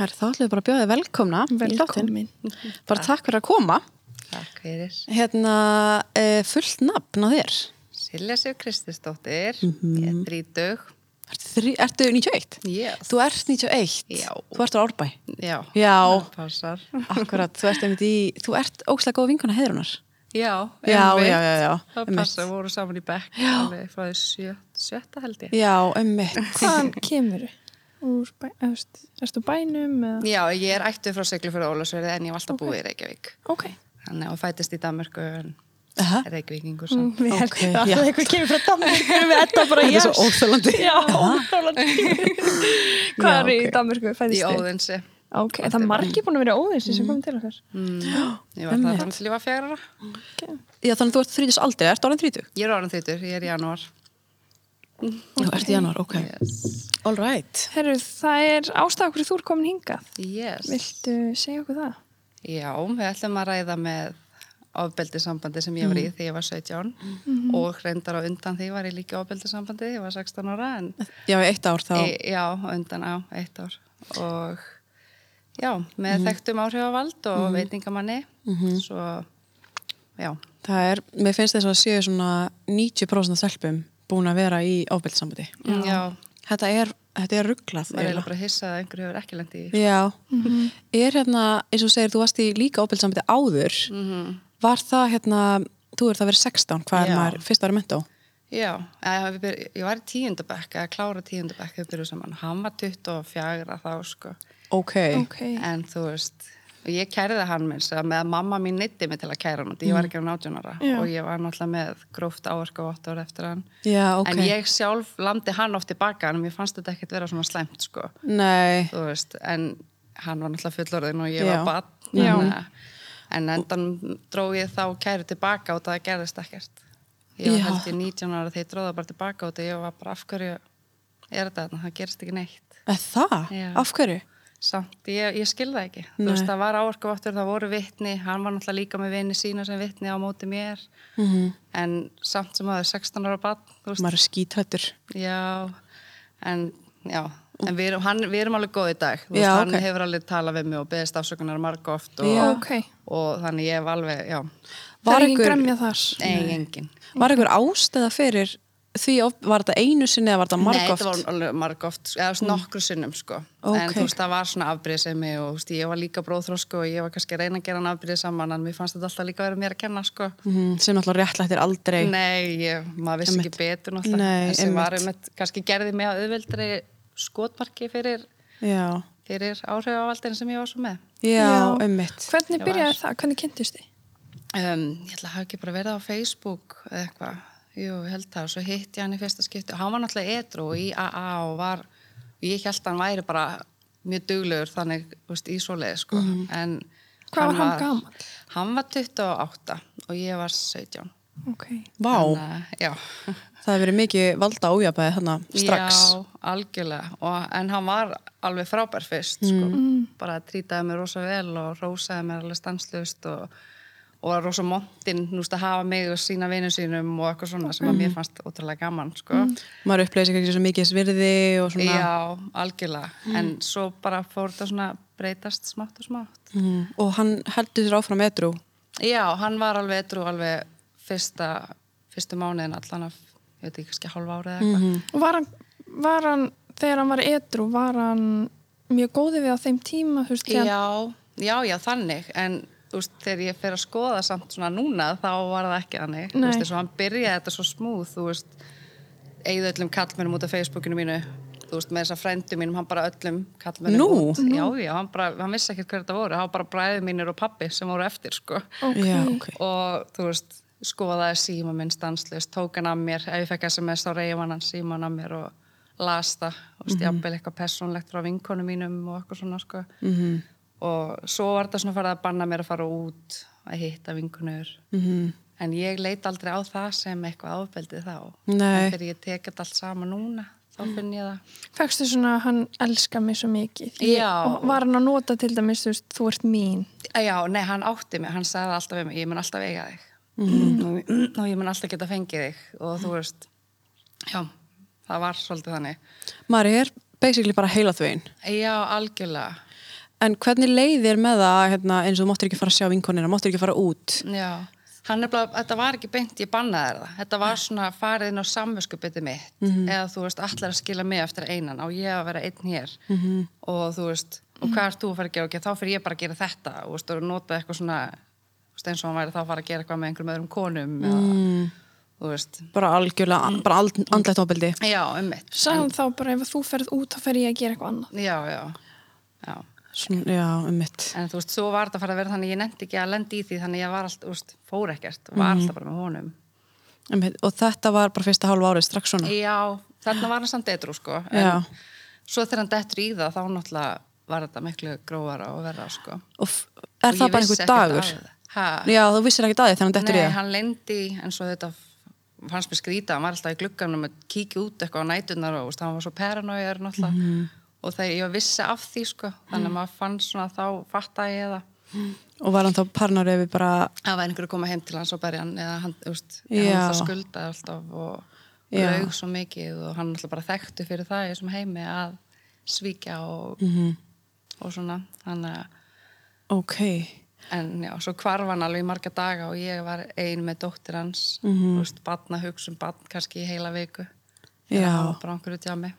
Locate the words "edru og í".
190.42-190.88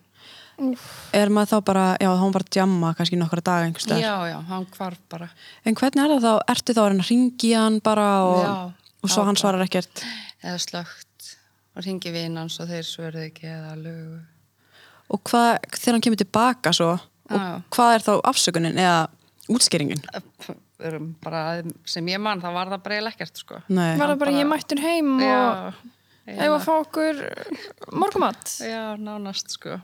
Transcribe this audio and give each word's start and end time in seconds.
er 1.17 1.31
maður 1.33 1.51
þá 1.51 1.57
bara, 1.69 1.85
já, 2.01 2.09
þá 2.17 2.25
var 2.35 2.45
að 2.45 2.51
djamma 2.57 2.91
kannski 2.97 3.19
nokkra 3.19 3.43
daga 3.49 3.67
einhverstaðar. 3.69 4.03
já, 4.03 4.15
já, 4.31 4.37
hann 4.51 4.65
hvarf 4.77 4.99
bara 5.11 5.29
En 5.65 5.75
hvernig 5.75 6.03
er 6.05 6.13
það 6.15 6.25
þá, 6.27 6.33
ertu 6.55 6.75
þá 6.77 6.81
að 6.85 7.03
ringi 7.09 7.53
hann 7.57 7.79
bara 7.83 8.09
og, 8.25 8.41
Já, 8.41 8.55
og 9.01 9.09
svo 9.13 9.23
hann 9.27 9.35
bara. 9.35 9.41
svarar 9.43 9.65
ekkert? 9.67 10.03
eða 10.41 10.57
slögt 10.65 11.31
og 11.75 11.85
ringi 11.85 12.11
vinn 12.11 12.37
hans 12.41 12.59
og 12.59 12.67
þeir 12.71 12.87
svörðu 12.87 13.25
ekki 13.29 13.47
eða 13.51 13.75
lögu 13.79 14.19
Og 15.11 15.19
hvað, 15.27 15.57
þegar 15.75 15.97
hann 15.97 16.03
kemur 16.05 16.21
tilbaka 16.21 16.71
svo, 16.75 16.91
og 17.31 17.39
Já. 17.41 17.61
hvað 17.75 17.95
er 17.95 18.05
þá 18.05 18.11
afsökunin 18.31 18.77
eða 18.79 18.99
útskýringin? 19.51 20.03
bara 21.21 21.61
sem 21.85 22.07
ég 22.09 22.17
mann, 22.21 22.41
það 22.41 22.55
var 22.55 22.71
það 22.71 22.83
bara 22.85 23.09
ekkert 23.11 23.37
sko. 23.37 23.59
Nei. 23.69 23.97
Var 23.99 24.13
það 24.13 24.21
bara 24.23 24.31
ég 24.39 24.47
mættur 24.49 24.81
heim 24.81 25.11
og 25.17 25.21
já, 25.21 25.73
ef 26.31 26.55
að 26.55 26.63
fá 26.65 26.71
okkur 26.79 27.19
morgumat? 28.01 28.53
já, 28.65 28.81
nánast 28.97 29.53
sko 29.57 29.77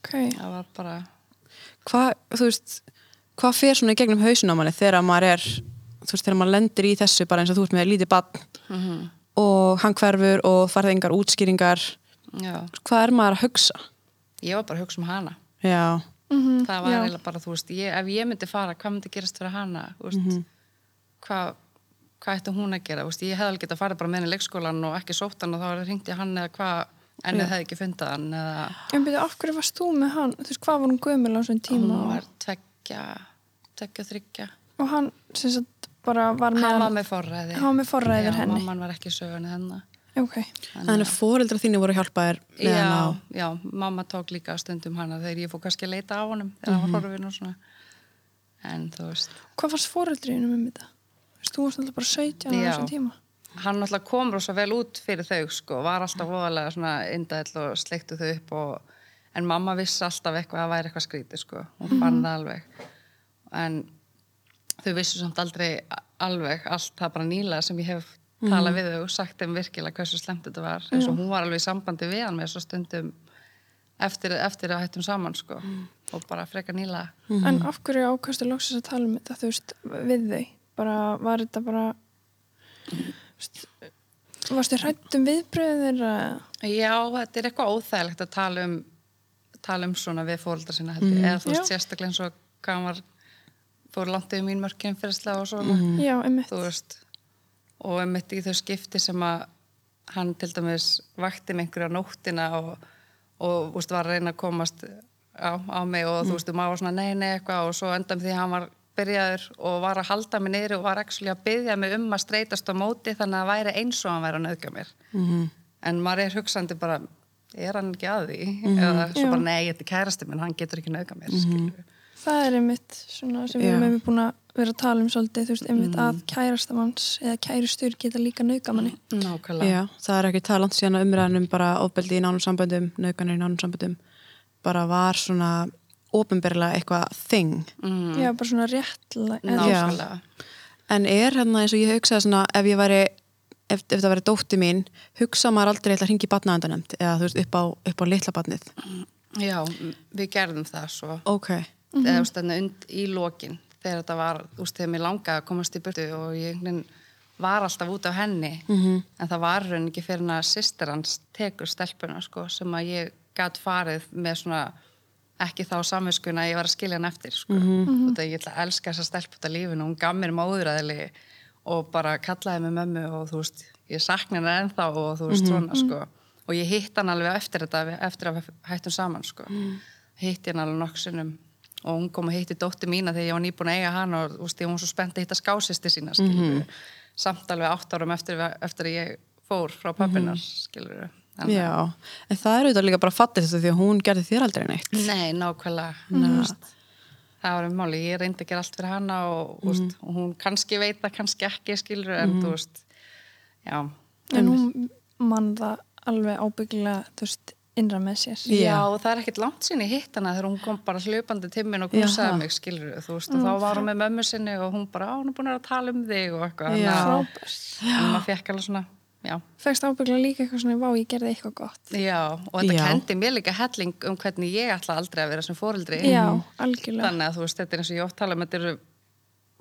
Ok, 0.00 0.12
það 0.34 0.50
var 0.54 0.66
bara 0.76 0.94
Hvað, 1.88 2.12
þú 2.36 2.46
veist, 2.48 2.74
hvað 3.40 3.56
fer 3.56 3.74
svona 3.78 3.92
í 3.94 3.98
gegnum 4.00 4.20
hausin 4.24 4.52
á 4.52 4.54
manni 4.56 4.72
þegar 4.72 5.02
maður 5.04 5.26
er, 5.34 5.44
þú 6.04 6.12
veist, 6.14 6.24
þegar 6.26 6.38
maður 6.40 6.54
lendir 6.54 6.88
í 6.90 6.92
þessu 7.00 7.26
bara 7.28 7.42
eins 7.44 7.50
og 7.52 7.56
þú 7.58 7.64
ert 7.66 7.76
með 7.78 7.90
lítið 7.92 8.08
bann 8.08 8.44
Mhm. 8.70 9.10
og 9.36 9.80
hann 9.80 9.94
hverfur 9.94 10.40
og 10.44 10.70
farið 10.70 10.90
engar 10.94 11.10
útskýringar. 11.16 11.80
já, 12.40 12.68
Hvað 12.84 13.02
er 13.04 13.10
maður 13.10 13.36
að 13.36 13.42
hugsa? 13.44 13.74
ég 14.42 14.54
var 14.54 14.62
bara 14.64 14.78
að 14.78 14.84
hugsa 14.86 14.98
um 14.98 15.04
hana 15.04 15.36
Já, 15.62 16.02
Mhm, 16.30 16.64
það 16.66 16.82
var 16.82 16.92
eiginlega 16.92 17.22
bara, 17.24 17.38
þú 17.40 17.50
veist, 17.50 17.68
ég, 17.74 17.92
ef 17.92 18.06
ég 18.06 18.26
myndi 18.26 18.46
fara 18.48 18.74
hvað 18.74 18.92
myndi 18.92 19.10
gerast 19.10 19.36
fyrir 19.38 19.50
hana 19.50 19.94
þú 20.00 20.04
veist, 20.04 20.26
Mhm. 20.26 20.44
hvað 21.22 21.54
hvað 22.20 22.36
ætti 22.40 22.52
hún 22.54 22.74
að 22.76 22.84
gera, 22.84 23.04
veist, 23.04 23.20
ég 23.22 23.34
hefði 23.36 23.48
alveg 23.48 23.60
getað 23.64 23.72
að 23.72 23.78
fara 23.78 23.94
bara 23.94 24.10
með 24.10 24.14
henni 24.20 24.28
í 24.28 24.34
leikskólan 24.36 24.84
og 24.84 24.94
ekki 25.00 25.14
sótt 25.16 25.40
hann 25.40 25.54
og 25.54 25.60
þá 25.60 25.64
í 26.08 26.16
hann 26.16 26.34
eða 26.36 26.48
hvað 26.50 26.86
ennið 27.24 27.50
hefði 27.50 27.64
ekki 27.66 27.76
fundað 27.80 28.08
hann 28.14 28.28
eða 28.32 28.64
En 28.96 29.04
byrju, 29.04 29.26
hverju 29.40 29.54
varst 29.58 29.76
þú 29.80 29.90
með 29.98 30.10
hann? 30.16 30.32
Þú 30.38 30.48
veist, 30.50 30.60
hvað 30.64 30.80
var 30.80 30.88
hún 30.94 31.00
gömul 31.06 31.34
á 31.36 31.40
þessum 31.40 31.60
tíma? 31.68 31.98
hún 32.00 32.08
var 32.14 32.24
tveggja 32.46 33.02
tveggja, 33.76 34.04
þryggja 34.10 34.48
Og 34.80 34.88
hann, 34.88 35.10
sem 35.36 35.50
sagt, 35.58 35.88
bara 36.06 36.30
var 36.32 36.54
með 36.56 36.64
hann 36.64 36.80
var 36.80 36.94
með 36.96 37.06
forræði. 37.10 37.54
Hann 37.60 37.68
var 37.68 37.78
með 37.82 37.88
forræði 37.90 38.22
yfir 38.24 38.32
Já, 38.32 38.38
henni. 38.40 38.58
mamman 38.60 38.80
var 38.86 38.94
ekki 38.96 39.08
í 39.12 39.16
sögunni 39.18 39.50
hennar 39.52 39.82
Ok, 40.20 40.36
þannig 40.74 41.04
að 41.06 41.12
fóreldra 41.14 41.58
þínu 41.62 41.78
voru 41.80 41.92
að 41.94 41.98
hjálpa 42.00 42.22
þér 42.26 42.38
með 42.58 42.74
hann 42.74 42.90
á. 42.90 43.04
já, 43.30 43.38
já, 43.40 43.46
mamma 43.72 44.02
tók 44.04 44.32
líka 44.34 44.56
stundum 44.58 44.96
hana 44.98 45.20
þegar 45.22 45.38
ég 45.44 45.50
fór 45.52 45.60
kannski 45.62 45.86
að 45.86 45.92
leita 45.94 46.18
á 46.18 46.24
honum 46.26 46.50
þegar 46.60 46.80
hann 46.82 46.92
var 46.96 47.04
horfinn 47.06 47.28
og 47.28 47.34
svona. 47.36 47.54
En 48.66 48.88
þú 48.90 49.06
veist. 49.06 49.30
Hvað 49.56 49.76
fannst 53.54 53.58
fóreldriðinu 53.58 53.58
þetta? 53.58 53.58
Þú 53.58 53.58
veist, 53.58 53.58
þú 53.58 53.58
varst 53.58 53.58
alltaf 53.58 53.58
bara 53.58 53.58
17 53.58 53.58
á 53.58 53.58
Já. 53.58 53.58
þessum 53.58 53.58
tíma. 53.58 53.62
hann 53.64 53.80
náttúrulega 53.80 54.04
kom 54.10 54.32
rosa 54.32 54.52
vel 54.54 54.72
út 54.72 55.02
fyrir 55.04 55.26
þau 55.26 55.50
sko, 55.50 55.82
var 55.82 56.00
alltaf 56.06 56.28
voðalega 56.28 56.70
svona 56.70 56.94
indæll 57.14 57.56
og 57.56 57.78
sleiktu 57.78 58.16
þau 58.16 58.30
upp 58.34 58.52
og, 58.52 58.96
en 59.34 59.46
mamma 59.46 59.74
vissi 59.78 60.04
alltaf 60.04 60.34
eitthvað 60.34 60.64
að 60.64 60.72
væri 60.74 60.90
eitthvað 60.90 61.06
skrítið 61.06 61.42
sko, 61.44 61.64
hún 61.78 62.00
fann 62.00 62.22
það 62.22 62.38
alveg 62.38 62.62
en 63.52 63.80
þau 64.84 64.94
vissu 64.94 65.18
samt 65.18 65.38
aldrei 65.38 65.80
alveg 66.20 66.66
allt 66.66 66.92
það 66.96 67.12
bara 67.14 67.24
nýlega 67.24 67.62
sem 67.62 67.78
ég 67.78 67.86
hef 67.86 68.16
talað 68.40 68.74
við 68.78 68.86
þau 68.94 69.02
og 69.02 69.10
sagt 69.10 69.38
þeim 69.40 69.54
virkilega 69.58 69.96
hversu 70.00 70.18
slemt 70.18 70.46
þetta 70.46 70.62
var 70.64 70.86
eins 70.92 71.08
og 71.08 71.18
hún 71.18 71.28
var 71.28 71.44
alveg 71.44 71.60
í 71.60 71.64
sambandi 71.64 72.08
við 72.08 72.24
hann 72.24 72.38
með 72.38 72.54
svo 72.54 72.60
stundum 72.64 73.10
eftir, 74.00 74.32
eftir 74.32 74.72
að 74.72 74.86
hættum 74.86 75.02
saman 75.04 75.34
sko 75.36 75.58
og 76.12 76.22
bara 76.28 76.46
frekar 76.48 76.74
nýlega 76.74 77.10
En 77.44 77.60
af 77.68 77.82
hverju 77.84 78.14
ákastu 78.14 78.48
loksins 78.48 78.80
að 78.80 78.88
tala 78.88 79.04
um 79.04 79.18
þetta, 79.18 79.34
þú 79.34 79.50
veist, 79.50 79.74
við 79.84 80.24
þau? 80.30 80.46
Bara, 80.80 81.16
var 81.20 81.38
þetta 81.44 81.60
bara, 81.60 81.84
veist, 83.40 83.64
varstu 84.50 84.78
hrætt 84.80 85.18
um 85.18 85.26
viðbröðir? 85.28 86.00
Já, 86.68 86.94
þetta 87.16 87.40
er 87.40 87.50
eitthvað 87.50 87.74
óþægilegt 87.76 88.24
að 88.24 88.34
tala 88.36 88.66
um 88.68 88.80
tala 89.64 89.88
um 89.88 89.96
svona 89.98 90.24
við 90.28 90.42
fóreldra 90.44 90.74
sinna 90.74 90.96
ég, 90.98 91.18
eða 91.20 91.40
þú 91.42 91.52
veist 91.52 91.66
Já. 91.66 91.74
sérstaklega 91.74 92.10
eins 92.10 92.20
og 92.24 92.36
hvað 92.64 92.86
var 92.88 93.00
fór 93.94 94.10
langt 94.12 94.32
yfir 94.32 94.46
mín 94.46 94.62
mörkjum 94.62 94.96
fyrirstlega 95.00 95.42
og 95.42 95.50
svona 95.50 95.76
Já, 96.00 96.14
einmitt. 96.24 96.50
þú 96.50 96.62
veist 96.64 96.98
og 97.80 98.00
einmitt 98.02 98.32
í 98.36 98.42
þau 98.44 98.54
skipti 98.56 99.00
sem 99.02 99.24
að 99.24 99.46
hann 100.14 100.34
til 100.38 100.50
dæmis 100.56 100.88
vakti 101.20 101.54
með 101.54 101.66
einhverja 101.66 101.92
nóttina 101.92 102.48
og, 102.58 102.72
og 103.46 103.78
úst, 103.78 103.92
var 103.94 104.08
að 104.08 104.16
reyna 104.16 104.34
að 104.34 104.40
komast 104.42 104.84
á, 105.36 105.54
á 105.60 105.80
mig 105.86 106.08
og 106.08 106.24
þú 106.26 106.36
veist, 106.36 106.52
maður 106.52 106.74
var 106.74 106.82
svona 106.82 106.96
nei, 106.96 107.14
nei, 107.14 107.30
eitthvað 107.36 107.70
og 107.70 107.76
svo 107.78 107.92
endan 107.94 108.22
því 108.22 108.36
hann 108.36 108.54
var 108.56 108.68
byrjaður 109.00 109.46
og 109.58 109.78
var 109.84 110.00
að 110.00 110.10
halda 110.12 110.40
mig 110.40 110.54
niður 110.54 110.76
og 110.78 110.84
var 110.88 111.00
actually 111.02 111.32
að 111.32 111.44
byggja 111.48 111.78
mig 111.80 111.96
um 111.96 112.10
að 112.14 112.24
streytast 112.26 112.70
á 112.70 112.74
móti 112.76 113.16
þannig 113.18 113.38
að 113.38 113.40
það 113.40 113.52
væri 113.52 113.76
eins 113.82 114.02
og 114.04 114.12
hann 114.12 114.26
væri 114.26 114.40
að 114.40 114.44
nauðga 114.46 114.74
mér. 114.76 114.92
-hmm. 115.12 115.48
en 115.90 116.02
maður 116.04 116.24
er 116.26 116.36
hugsandi 116.38 116.78
bara 116.78 117.00
er 117.56 117.74
hann 117.74 117.94
ekki 117.94 118.10
að 118.10 118.28
því? 118.30 118.42
Eða 118.76 119.08
svo 119.14 119.24
Já. 119.24 119.30
bara 119.30 119.46
nei, 119.46 119.62
þetta 119.70 119.82
er 119.86 119.90
kærasti 119.94 120.28
minn, 120.28 120.44
hann 120.44 120.54
getur 120.54 120.82
ekki 120.82 120.92
nauðga 120.94 121.18
mér 121.18 121.32
mm 121.34 121.72
Það 122.20 122.46
er 122.46 122.54
einmitt 122.58 122.96
svona 123.08 123.46
sem 123.48 123.62
við 123.62 123.74
einmitt 123.78 124.04
búin 124.04 124.20
að 124.20 124.34
vera 124.58 124.74
að 124.74 124.80
tala 124.82 125.00
um 125.00 125.08
svolítið, 125.08 125.46
þú 125.46 125.54
veist, 125.54 125.68
einmitt 125.72 125.94
að 125.96 126.18
kærastamanns 126.28 127.06
eða 127.22 127.36
kærustur 127.46 127.96
geta 127.96 128.20
líka 128.20 128.44
nauka 128.44 128.74
manni. 128.76 128.92
nákvæmlega. 129.08 129.70
Já, 129.70 129.88
það 130.04 130.18
er 130.18 130.28
ekki 130.28 130.42
talant 130.50 130.76
síðan 130.76 130.98
að 130.98 131.06
umræðanum 131.06 131.46
bara 131.48 131.70
ofbeldi 131.80 132.18
í 132.18 132.20
nánum 132.20 132.42
samböndum, 132.44 132.90
naukanir 133.00 133.38
í 133.38 133.40
nánum 133.40 133.56
samböndum 133.62 133.96
bara 134.62 134.84
var 134.90 135.16
svona 135.16 135.50
ofinberlega 136.16 136.78
eitthvað 136.78 137.16
þing 137.30 137.54
mm. 137.82 138.18
Já, 138.20 138.32
bara 138.32 138.50
svona 138.50 138.68
réttlega. 138.70 140.10
en 140.90 141.06
er 141.06 141.38
hérna 141.38 141.64
eins 141.64 141.74
og 141.76 141.82
ég 141.82 141.94
hugsaði 141.94 142.26
svona 142.26 142.44
ef 142.54 142.68
ég 142.68 142.80
væri, 142.80 143.00
ef, 143.70 143.84
ef 143.86 143.96
það 144.02 144.12
væri 144.14 144.26
dótti 144.30 144.60
mín 144.60 144.84
hugsa 145.20 145.52
maður 145.54 145.74
aldrei 145.74 145.94
eitthvað 145.94 146.06
að 146.08 146.12
ringi 146.14 146.30
batnaðandanemt 146.34 146.96
eða 146.98 147.16
þú 147.18 147.28
veist 147.28 147.42
upp 147.44 147.58
á, 147.58 147.62
upp 147.92 148.02
á 148.02 148.04
litla 148.10 148.36
batnið 148.36 148.70
Já, 149.38 149.58
við 150.10 150.30
gerðum 150.34 150.66
það 150.66 150.88
svo 150.90 151.20
ok, 151.30 151.50
eða 151.94 152.16
þú 152.16 152.22
veist 152.24 152.38
þannig 152.40 152.64
und 152.64 152.88
í 152.90 153.06
lokin 153.10 153.60
þegar 153.80 154.02
þetta 154.02 154.16
var, 154.18 154.42
þú 154.56 154.64
veist, 154.64 154.80
þegar 154.80 154.90
mér 154.94 155.06
langaði 155.06 155.36
að 155.38 155.46
komast 155.48 155.78
í 155.78 155.84
burtu 155.84 156.08
og 156.16 156.34
ég 156.36 156.64
var 157.40 157.64
alltaf 157.64 157.88
út 157.88 158.06
af 158.06 158.14
henni 158.14 158.62
-hmm. 158.66 159.02
en 159.18 159.28
það 159.28 159.40
var 159.40 159.66
raun 159.70 159.88
ekki 159.88 160.02
fyrir 160.02 160.20
hann 160.20 160.30
að 160.30 160.50
sýstir 160.50 160.90
hans 160.90 161.20
tekur 161.32 161.66
stelpuna 161.66 162.20
sko 162.20 162.48
sem 162.48 162.74
að 162.74 162.84
ég 162.84 163.12
gat 163.34 163.58
farið 163.58 164.02
með 164.12 164.34
svona 164.34 164.72
ekki 165.40 165.64
þá 165.68 165.76
samvinskuna 165.88 166.44
að 166.44 166.50
ég 166.50 166.58
var 166.60 166.68
að 166.68 166.74
skilja 166.74 166.98
hann 166.98 167.08
eftir 167.08 167.34
sko. 167.36 167.54
og 167.54 168.14
það 168.16 168.24
ég 168.28 168.38
ætla 168.40 168.52
að 168.54 168.62
elska 168.66 168.92
þessa 168.92 169.04
stelp 169.08 169.36
út 169.36 169.44
af 169.48 169.52
lífinu, 169.54 169.84
hún 169.84 169.98
gaf 169.98 170.16
mér 170.16 170.32
móðuræðili 170.36 171.10
og 171.64 171.90
bara 171.92 172.16
kallaði 172.18 172.64
mig 172.66 172.72
mömmu 172.78 173.04
og 173.18 173.28
þú 173.30 173.42
veist, 173.42 173.64
ég 173.88 174.00
sakna 174.02 174.38
hennar 174.40 174.62
ennþá 174.64 174.88
og 174.94 175.18
þú 175.20 175.28
veist 175.30 175.46
svona 175.46 175.76
sko. 175.76 176.06
Og 176.48 176.56
ég 176.56 176.66
hitt 176.66 176.96
hann 176.96 177.12
alveg 177.12 177.36
eftir 177.36 177.60
þetta 177.66 177.98
eftir 178.08 178.30
að 178.32 178.40
hættum 178.66 178.92
saman 178.92 179.24
sko. 179.24 179.44
Hitt 180.20 180.46
hann 180.46 180.62
alveg 180.64 180.80
nokk 180.80 180.98
sinnum 180.98 181.38
og 181.84 181.96
hún 181.96 182.10
kom 182.12 182.28
og 182.28 182.34
hitti 182.34 182.54
dótti 182.54 182.88
mína 182.90 183.12
þegar 183.16 183.26
ég 183.26 183.32
var 183.32 183.44
nýbúin 183.44 183.70
að 183.72 183.78
eiga 183.78 183.90
hann 183.94 184.14
og 184.14 184.34
þú 184.34 184.42
veist, 184.44 184.60
ég 184.60 184.68
var 184.68 184.80
svo 184.82 184.88
spennt 184.90 185.16
að 185.16 185.24
hitta 185.24 185.38
skásisti 185.38 185.88
sína 185.88 186.12
skilur 186.12 186.66
samt 187.16 187.50
alveg 187.50 187.70
átt 187.70 187.94
árum 187.94 188.12
eftir, 188.12 188.40
eftir 188.60 188.86
að 188.86 188.96
ég 188.98 189.16
fór 189.48 189.72
frá 189.72 189.92
pappinar 189.96 190.36
skilur 190.36 191.08
Já, 191.48 191.70
en 192.28 192.40
það 192.42 192.58
er 192.58 192.68
auðvitað 192.68 192.86
líka 192.88 193.00
bara 193.06 193.16
fattið 193.16 193.46
þetta 193.46 193.62
því 193.62 193.72
að 193.72 193.80
hún 193.80 194.02
gerði 194.04 194.26
þér 194.28 194.46
aldrei 194.46 194.66
neitt. 194.68 194.92
Nei, 195.06 195.30
nákvæmlega. 195.38 195.94
Þú 196.10 196.32
veist, 196.36 196.72
það 197.40 197.56
var 197.56 197.68
um 197.70 197.78
máli, 197.80 198.02
ég 198.04 198.20
reyndi 198.20 198.44
að 198.44 198.50
gera 198.50 198.64
allt 198.64 198.76
fyrir 198.76 198.92
hana 198.92 199.20
og, 199.30 199.54
mm. 199.60 199.70
veist, 199.70 199.96
og 200.04 200.18
hún 200.18 200.34
kannski 200.40 200.80
veit 200.82 201.00
það, 201.00 201.14
kannski 201.16 201.48
ekki 201.48 201.78
skilur 201.80 202.18
en 202.18 202.36
þú 202.40 202.52
veist 202.56 202.84
já, 203.64 203.78
En 204.36 204.46
hún 204.50 204.90
mann 205.18 205.54
það 205.58 205.80
alveg 206.10 206.38
ábyggilega, 206.44 207.00
þú 207.18 207.26
veist, 207.26 207.54
innra 207.80 208.00
með 208.02 208.16
sér. 208.22 208.44
Já, 208.52 208.76
það 209.00 209.10
er 209.10 209.22
ekkert 209.22 209.40
langt 209.40 209.66
sinni 209.66 209.88
hitt 209.90 210.16
hana 210.18 210.34
þegar 210.36 210.48
hún 210.50 210.60
kom 210.62 210.78
bara 210.84 211.00
hljöpandi 211.02 211.50
til 211.52 211.64
minn 211.70 211.86
og 211.86 211.92
knúsaði 211.92 212.38
mig, 212.40 212.54
skilur 212.54 213.00
þú 213.04 213.18
veist, 213.18 213.34
og 213.34 213.44
þá 213.46 213.50
var 213.64 213.80
hún 213.80 213.88
með 213.88 214.00
mömmu 214.04 214.26
sinni 214.26 214.56
og 214.60 214.74
hún 214.74 214.86
bara, 214.92 215.12
á, 215.12 215.14
hún 215.16 215.32
er 215.32 215.36
búin 215.38 215.52
að 215.54 215.62
tala 215.68 215.94
um 215.94 216.02
þig 216.08 216.36
og 216.36 216.46
eitthvað, 216.48 216.78
Já. 216.80 216.90
þannig 216.92 218.26
Frábært. 218.28 218.56
að 218.82 218.99
Fegst 219.60 219.84
ábyggilega 219.84 220.22
líka 220.22 220.44
eitthvað 220.44 220.62
svona, 220.62 220.76
vá, 220.80 220.88
ég 220.96 221.08
gerði 221.10 221.34
eitthvað 221.34 221.52
gott. 221.58 221.90
já, 221.92 222.20
og 222.40 222.54
þetta 222.62 222.76
Já. 222.76 222.84
kendi 222.88 223.16
mér 223.20 223.34
líka 223.36 223.52
helling 223.52 224.06
um 224.08 224.16
hvernig 224.16 224.54
ég 224.54 224.70
ætla 224.72 224.96
aldrei 224.96 225.24
að 225.26 225.34
vera 225.34 225.42
sem 225.44 225.58
fóreldri, 225.58 225.98
Já, 226.08 226.22
algjörlega. 226.58 227.04
þannig 227.10 227.26
að 227.26 227.34
þú 227.36 227.42
veist, 227.44 227.58
þetta 227.60 227.76
er 227.76 227.82
eins 227.82 227.90
og 227.90 227.98
ég 227.98 228.04
oft 228.06 228.16
tala 228.16 228.34
um, 228.38 228.40
þetta 228.46 228.56
eru 228.60 228.72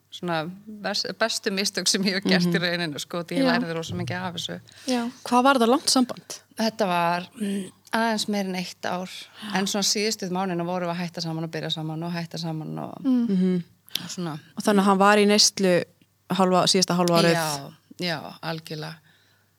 svona 0.10 0.38
best, 0.66 1.10
bestu 1.20 1.52
mistök 1.54 1.88
sem 1.92 2.08
ég 2.08 2.16
hef 2.18 2.24
gert 2.32 2.56
í 2.56 2.62
rauninu, 2.64 3.02
sko, 3.04 3.22
því 3.28 3.42
ég 3.42 3.44
Já. 3.44 3.50
lærði 3.52 3.76
rosa 3.78 3.98
mikið 4.00 4.24
af 4.30 4.38
þessu. 4.40 4.56
Já, 4.90 5.02
Hvað 5.28 5.44
var 5.50 5.60
það 5.62 5.74
langt 5.74 5.92
samband? 5.94 6.38
Þetta 6.58 6.88
var 6.90 7.28
mm, 7.36 7.68
aðeins 8.00 8.28
meir 8.32 8.48
en 8.50 8.56
eitt 8.62 8.88
ár 8.90 9.12
en 9.60 9.68
svona 9.70 9.86
síðustuð 9.92 10.32
mánina 10.34 10.66
voru 10.66 10.88
við 10.88 10.96
að 10.96 11.04
hætta 11.04 11.22
saman 11.28 11.46
og 11.50 11.52
byrja 11.54 11.70
saman 11.76 12.08
og 12.08 12.16
hætta 12.16 12.40
saman 12.42 12.80
og, 12.80 13.06
og 13.06 14.10
svona 14.10 14.40
Og 14.56 14.64
þannig 14.66 14.82
að 14.86 14.90
hann 14.90 15.04
var 15.04 15.22
í 15.22 15.28
neyslu 15.30 15.76
halva, 16.40 16.64
síðasta 16.70 16.96
halva 16.98 17.22
árið 17.22 17.38
já, 17.38 17.48
já, 18.08 18.18
algjörlega 18.42 19.09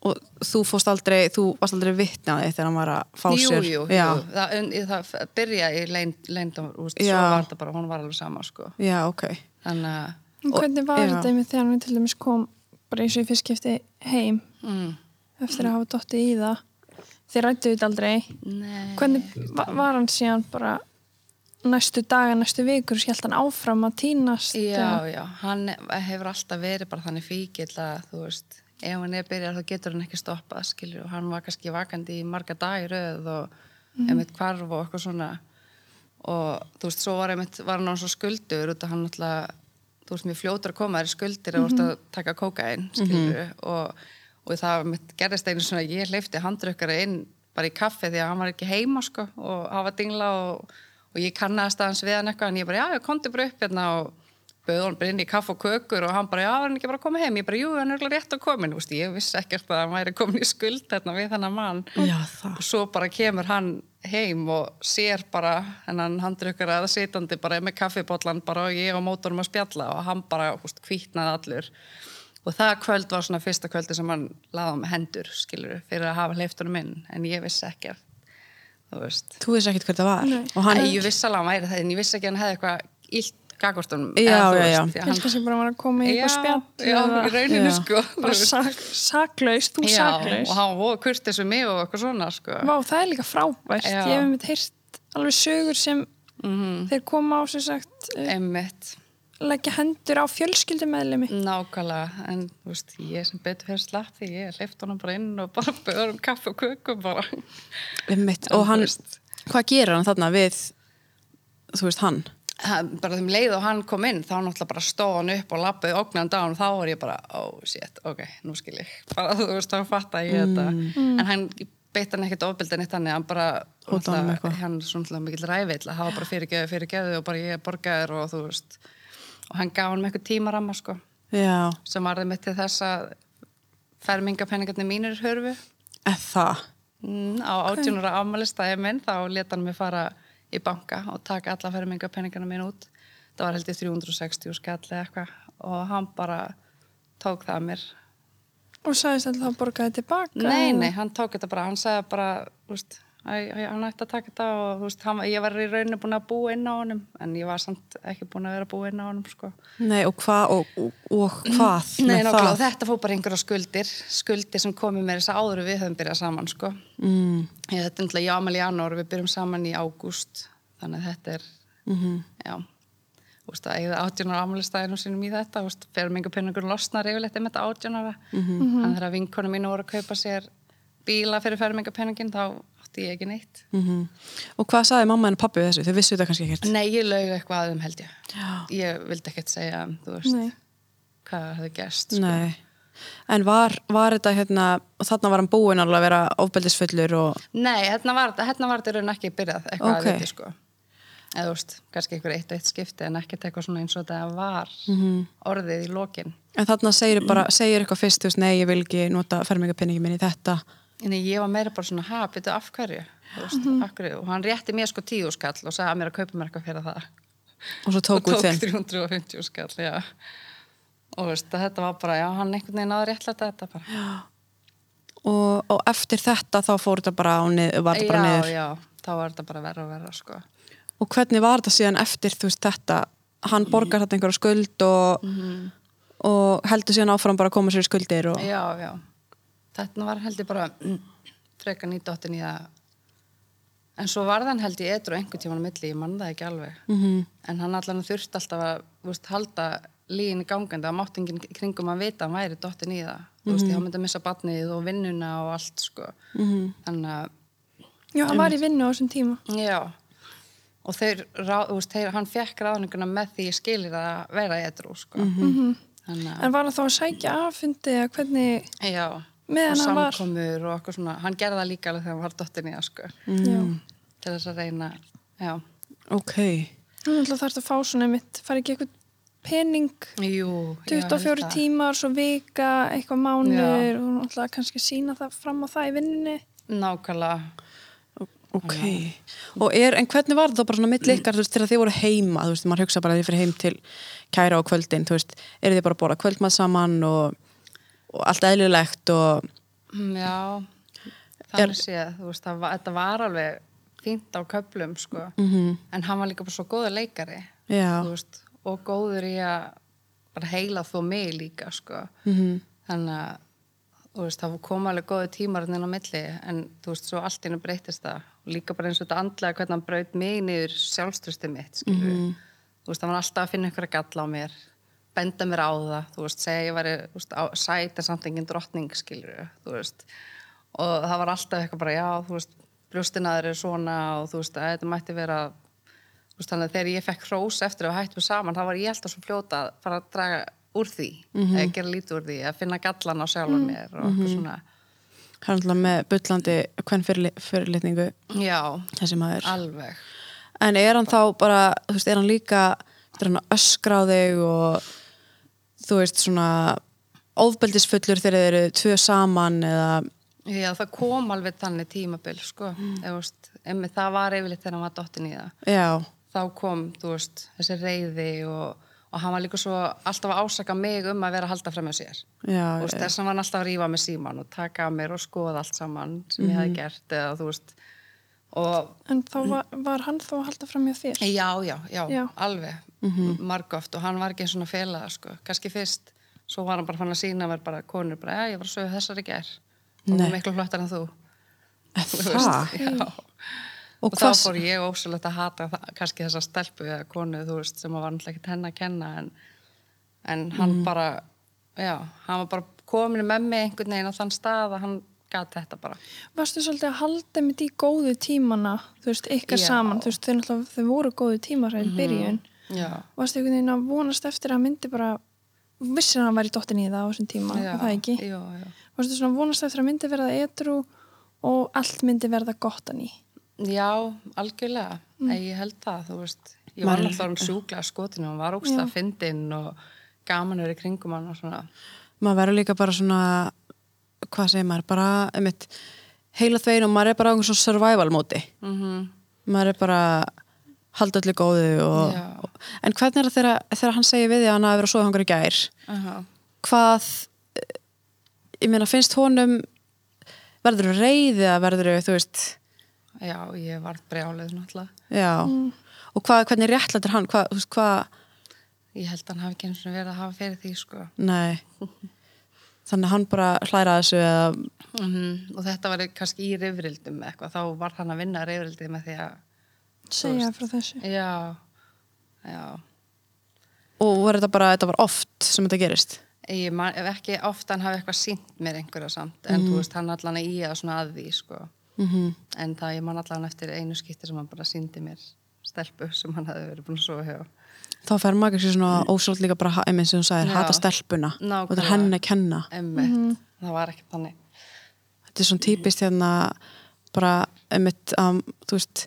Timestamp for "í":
5.77-5.83, 13.27-13.29, 16.25-16.37, 32.21-32.27, 47.71-47.75, 55.23-55.27, 60.45-60.49, 86.05-86.15, 87.27-87.33, 140.55-140.61, 155.61-155.67, 168.61-168.65, 169.69-169.75, 175.29-175.35, 205.87-205.93, 210.19-210.21, 242.39-242.43, 252.97-253.03, 258.53-258.59, 272.71-272.75, 285.89-285.95, 309.25-309.37, 365.31-365.35, 407.65-407.69, 411.87-411.97, 416.79-416.89, 423.01-423.11, 430.77-430.81, 445.25-445.29, 466.51-466.57, 480.41-480.49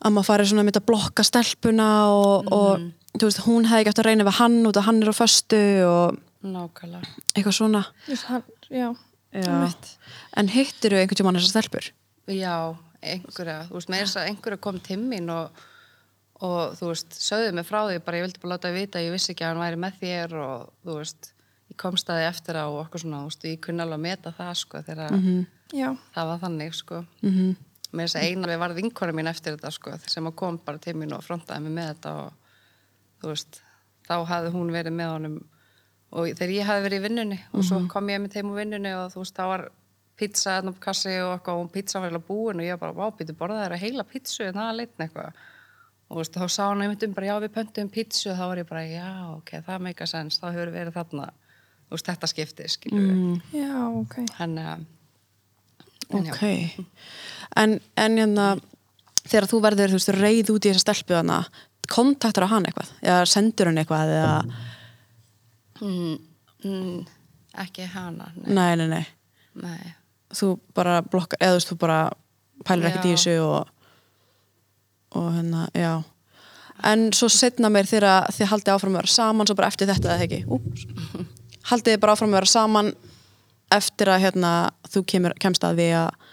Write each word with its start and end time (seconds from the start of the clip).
að 0.00 0.14
maður 0.16 0.28
fari 0.30 0.46
svona 0.48 0.62
einmitt 0.64 0.78
að 0.80 0.86
blokka 0.88 1.24
stelpuna 1.26 1.88
og, 2.14 2.50
og 2.54 2.88
þú 3.18 3.28
veist, 3.28 3.42
hún 3.46 3.68
hefði 3.68 3.90
eftir 3.92 4.04
að 4.06 4.10
reyna 4.10 4.26
við 4.30 4.38
hann 4.40 4.58
út 4.70 4.78
að 4.80 4.86
hann 4.88 5.02
er 5.04 5.10
á 5.12 5.14
föstu 5.20 5.60
og 5.86 6.18
Nákvæmlega. 6.40 7.04
eitthvað 7.36 7.52
svona. 7.58 7.82
Veist, 8.08 8.24
hann, 8.30 8.44
já, 8.72 8.88
Já. 9.36 9.72
en 10.40 10.48
hittir 10.48 10.94
þú 10.94 11.02
einhvern 11.02 11.18
tímann 11.20 11.36
þessar 11.36 11.52
stelpur? 11.52 11.90
Já, 12.32 12.54
einhverja, 13.02 13.58
þú 13.68 13.76
veist, 13.76 13.90
með 13.92 14.00
þess 14.06 14.16
að 14.22 14.30
einhverja 14.30 14.60
kom 14.64 14.78
til 14.80 14.96
mín 15.02 15.28
og, 15.34 15.50
og 16.46 16.76
þú 16.78 16.92
veist, 16.92 17.16
sögðu 17.20 17.54
mig 17.56 17.68
frá 17.68 17.80
því, 17.84 18.00
bara 18.04 18.20
ég 18.20 18.26
vildi 18.26 18.42
bara 18.42 18.54
láta 18.54 18.70
að 18.70 18.78
vita, 18.80 19.04
ég 19.04 19.14
vissi 19.14 19.34
ekki 19.34 19.46
að 19.46 19.54
hann 19.54 19.64
væri 19.64 19.80
með 19.84 19.98
þér 20.00 20.36
og 20.40 20.68
þú 20.86 20.98
veist, 21.00 21.32
ég 21.70 21.80
kom 21.80 21.98
staði 22.00 22.28
eftir 22.28 22.60
á 22.60 22.64
og 22.66 22.78
okkur 22.84 23.04
svona, 23.04 23.24
þú 23.24 23.32
veist, 23.32 23.48
ég 23.50 23.64
kunni 23.64 23.84
alveg 23.84 24.00
að 24.00 24.06
meta 24.06 24.34
það, 24.36 24.54
sko, 24.62 24.84
þegar 24.88 25.18
Já, 25.70 25.90
það 26.16 26.30
var 26.32 26.40
þannig, 26.44 26.72
sko. 26.74 27.04
mm 27.22 27.50
með 27.90 28.06
þess 28.06 28.18
að 28.18 28.26
eina 28.28 28.50
við 28.50 28.60
varð 28.62 28.78
vinkona 28.78 29.14
mín 29.16 29.30
eftir 29.30 29.56
þetta 29.56 29.72
sko, 29.74 29.96
sem 30.10 30.28
að 30.30 30.36
kom 30.38 30.58
bara 30.62 30.80
til 30.82 30.94
mín 30.98 31.14
og 31.16 31.24
frontaði 31.26 31.64
mig 31.66 31.74
með 31.78 31.88
þetta 31.92 32.12
og 32.20 32.60
þú 33.22 33.32
veist, 33.32 33.60
þá 34.06 34.14
hafði 34.30 34.52
hún 34.54 34.72
verið 34.74 34.96
með 34.96 35.12
honum 35.14 35.36
og 36.10 36.30
þegar 36.38 36.54
ég 36.54 36.68
hafði 36.68 36.86
verið 36.86 37.00
í 37.00 37.04
vinnunni 37.06 37.38
og 37.50 37.66
svo 37.66 37.80
kom 37.90 38.10
ég 38.10 38.22
með 38.22 38.36
þeim 38.36 38.52
úr 38.52 38.60
vinnunni 38.60 38.94
og 38.98 39.12
þú 39.14 39.24
veist, 39.24 39.36
þá 39.38 39.44
var 39.52 39.66
pizza 40.20 40.56
upp 40.60 40.80
kassi 40.82 41.16
og 41.22 41.32
eitthvað 41.34 41.62
og 41.64 41.72
pizza 41.74 42.00
var 42.00 42.10
heila 42.10 42.22
búin 42.22 42.60
og 42.60 42.66
ég 42.66 42.80
bara, 42.80 42.94
vá, 42.94 43.06
býtu 43.16 43.36
borðað 43.38 43.64
þeirra 43.64 43.80
heila 43.84 44.06
pizzu 44.06 44.46
en 44.46 44.58
það 44.58 44.76
leitn 44.78 45.06
eitthvað 45.06 45.44
og 46.10 46.18
veist, 46.18 46.34
þá 46.34 46.46
sá 46.50 46.64
hann 46.66 46.82
einmitt 46.84 47.04
um 47.06 47.12
bara, 47.14 47.28
já, 47.30 47.36
við 47.44 47.52
pöntum 47.54 47.90
pizzu 47.92 48.32
og 48.32 48.38
þá 48.38 48.46
var 48.50 48.60
ég 48.62 48.68
bara, 48.70 48.82
já, 48.90 49.10
ok, 49.36 49.52
það 49.66 49.84
meika 49.86 50.08
sens 50.10 50.40
þá 50.42 50.48
hefur 50.50 50.72
verið 50.74 50.96
þarna, 50.96 51.28
veist, 51.92 52.08
þetta 52.08 52.30
skipti 52.32 52.66
skilur 52.72 53.06
við, 53.06 53.44
Já, 53.60 53.74
ok. 54.00 54.16
hann 54.40 54.58
en 54.58 54.86
já. 56.10 56.32
ok. 56.34 56.42
En, 57.60 57.78
en 57.98 58.18
hérna 58.18 58.48
þegar 59.22 59.48
þú 59.50 59.62
verður, 59.68 59.94
þú 59.94 60.00
veist, 60.00 60.12
reið 60.18 60.52
út 60.56 60.66
í 60.66 60.72
þessa 60.72 60.84
stelpu 60.88 61.18
hana, 61.20 61.38
kontaktar 61.90 62.46
á 62.46 62.52
hann 62.52 62.66
eitthvað? 62.68 62.90
Eða 63.02 63.22
sendur 63.30 63.70
hann 63.70 63.80
eitthvað 63.82 64.12
eða, 64.18 64.34
mm, 65.80 66.12
mm, 66.66 67.00
ekki 67.66 67.86
hana 67.94 68.32
nei, 68.34 68.74
nei, 68.74 68.86
nei, 68.86 68.88
nei. 68.98 69.04
Nei. 69.60 69.94
þú 70.34 70.56
bara 70.74 71.00
blokkar, 71.02 71.38
eða 71.42 71.54
þú 71.54 71.60
veist, 71.60 71.70
þú 71.70 71.78
bara 71.86 72.00
pælir 72.66 72.90
ekkert 72.90 73.08
í 73.10 73.14
þessu 73.14 73.36
og 73.46 73.76
og 75.14 75.30
hérna, 75.34 75.68
já. 75.74 76.02
En 76.86 77.10
svo 77.12 77.28
setna 77.28 77.68
meir 77.68 77.88
þegar 77.88 78.30
þið 78.32 78.50
haldið 78.52 78.74
áfram 78.74 78.94
að 78.94 79.02
vera 79.02 79.12
saman 79.12 79.48
svo 79.48 79.56
bara 79.58 79.68
eftir 79.68 79.90
þetta 79.90 80.14
eða 80.14 80.26
ekki? 80.26 80.40
Úps. 80.48 80.86
haldið 81.70 81.98
bara 82.00 82.14
áfram 82.16 82.32
að 82.32 82.38
vera 82.40 82.52
saman 82.52 82.92
eftir 83.70 84.10
að 84.10 84.22
hérna 84.24 84.52
þú 84.90 85.02
kemur, 85.12 85.34
kemst 85.42 85.66
að 85.66 85.82
því 85.82 85.90
að, 86.00 86.30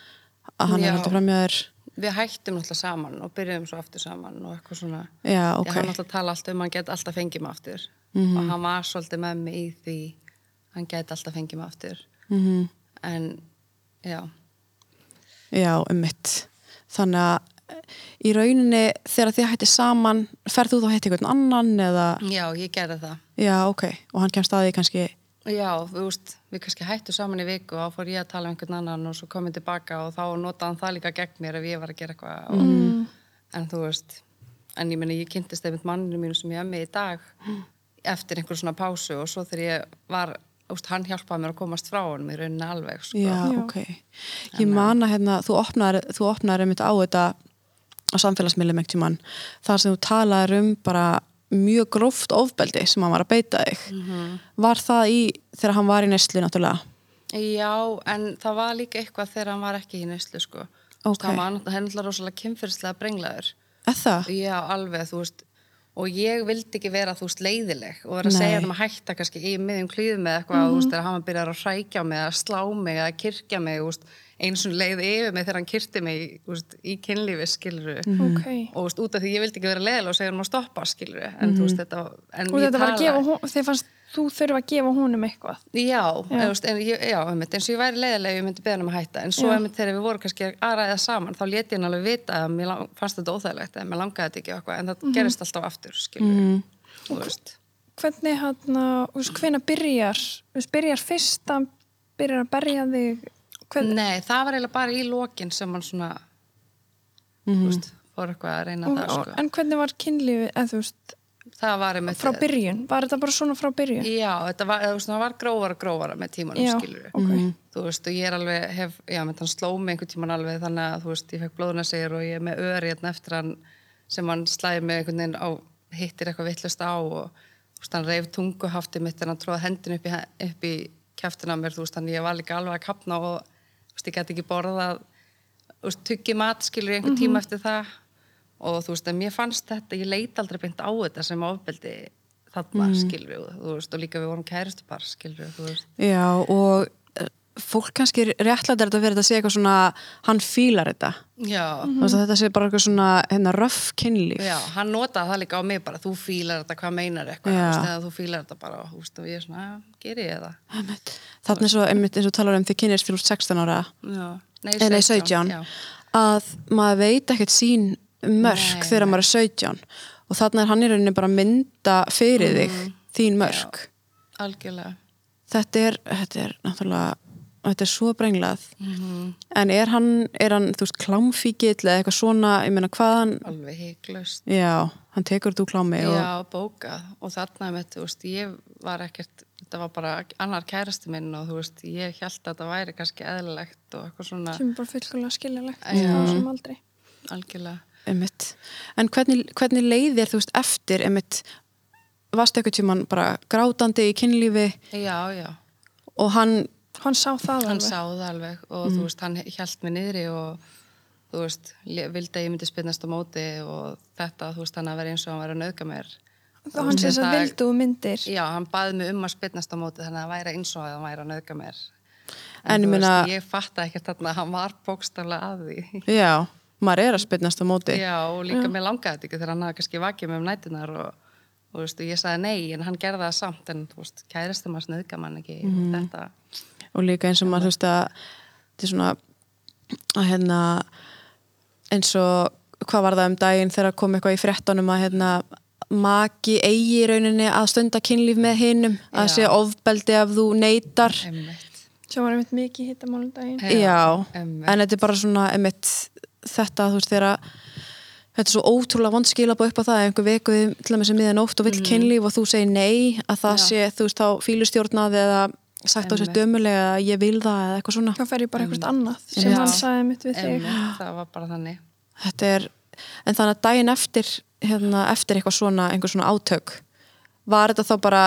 að 0.55 0.71
hann 0.71 0.85
Já. 0.85 0.87
er 0.87 0.95
haldið 0.97 1.17
fram 1.17 1.27
hjá 1.31 1.41
þér? 1.41 1.57
Við 1.97 2.13
hættum 2.13 2.57
náttúrulega 2.59 2.77
saman 2.77 3.21
og 3.25 3.33
byrjuðum 3.33 3.67
svo 3.67 3.81
aftur 3.81 4.01
saman 4.03 4.41
og 4.45 4.53
eitthvað 4.53 4.79
svona. 4.83 5.03
Já, 5.25 5.43
ég 5.49 5.61
ok, 5.63 5.71
hann 5.73 5.87
náttúrulega 5.89 6.13
tala 6.13 6.35
alltaf 6.35 6.53
um 6.53 6.61
að 6.61 6.67
hann 6.67 6.73
geti 6.77 6.93
alltaf 6.93 7.17
fengið 7.17 7.43
mig 7.43 7.55
aftur. 7.55 7.85
Mhm. 8.13 8.37
og 8.37 8.49
hann 8.51 8.61
var 8.61 8.85
svolítið 8.87 9.19
með 9.19 9.41
mig 9.43 9.55
í 9.57 9.65
því 9.83 9.99
hann 10.77 10.85
geti 10.85 11.15
alltaf 11.15 11.33
fengið 11.33 11.57
mig 11.57 11.67
aftur. 11.67 12.03
Mm 12.29 12.67
en 13.03 13.41
já, 14.01 14.29
já, 15.49 15.85
um 15.89 16.01
mitt 16.01 16.47
þannig 16.89 17.21
að 17.21 17.56
í 18.23 18.33
rauninni 18.35 18.83
þegar 19.07 19.33
þið 19.35 19.49
hættið 19.51 19.71
saman 19.71 20.25
ferð 20.49 20.75
þú 20.75 20.81
þá 20.83 20.89
hættið 20.93 21.15
einhvern 21.15 21.31
annan 21.33 21.87
eða, 21.87 22.07
já, 22.31 22.43
ég 22.57 22.73
gerði 22.73 22.99
það. 23.03 23.23
Já, 23.43 23.55
ok. 23.67 23.83
Og 24.13 24.21
hann 24.23 24.35
kemst 24.37 24.55
að 24.55 24.67
því 24.67 24.75
kannski? 24.77 25.07
Já, 25.47 25.69
þú 25.87 26.05
veist, 26.09 26.33
við 26.51 26.63
kannski 26.65 26.87
hættu 26.87 27.15
saman 27.15 27.39
í 27.39 27.47
viku 27.47 27.77
og 27.77 27.85
þá 27.85 27.95
fór 27.95 28.09
ég 28.11 28.23
að 28.23 28.31
tala 28.33 28.49
um 28.49 28.55
einhvern 28.55 28.79
annan 28.81 29.07
og 29.07 29.15
svo 29.15 29.29
kom 29.31 29.47
ég 29.47 29.55
tilbaka 29.55 30.01
og 30.03 30.15
þá 30.15 30.23
notaði 30.41 30.67
hann 30.67 30.79
það 30.81 30.95
líka 30.97 31.13
gegn 31.21 31.43
mér 31.43 31.59
ef 31.61 31.67
ég 31.69 31.83
var 31.83 31.93
að 31.93 32.01
gera 32.01 32.15
eitthvað 32.15 32.49
og, 32.51 32.73
en 33.55 33.69
þú 33.71 33.83
veist, 33.85 34.17
en 34.75 34.91
ég 34.91 34.99
meni 34.99 35.21
ég 35.21 35.31
kynntist 35.31 35.67
einmitt 35.67 35.87
manninu 35.87 36.19
mínu 36.19 36.35
sem 36.35 36.51
ég 36.51 36.59
er 36.63 36.67
með 36.67 36.83
í 36.87 36.91
dag 36.97 37.23
eftir 38.07 38.41
einhver 38.41 38.59
svona 38.59 38.75
pásu 38.75 39.21
og 39.21 39.31
svo 39.31 39.45
þegar 39.47 39.63
ég 39.63 39.95
var, 40.11 40.35
veist, 40.67 40.91
hann 40.91 41.07
hjálpaði 41.07 41.45
mér 41.45 41.55
að 41.55 41.59
komast 41.63 41.91
frá 41.93 42.01
honum 42.03 42.33
í 42.33 42.37
rauninni 42.41 42.67
alveg 42.67 43.07
sko. 43.07 43.23
Já, 43.23 43.39
ok. 43.63 43.77
Ég 44.59 44.67
man 44.67 45.03
að 45.05 45.15
hérna, 45.15 45.39
þú 45.47 45.61
opnar 46.27 46.63
einmitt 46.63 46.83
á 46.83 46.91
þetta 46.91 47.25
á 48.13 48.15
samfélagsmiðlum 48.23 48.79
ekkert 48.81 48.93
tímann 48.95 49.17
þar 49.67 49.81
sem 49.83 49.95
þú 49.95 49.99
talaðir 50.07 50.55
um 50.61 50.69
bara 50.87 51.05
mjög 51.51 51.89
gróft 51.95 52.33
ofbeldi 52.35 52.83
sem 52.87 53.03
hann 53.03 53.13
var 53.13 53.23
að 53.23 53.31
beita 53.31 53.61
þig. 53.63 53.83
Var 54.59 54.81
það 54.83 55.11
í, 55.13 55.19
þegar 55.55 55.75
hann 55.77 55.87
var 55.87 56.03
í 56.03 56.09
neyslu 56.11 56.43
náttúrulega? 56.43 56.81
Já, 57.35 57.71
en 58.07 58.25
það 58.39 58.55
var 58.59 58.75
líka 58.79 58.99
eitthvað 59.01 59.31
þegar 59.33 59.51
hann 59.53 59.63
var 59.63 59.77
ekki 59.79 60.01
í 60.03 60.07
neyslu 60.09 60.39
sko. 60.43 60.65
Þú 61.03 61.11
veist, 61.13 61.23
Ok. 61.23 61.25
hann 61.27 61.37
var 61.63 61.73
hennilega 61.73 62.03
rosalega 62.07 62.35
kynfyrslega 62.41 62.97
brenglaður 62.99 63.53
Eða 63.87 63.95
það? 64.03 64.31
Já, 64.35 64.55
alveg, 64.75 65.05
þú 65.07 65.17
veist 65.23 65.43
og 65.97 66.09
ég 66.13 66.43
vildi 66.45 66.77
ekki 66.77 66.91
vera, 66.93 67.13
þú 67.17 67.25
veist, 67.25 67.39
leiðileg 67.41 68.01
og 68.05 68.11
vera 68.19 68.29
að 68.29 68.33
Nei. 68.35 68.39
segja 68.41 68.59
hann 68.59 68.71
að 68.73 68.81
hætta 68.83 69.15
kannski 69.17 69.39
í 69.41 69.53
miðjum 69.57 69.87
klíðum 69.89 70.25
með 70.27 70.35
eitthvað, 70.41 70.67
þú 70.67 70.75
veist, 70.75 70.89
þegar 70.91 71.05
hann 71.07 71.23
byrjar 71.29 71.49
að 71.53 71.61
hrækja 71.63 72.03
mig 72.05 72.19
að 72.21 72.35
slá 72.37 72.59
mig, 72.75 72.97
að 73.01 73.17
kirkja 73.23 73.59
mig, 73.63 73.79
þú 73.81 73.87
veist 73.87 74.03
eins 74.39 74.65
og 74.69 74.73
leið 74.77 74.99
yfir 75.01 75.31
mig 75.33 75.45
þegar 75.47 75.57
hann 75.57 75.65
kyrti 75.71 76.01
mig 76.05 76.23
veist, 76.45 76.75
í 76.85 76.97
kynlífi, 77.01 77.47
skilur 77.49 77.99
Ok. 78.05 78.43
og 78.75 78.77
þú 78.77 78.83
veist, 78.87 78.99
út 79.01 79.15
af 79.17 79.23
því 79.23 79.31
ég 79.33 79.41
vildi 79.41 79.57
ekki 79.61 79.71
vera 79.71 79.81
leiðileg 79.87 80.11
og 80.11 80.17
segja 80.19 80.31
hann 80.31 80.43
að 80.43 80.49
stoppa, 80.51 80.83
skilur 80.85 81.23
en 81.27 81.55
þú 81.57 81.63
veist, 81.65 81.79
þetta 81.81 82.01
en 82.37 82.51
Og 82.53 82.61
þetta 82.61 82.81
var 82.83 82.91
að 82.93 83.01
gefa 83.01 83.23
hún, 83.25 83.39
þið 83.55 83.65
fannst 83.71 83.93
þú 84.07 84.23
þurfa 84.31 84.59
að 84.61 84.67
gefa 84.71 84.91
honum 84.95 85.23
eitthvað. 85.27 85.57
Já, 85.75 86.03
já. 86.31 86.43
En, 86.71 86.77
ég, 86.79 87.01
já 87.11 87.17
einmitt, 87.27 87.53
eins 87.57 87.65
og 87.67 87.73
ég 87.73 87.79
væri 87.81 87.99
leiðilega 87.99 88.37
ég 88.37 88.45
myndi 88.45 88.63
beða 88.63 88.77
hann 88.77 88.85
um 88.85 88.91
að 88.93 88.97
hætta. 89.01 89.23
En 89.27 89.33
svo 89.35 89.49
einmitt 89.51 89.75
þegar 89.75 89.97
við 89.97 90.05
vorum 90.05 90.21
kannski 90.23 90.47
að 90.63 90.75
ræða 90.79 90.97
saman 91.03 91.35
þá 91.35 91.43
leti 91.51 91.75
hann 91.75 91.87
alveg 91.89 92.05
vita 92.05 92.37
að 92.45 92.53
mér 92.55 92.69
lang- 92.71 92.87
fannst 92.95 93.19
þetta 93.19 93.35
óþægilegt 93.35 93.75
en 93.81 93.89
mér 93.91 93.99
langaði 93.99 94.29
þetta 94.29 94.39
ekki 94.39 94.53
og 94.53 94.61
eitthvað 94.61 94.79
en 94.79 94.91
það 94.93 95.13
gerist 95.17 95.43
alltaf 95.43 95.67
aftur 95.67 95.97
skilur 95.99 96.61
þú 97.09 97.17
veist. 97.19 97.57
Hvernig 97.97 98.37
hann, 98.39 98.77
hvenær 99.41 99.65
byrjar, 99.67 100.19
byrjar 100.71 101.03
fyrst 101.03 101.51
að 101.51 101.67
byrjar 102.17 102.45
að 102.45 102.49
berja 102.55 102.85
þig, 102.93 103.27
hvern, 103.73 103.93
Nei, 103.97 104.21
það 104.25 104.47
var 104.47 104.57
eiginlega 104.57 104.75
bara 104.77 104.95
í 104.95 105.05
lokin 105.07 105.53
sem 105.55 105.75
hann 105.75 105.85
svona 105.85 106.09
þú 107.47 107.61
veist, 107.67 107.91
fór 108.15 108.33
eitthvað 108.33 108.55
að 108.55 108.65
reyna 108.69 108.89
og, 108.89 108.97
það 108.97 109.13
sko. 109.13 109.37
en 109.41 109.53
hvernig 109.57 109.79
var 109.81 109.93
kynlífið, 110.03 110.49
eða 110.51 110.71
þú 110.71 110.81
veist, 110.81 111.15
það 111.57 111.79
var 111.83 111.99
einmitt 111.99 112.19
frá 112.19 112.31
byrjun, 112.41 112.81
var 112.89 113.07
þetta 113.07 113.19
bara 113.23 113.35
svona 113.37 113.55
frá 113.57 113.69
byrjun? 113.77 114.09
Já, 114.09 114.31
þetta 114.49 114.67
var, 114.71 114.85
veist, 114.97 115.13
var 115.23 115.35
grófara 115.43 115.79
grófara 115.79 116.17
með 116.19 116.33
tímanum 116.37 116.67
Já, 116.67 116.73
skilur 116.75 117.09
ok. 117.13 117.33
þú 117.75 117.85
veist, 117.87 118.09
og 118.09 118.19
ég 118.19 118.29
er 118.29 118.37
alveg 118.37 118.67
hef, 118.77 118.99
já, 119.07 119.21
menn 119.23 119.39
hann 119.39 119.51
sló 119.53 119.71
mig 119.77 119.95
einhvern 119.95 120.13
tíman 120.13 120.35
alveg 120.35 120.61
þannig 120.63 120.85
að 120.97 121.05
þú 121.05 121.13
veist, 121.13 121.35
ég 121.35 121.43
fekk 121.45 121.57
blóðunasegir 121.61 122.17
og 122.17 122.25
ég 122.25 122.39
er 122.39 122.45
með 122.47 122.63
öri 122.67 122.91
hérna 122.91 123.13
eftir 123.13 123.37
hann 123.37 123.53
sem 124.11 124.31
hann 124.31 124.45
slæði 124.47 124.85
mig 124.87 125.01
einhvern 125.01 125.23
veginn 125.23 125.39
á 125.39 125.49
hittir 125.97 126.31
eitthvað 126.31 126.51
vittlust 126.51 126.83
á 126.83 126.95
og 126.99 127.29
þú 127.31 127.83
veist, 127.83 127.95
hann 127.95 128.07
reif 128.07 128.31
tunguhafti 128.35 129.03
mitt 129.03 129.21
en 129.23 129.31
hann 129.33 129.41
tróði 129.41 129.63
hendin 129.63 129.97
upp 129.97 130.07
í, 130.07 130.15
upp 130.49 130.67
í 130.67 130.73
kjaftina 131.17 131.55
á 131.55 131.61
mér, 131.61 131.75
þú 131.75 131.85
veist, 131.85 131.95
þannig 131.95 132.17
ég 132.17 132.25
var 132.25 132.37
líka 132.37 132.57
alveg 132.59 132.75
að 132.75 132.85
kapna 132.89 133.21
og 133.23 133.53
veist, 133.97 134.09
ég 134.09 134.17
gæti 134.17 134.35
ekki 134.35 134.47
borðað 134.47 135.01
tuggi 136.07 136.35
mat 136.37 136.65
skilur 136.65 136.95
í 136.95 136.99
einhvern 136.99 137.15
Mhm. 137.15 137.21
tíma 137.21 137.41
eftir 137.43 137.59
það 137.61 137.85
og 138.59 138.83
þú 138.83 138.93
veist, 138.93 139.07
en 139.07 139.19
mér 139.19 139.33
fannst 139.33 139.67
þetta, 139.69 139.97
ég 139.99 140.07
leit 140.09 140.39
aldrei 140.41 140.59
beint 140.61 140.79
á 140.81 140.89
þetta 140.89 141.23
sem 141.23 141.43
ofbeldi 141.45 142.09
þarna, 142.53 142.87
mm. 142.87 142.95
skilur 143.03 143.51
þú 143.53 143.75
veist, 143.75 143.93
og 143.93 143.99
líka 144.01 144.19
við 144.19 144.31
vorum 144.31 144.47
kæristupar, 144.47 145.03
skilur 145.05 145.51
veist 145.57 145.85
Já, 146.01 146.25
og 146.49 146.87
fólk 147.61 147.91
kannski 147.97 148.25
réttlætt 148.37 148.81
er 148.81 148.89
þetta 148.89 148.99
þetta 149.03 149.21
að 149.21 149.25
segja 149.27 149.39
eitthvað 149.41 149.53
svona 149.57 149.75
hann 150.27 150.39
fílar 150.43 150.89
þetta. 150.91 151.09
Mm. 151.37 151.99
Þetta 152.07 152.37
sé 152.39 152.49
bara 152.53 152.67
eitthvað 152.67 152.83
svona 152.87 153.07
hérna 153.31 153.53
röff 153.55 153.91
kynlíf. 153.99 154.41
já, 154.41 154.57
hann 154.75 154.91
notaði 154.93 155.29
það 155.31 155.41
líka 155.43 155.59
á 155.59 155.63
mig 155.69 155.83
bara, 155.85 155.97
þú 156.01 156.13
fílar 156.17 156.63
þetta, 156.63 156.75
hvað 156.81 156.95
meinar 156.97 157.31
eitthvað, 157.33 157.59
eða 157.61 157.99
þú 158.05 158.11
fílar 158.15 158.43
þetta 158.45 158.59
bara, 158.59 158.79
veist, 158.93 159.19
og 159.19 159.27
ég 159.29 159.35
er 159.37 159.45
svona, 159.45 159.65
já, 159.67 159.75
ger 160.01 160.21
ég 160.23 160.41
það. 160.41 161.13
Þannig 161.47 161.71
svo, 161.73 161.85
einmitt 161.87 162.17
eins 162.17 162.29
og 162.29 162.35
talar 162.37 162.57
um 162.57 162.65
þið 162.67 162.79
kynist 162.83 163.05
fyrir 163.07 163.21
16 163.23 163.63
ára. 163.63 163.79
Já, 164.03 164.27
nei, 164.63 164.73
Eh, 164.81 164.89
nei, 164.89 165.01
17 165.01 165.49
já. 165.53 165.61
að 166.13 166.43
maður 166.69 166.97
veit 166.97 167.27
ekkert 167.35 167.53
sín 167.53 167.95
mörk 168.23 168.79
Nei, 168.81 168.87
þegar 168.89 169.05
maður 169.07 169.25
er 169.25 169.31
17 169.47 169.79
og 170.29 170.35
þannig 170.35 170.61
er 170.61 170.67
hann 170.67 170.81
í 170.83 170.87
rauninni 170.89 171.13
bara 171.13 171.27
mynda 171.27 172.03
fyrir 172.11 172.55
þig 172.57 172.71
Mhm. 172.71 172.93
þín 173.13 173.37
mörk. 173.37 173.87
Algjörlega. 174.39 174.95
Þetta 175.49 175.79
er, 175.79 175.97
þetta 176.05 176.41
er 176.43 176.55
náttúrulega 176.65 177.15
þetta 177.71 177.85
er 177.87 177.91
svo 177.91 178.13
brenglað. 178.17 178.63
Mhm. 178.79 179.33
en 179.55 179.71
er 179.71 179.91
hann, 179.93 180.27
er 180.39 180.55
hann, 180.55 180.69
þú 180.73 180.85
veist, 180.85 180.97
klámfíkill 181.03 181.87
eða 181.87 181.97
eitthvað 182.01 182.17
svona, 182.19 182.53
ég 182.65 182.71
meina 182.75 182.89
hvað 182.89 183.15
hann 183.17 183.33
Alveg 183.45 183.77
heiklaust 183.81 184.45
já, 184.45 184.89
hann 185.15 185.23
tekur 185.23 185.53
þú 185.57 185.65
klámi 185.71 186.03
og, 186.07 186.15
Já, 186.15 186.45
bókað. 186.51 187.01
Og 187.21 187.33
þarna 187.33 187.71
með, 187.73 187.91
þú 187.95 188.05
veist, 188.05 188.25
ég 188.29 188.55
var 188.83 188.99
ekkert 189.05 189.43
þetta 189.67 189.79
var 189.81 189.89
bara 189.91 190.11
annar 190.39 190.63
kærasti 190.63 191.11
minn 191.11 191.33
og 191.35 191.49
þú 191.49 191.59
veist, 191.59 191.83
ég 191.83 192.15
held 192.21 192.39
að 192.39 192.53
þetta 192.53 192.67
væri 192.71 192.93
kannski 192.95 193.25
eðlilegt 193.27 193.97
og 193.97 194.05
eitthvað 194.07 194.29
svona 194.29 194.53
sem 194.55 194.69
er 194.71 194.77
bara 194.77 194.91
fullkomlega 194.93 195.35
skiljalegt 195.35 195.81
þessum 195.83 196.49
aldrei. 196.53 196.77
algjörlega. 197.35 197.79
Einmitt, 198.07 198.45
en 198.95 199.09
hvernig, 199.11 199.49
hvernig 199.59 199.83
leiðir 199.83 200.29
þú 200.31 200.39
veist 200.39 200.53
eftir, 200.55 201.03
einmitt 201.03 201.41
varstu 202.37 202.61
eitthvað 202.61 202.77
tímann 202.77 203.03
bara 203.09 203.37
grátandi 203.51 204.05
í 204.07 204.15
kynlífi? 204.15 204.69
Já, 204.95 205.17
já, 205.35 205.49
og 206.15 206.31
hann 206.37 206.67
Hann 207.07 207.15
sá 207.17 207.31
það 207.39 207.63
hann 207.63 207.77
alveg. 207.77 207.87
sá 207.87 207.99
það 208.03 208.23
alveg 208.29 208.63
og 208.69 208.85
þú 208.91 209.01
veist, 209.07 209.21
hann 209.23 209.35
hjælt 209.47 209.83
mig 209.87 209.93
niðri 209.95 210.23
og 210.29 210.69
þú 211.31 211.41
veist, 211.43 211.73
vildi 211.87 212.39
að 212.39 212.45
ég 212.45 212.51
myndi 212.53 212.67
spinnast 212.69 213.03
á 213.03 213.07
móti 213.11 213.45
og 213.63 213.97
þetta, 214.19 214.53
þú 214.55 214.63
veist, 214.65 214.75
hann 214.79 214.89
að 214.91 214.99
vera 215.01 215.13
eins 215.15 215.25
og 215.27 215.33
hann 215.33 215.43
væri 215.45 215.55
að 215.57 215.61
nauðga 215.63 215.87
mér. 215.91 216.15
Þá 216.67 216.79
hann 216.83 216.97
sem 216.99 217.11
það- 217.15 217.27
að 217.27 217.37
vildu 217.39 217.67
og 217.69 217.75
myndir. 217.79 218.23
Já, 218.27 218.43
hann 218.51 218.65
baði 218.67 218.95
mig 218.99 219.13
um 219.13 219.23
að 219.23 219.31
spinnast 219.37 219.71
á 219.71 219.77
móti 219.79 220.03
þannig 220.03 220.23
að 220.25 220.31
væri 220.35 220.53
eins 220.57 220.73
og 220.75 220.83
að 220.83 220.93
hann 220.97 221.05
væri 221.07 221.23
að 221.23 221.29
nauðga 221.31 221.55
mér. 221.61 221.77
En 222.65 222.81
meina- 222.91 223.11
veist, 223.23 223.31
ég 223.37 223.43
fatta 223.43 223.85
ekkert 223.87 224.03
þarna 224.09 224.29
að 224.33 224.35
hann 224.41 224.51
var 224.51 224.73
bókstaflega 224.85 225.47
að 225.47 225.61
því. 225.67 226.03
Já, 226.11 226.47
maður 226.81 226.99
er 227.07 227.13
að 227.15 227.23
spynnast 227.23 227.61
á 227.63 227.65
móti. 227.65 227.95
Já, 228.01 228.17
og 228.35 228.43
líka 228.45 228.67
mér 228.67 228.83
langaði 228.83 229.15
þetta 229.15 229.23
ekki 229.29 229.39
þegar 229.39 229.53
hann 229.53 229.61
hafði 229.63 229.77
kannski 229.79 230.03
vakið 230.03 230.27
mig 230.33 230.37
um 230.41 230.45
nætunar 230.49 230.89
og, 230.91 231.13
og 231.73 231.79
veist, 231.85 231.99
og 231.99 232.05
ég 232.11 232.19
sagði 232.19 232.41
nei, 232.41 232.73
en 232.73 232.83
hann 232.83 232.97
gerði 232.99 233.23
það 233.23 233.33
samt 233.39 233.69
en 233.69 233.87
kæristum 234.33 234.75
að 234.75 234.85
snöðga 234.89 235.19
mann 235.19 235.37
ekki 235.39 235.57
og 235.63 235.79
þetta, 235.95 236.29
og 236.93 237.03
líka 237.07 237.29
eins 237.29 237.41
og 237.43 237.51
maður 237.51 237.67
þú 237.67 237.73
veist 237.73 237.87
að 237.87 238.25
þetta 238.77 238.87
er 238.87 238.91
svona 238.93 239.09
að 240.17 240.27
hérna 240.31 240.59
eins 241.95 242.11
og 242.19 242.87
hvað 242.87 243.05
var 243.07 243.17
það 243.17 243.29
um 243.31 243.37
daginn 243.41 243.71
þegar 243.73 243.95
kom 243.97 244.17
eitthvað 244.17 244.35
í 244.35 244.41
fréttunum 244.41 244.91
að 244.93 245.03
hérna, 245.05 245.29
maki 245.87 246.57
eigi 246.67 246.97
í 247.01 247.05
rauninni 247.09 247.47
að 247.47 247.69
stunda 247.71 248.01
kynlíf 248.03 248.39
með 248.43 248.59
hinum 248.59 248.97
að 249.15 249.29
sé 249.37 249.47
ofbeldi 249.47 250.17
ef 250.19 250.33
þú 250.35 250.45
neytar 250.59 251.15
Einmitt. 251.29 251.79
sem 252.11 252.25
var 252.25 252.35
einmitt 252.35 252.51
mikið 252.55 252.89
hittamálum 252.91 253.31
daginn 253.35 253.61
Já, 253.63 253.71
Já, 253.71 254.01
einmitt. 254.35 254.67
en 254.67 254.83
þetta 254.83 254.97
er 254.97 255.03
bara 255.05 255.15
svona 255.21 255.45
einmitt, 255.53 255.93
þetta, 256.43 256.89
þú 256.91 256.99
veist, 256.99 257.13
þegar 257.13 257.47
þetta 258.37 258.45
er 258.45 258.53
svo 258.53 258.65
ótrúlega 258.67 259.15
vond 259.15 259.29
skilabóð 259.31 259.71
upp 259.71 259.79
á 259.81 259.87
það 259.87 260.01
ef 260.01 260.09
einhver 260.11 260.27
vekuði 260.27 260.65
til 260.83 260.93
dæmis 260.97 261.09
sem 261.09 261.17
miðan 261.17 261.41
ótt 261.41 261.63
og 261.63 261.69
vill 261.71 261.79
kynlíf 261.87 262.27
og 262.27 262.35
þú 262.35 262.43
segir 262.51 262.69
nei, 262.69 263.17
að 263.25 263.39
það. 263.45 263.55
Já. 263.55 263.63
sé, 263.63 263.87
þú 263.95 264.09
veist, 264.09 264.19
þá 264.19 264.27
fílustjórnað 264.45 265.17
eða 265.23 265.39
sagt 265.91 266.11
á 266.11 266.15
sér 266.19 266.31
dömulega 266.35 266.85
að 266.95 267.05
ég 267.07 267.19
vil 267.21 267.39
það 267.41 267.59
eða 267.65 267.75
eitthvað 267.79 267.95
svona. 267.97 268.13
þá 268.17 268.25
fer 268.29 268.43
ég 268.45 268.51
bara 268.51 268.63
eitthvað 268.67 268.89
annað 268.89 269.17
sem 269.27 269.51
Já. 269.51 269.57
hann 269.57 269.67
sagði 269.73 270.03
mitt 270.07 270.23
við 270.27 270.35
þig 270.41 270.67
það 270.97 271.13
var 271.19 271.29
bara 271.33 271.47
þannig 271.53 271.79
Þetta 272.17 272.45
er, 272.55 272.63
en 273.25 273.35
þannig 273.37 273.53
að 273.55 273.61
daginn 273.67 273.89
eftir, 273.93 274.29
hérna, 274.65 275.03
eftir 275.11 275.37
eitthvað 275.37 275.53
svona, 275.59 275.89
einhver 275.93 276.09
svona 276.09 276.29
átök, 276.33 276.71
var 277.45 277.69
þetta 277.73 277.85
þá 277.91 277.95
bara 278.01 278.23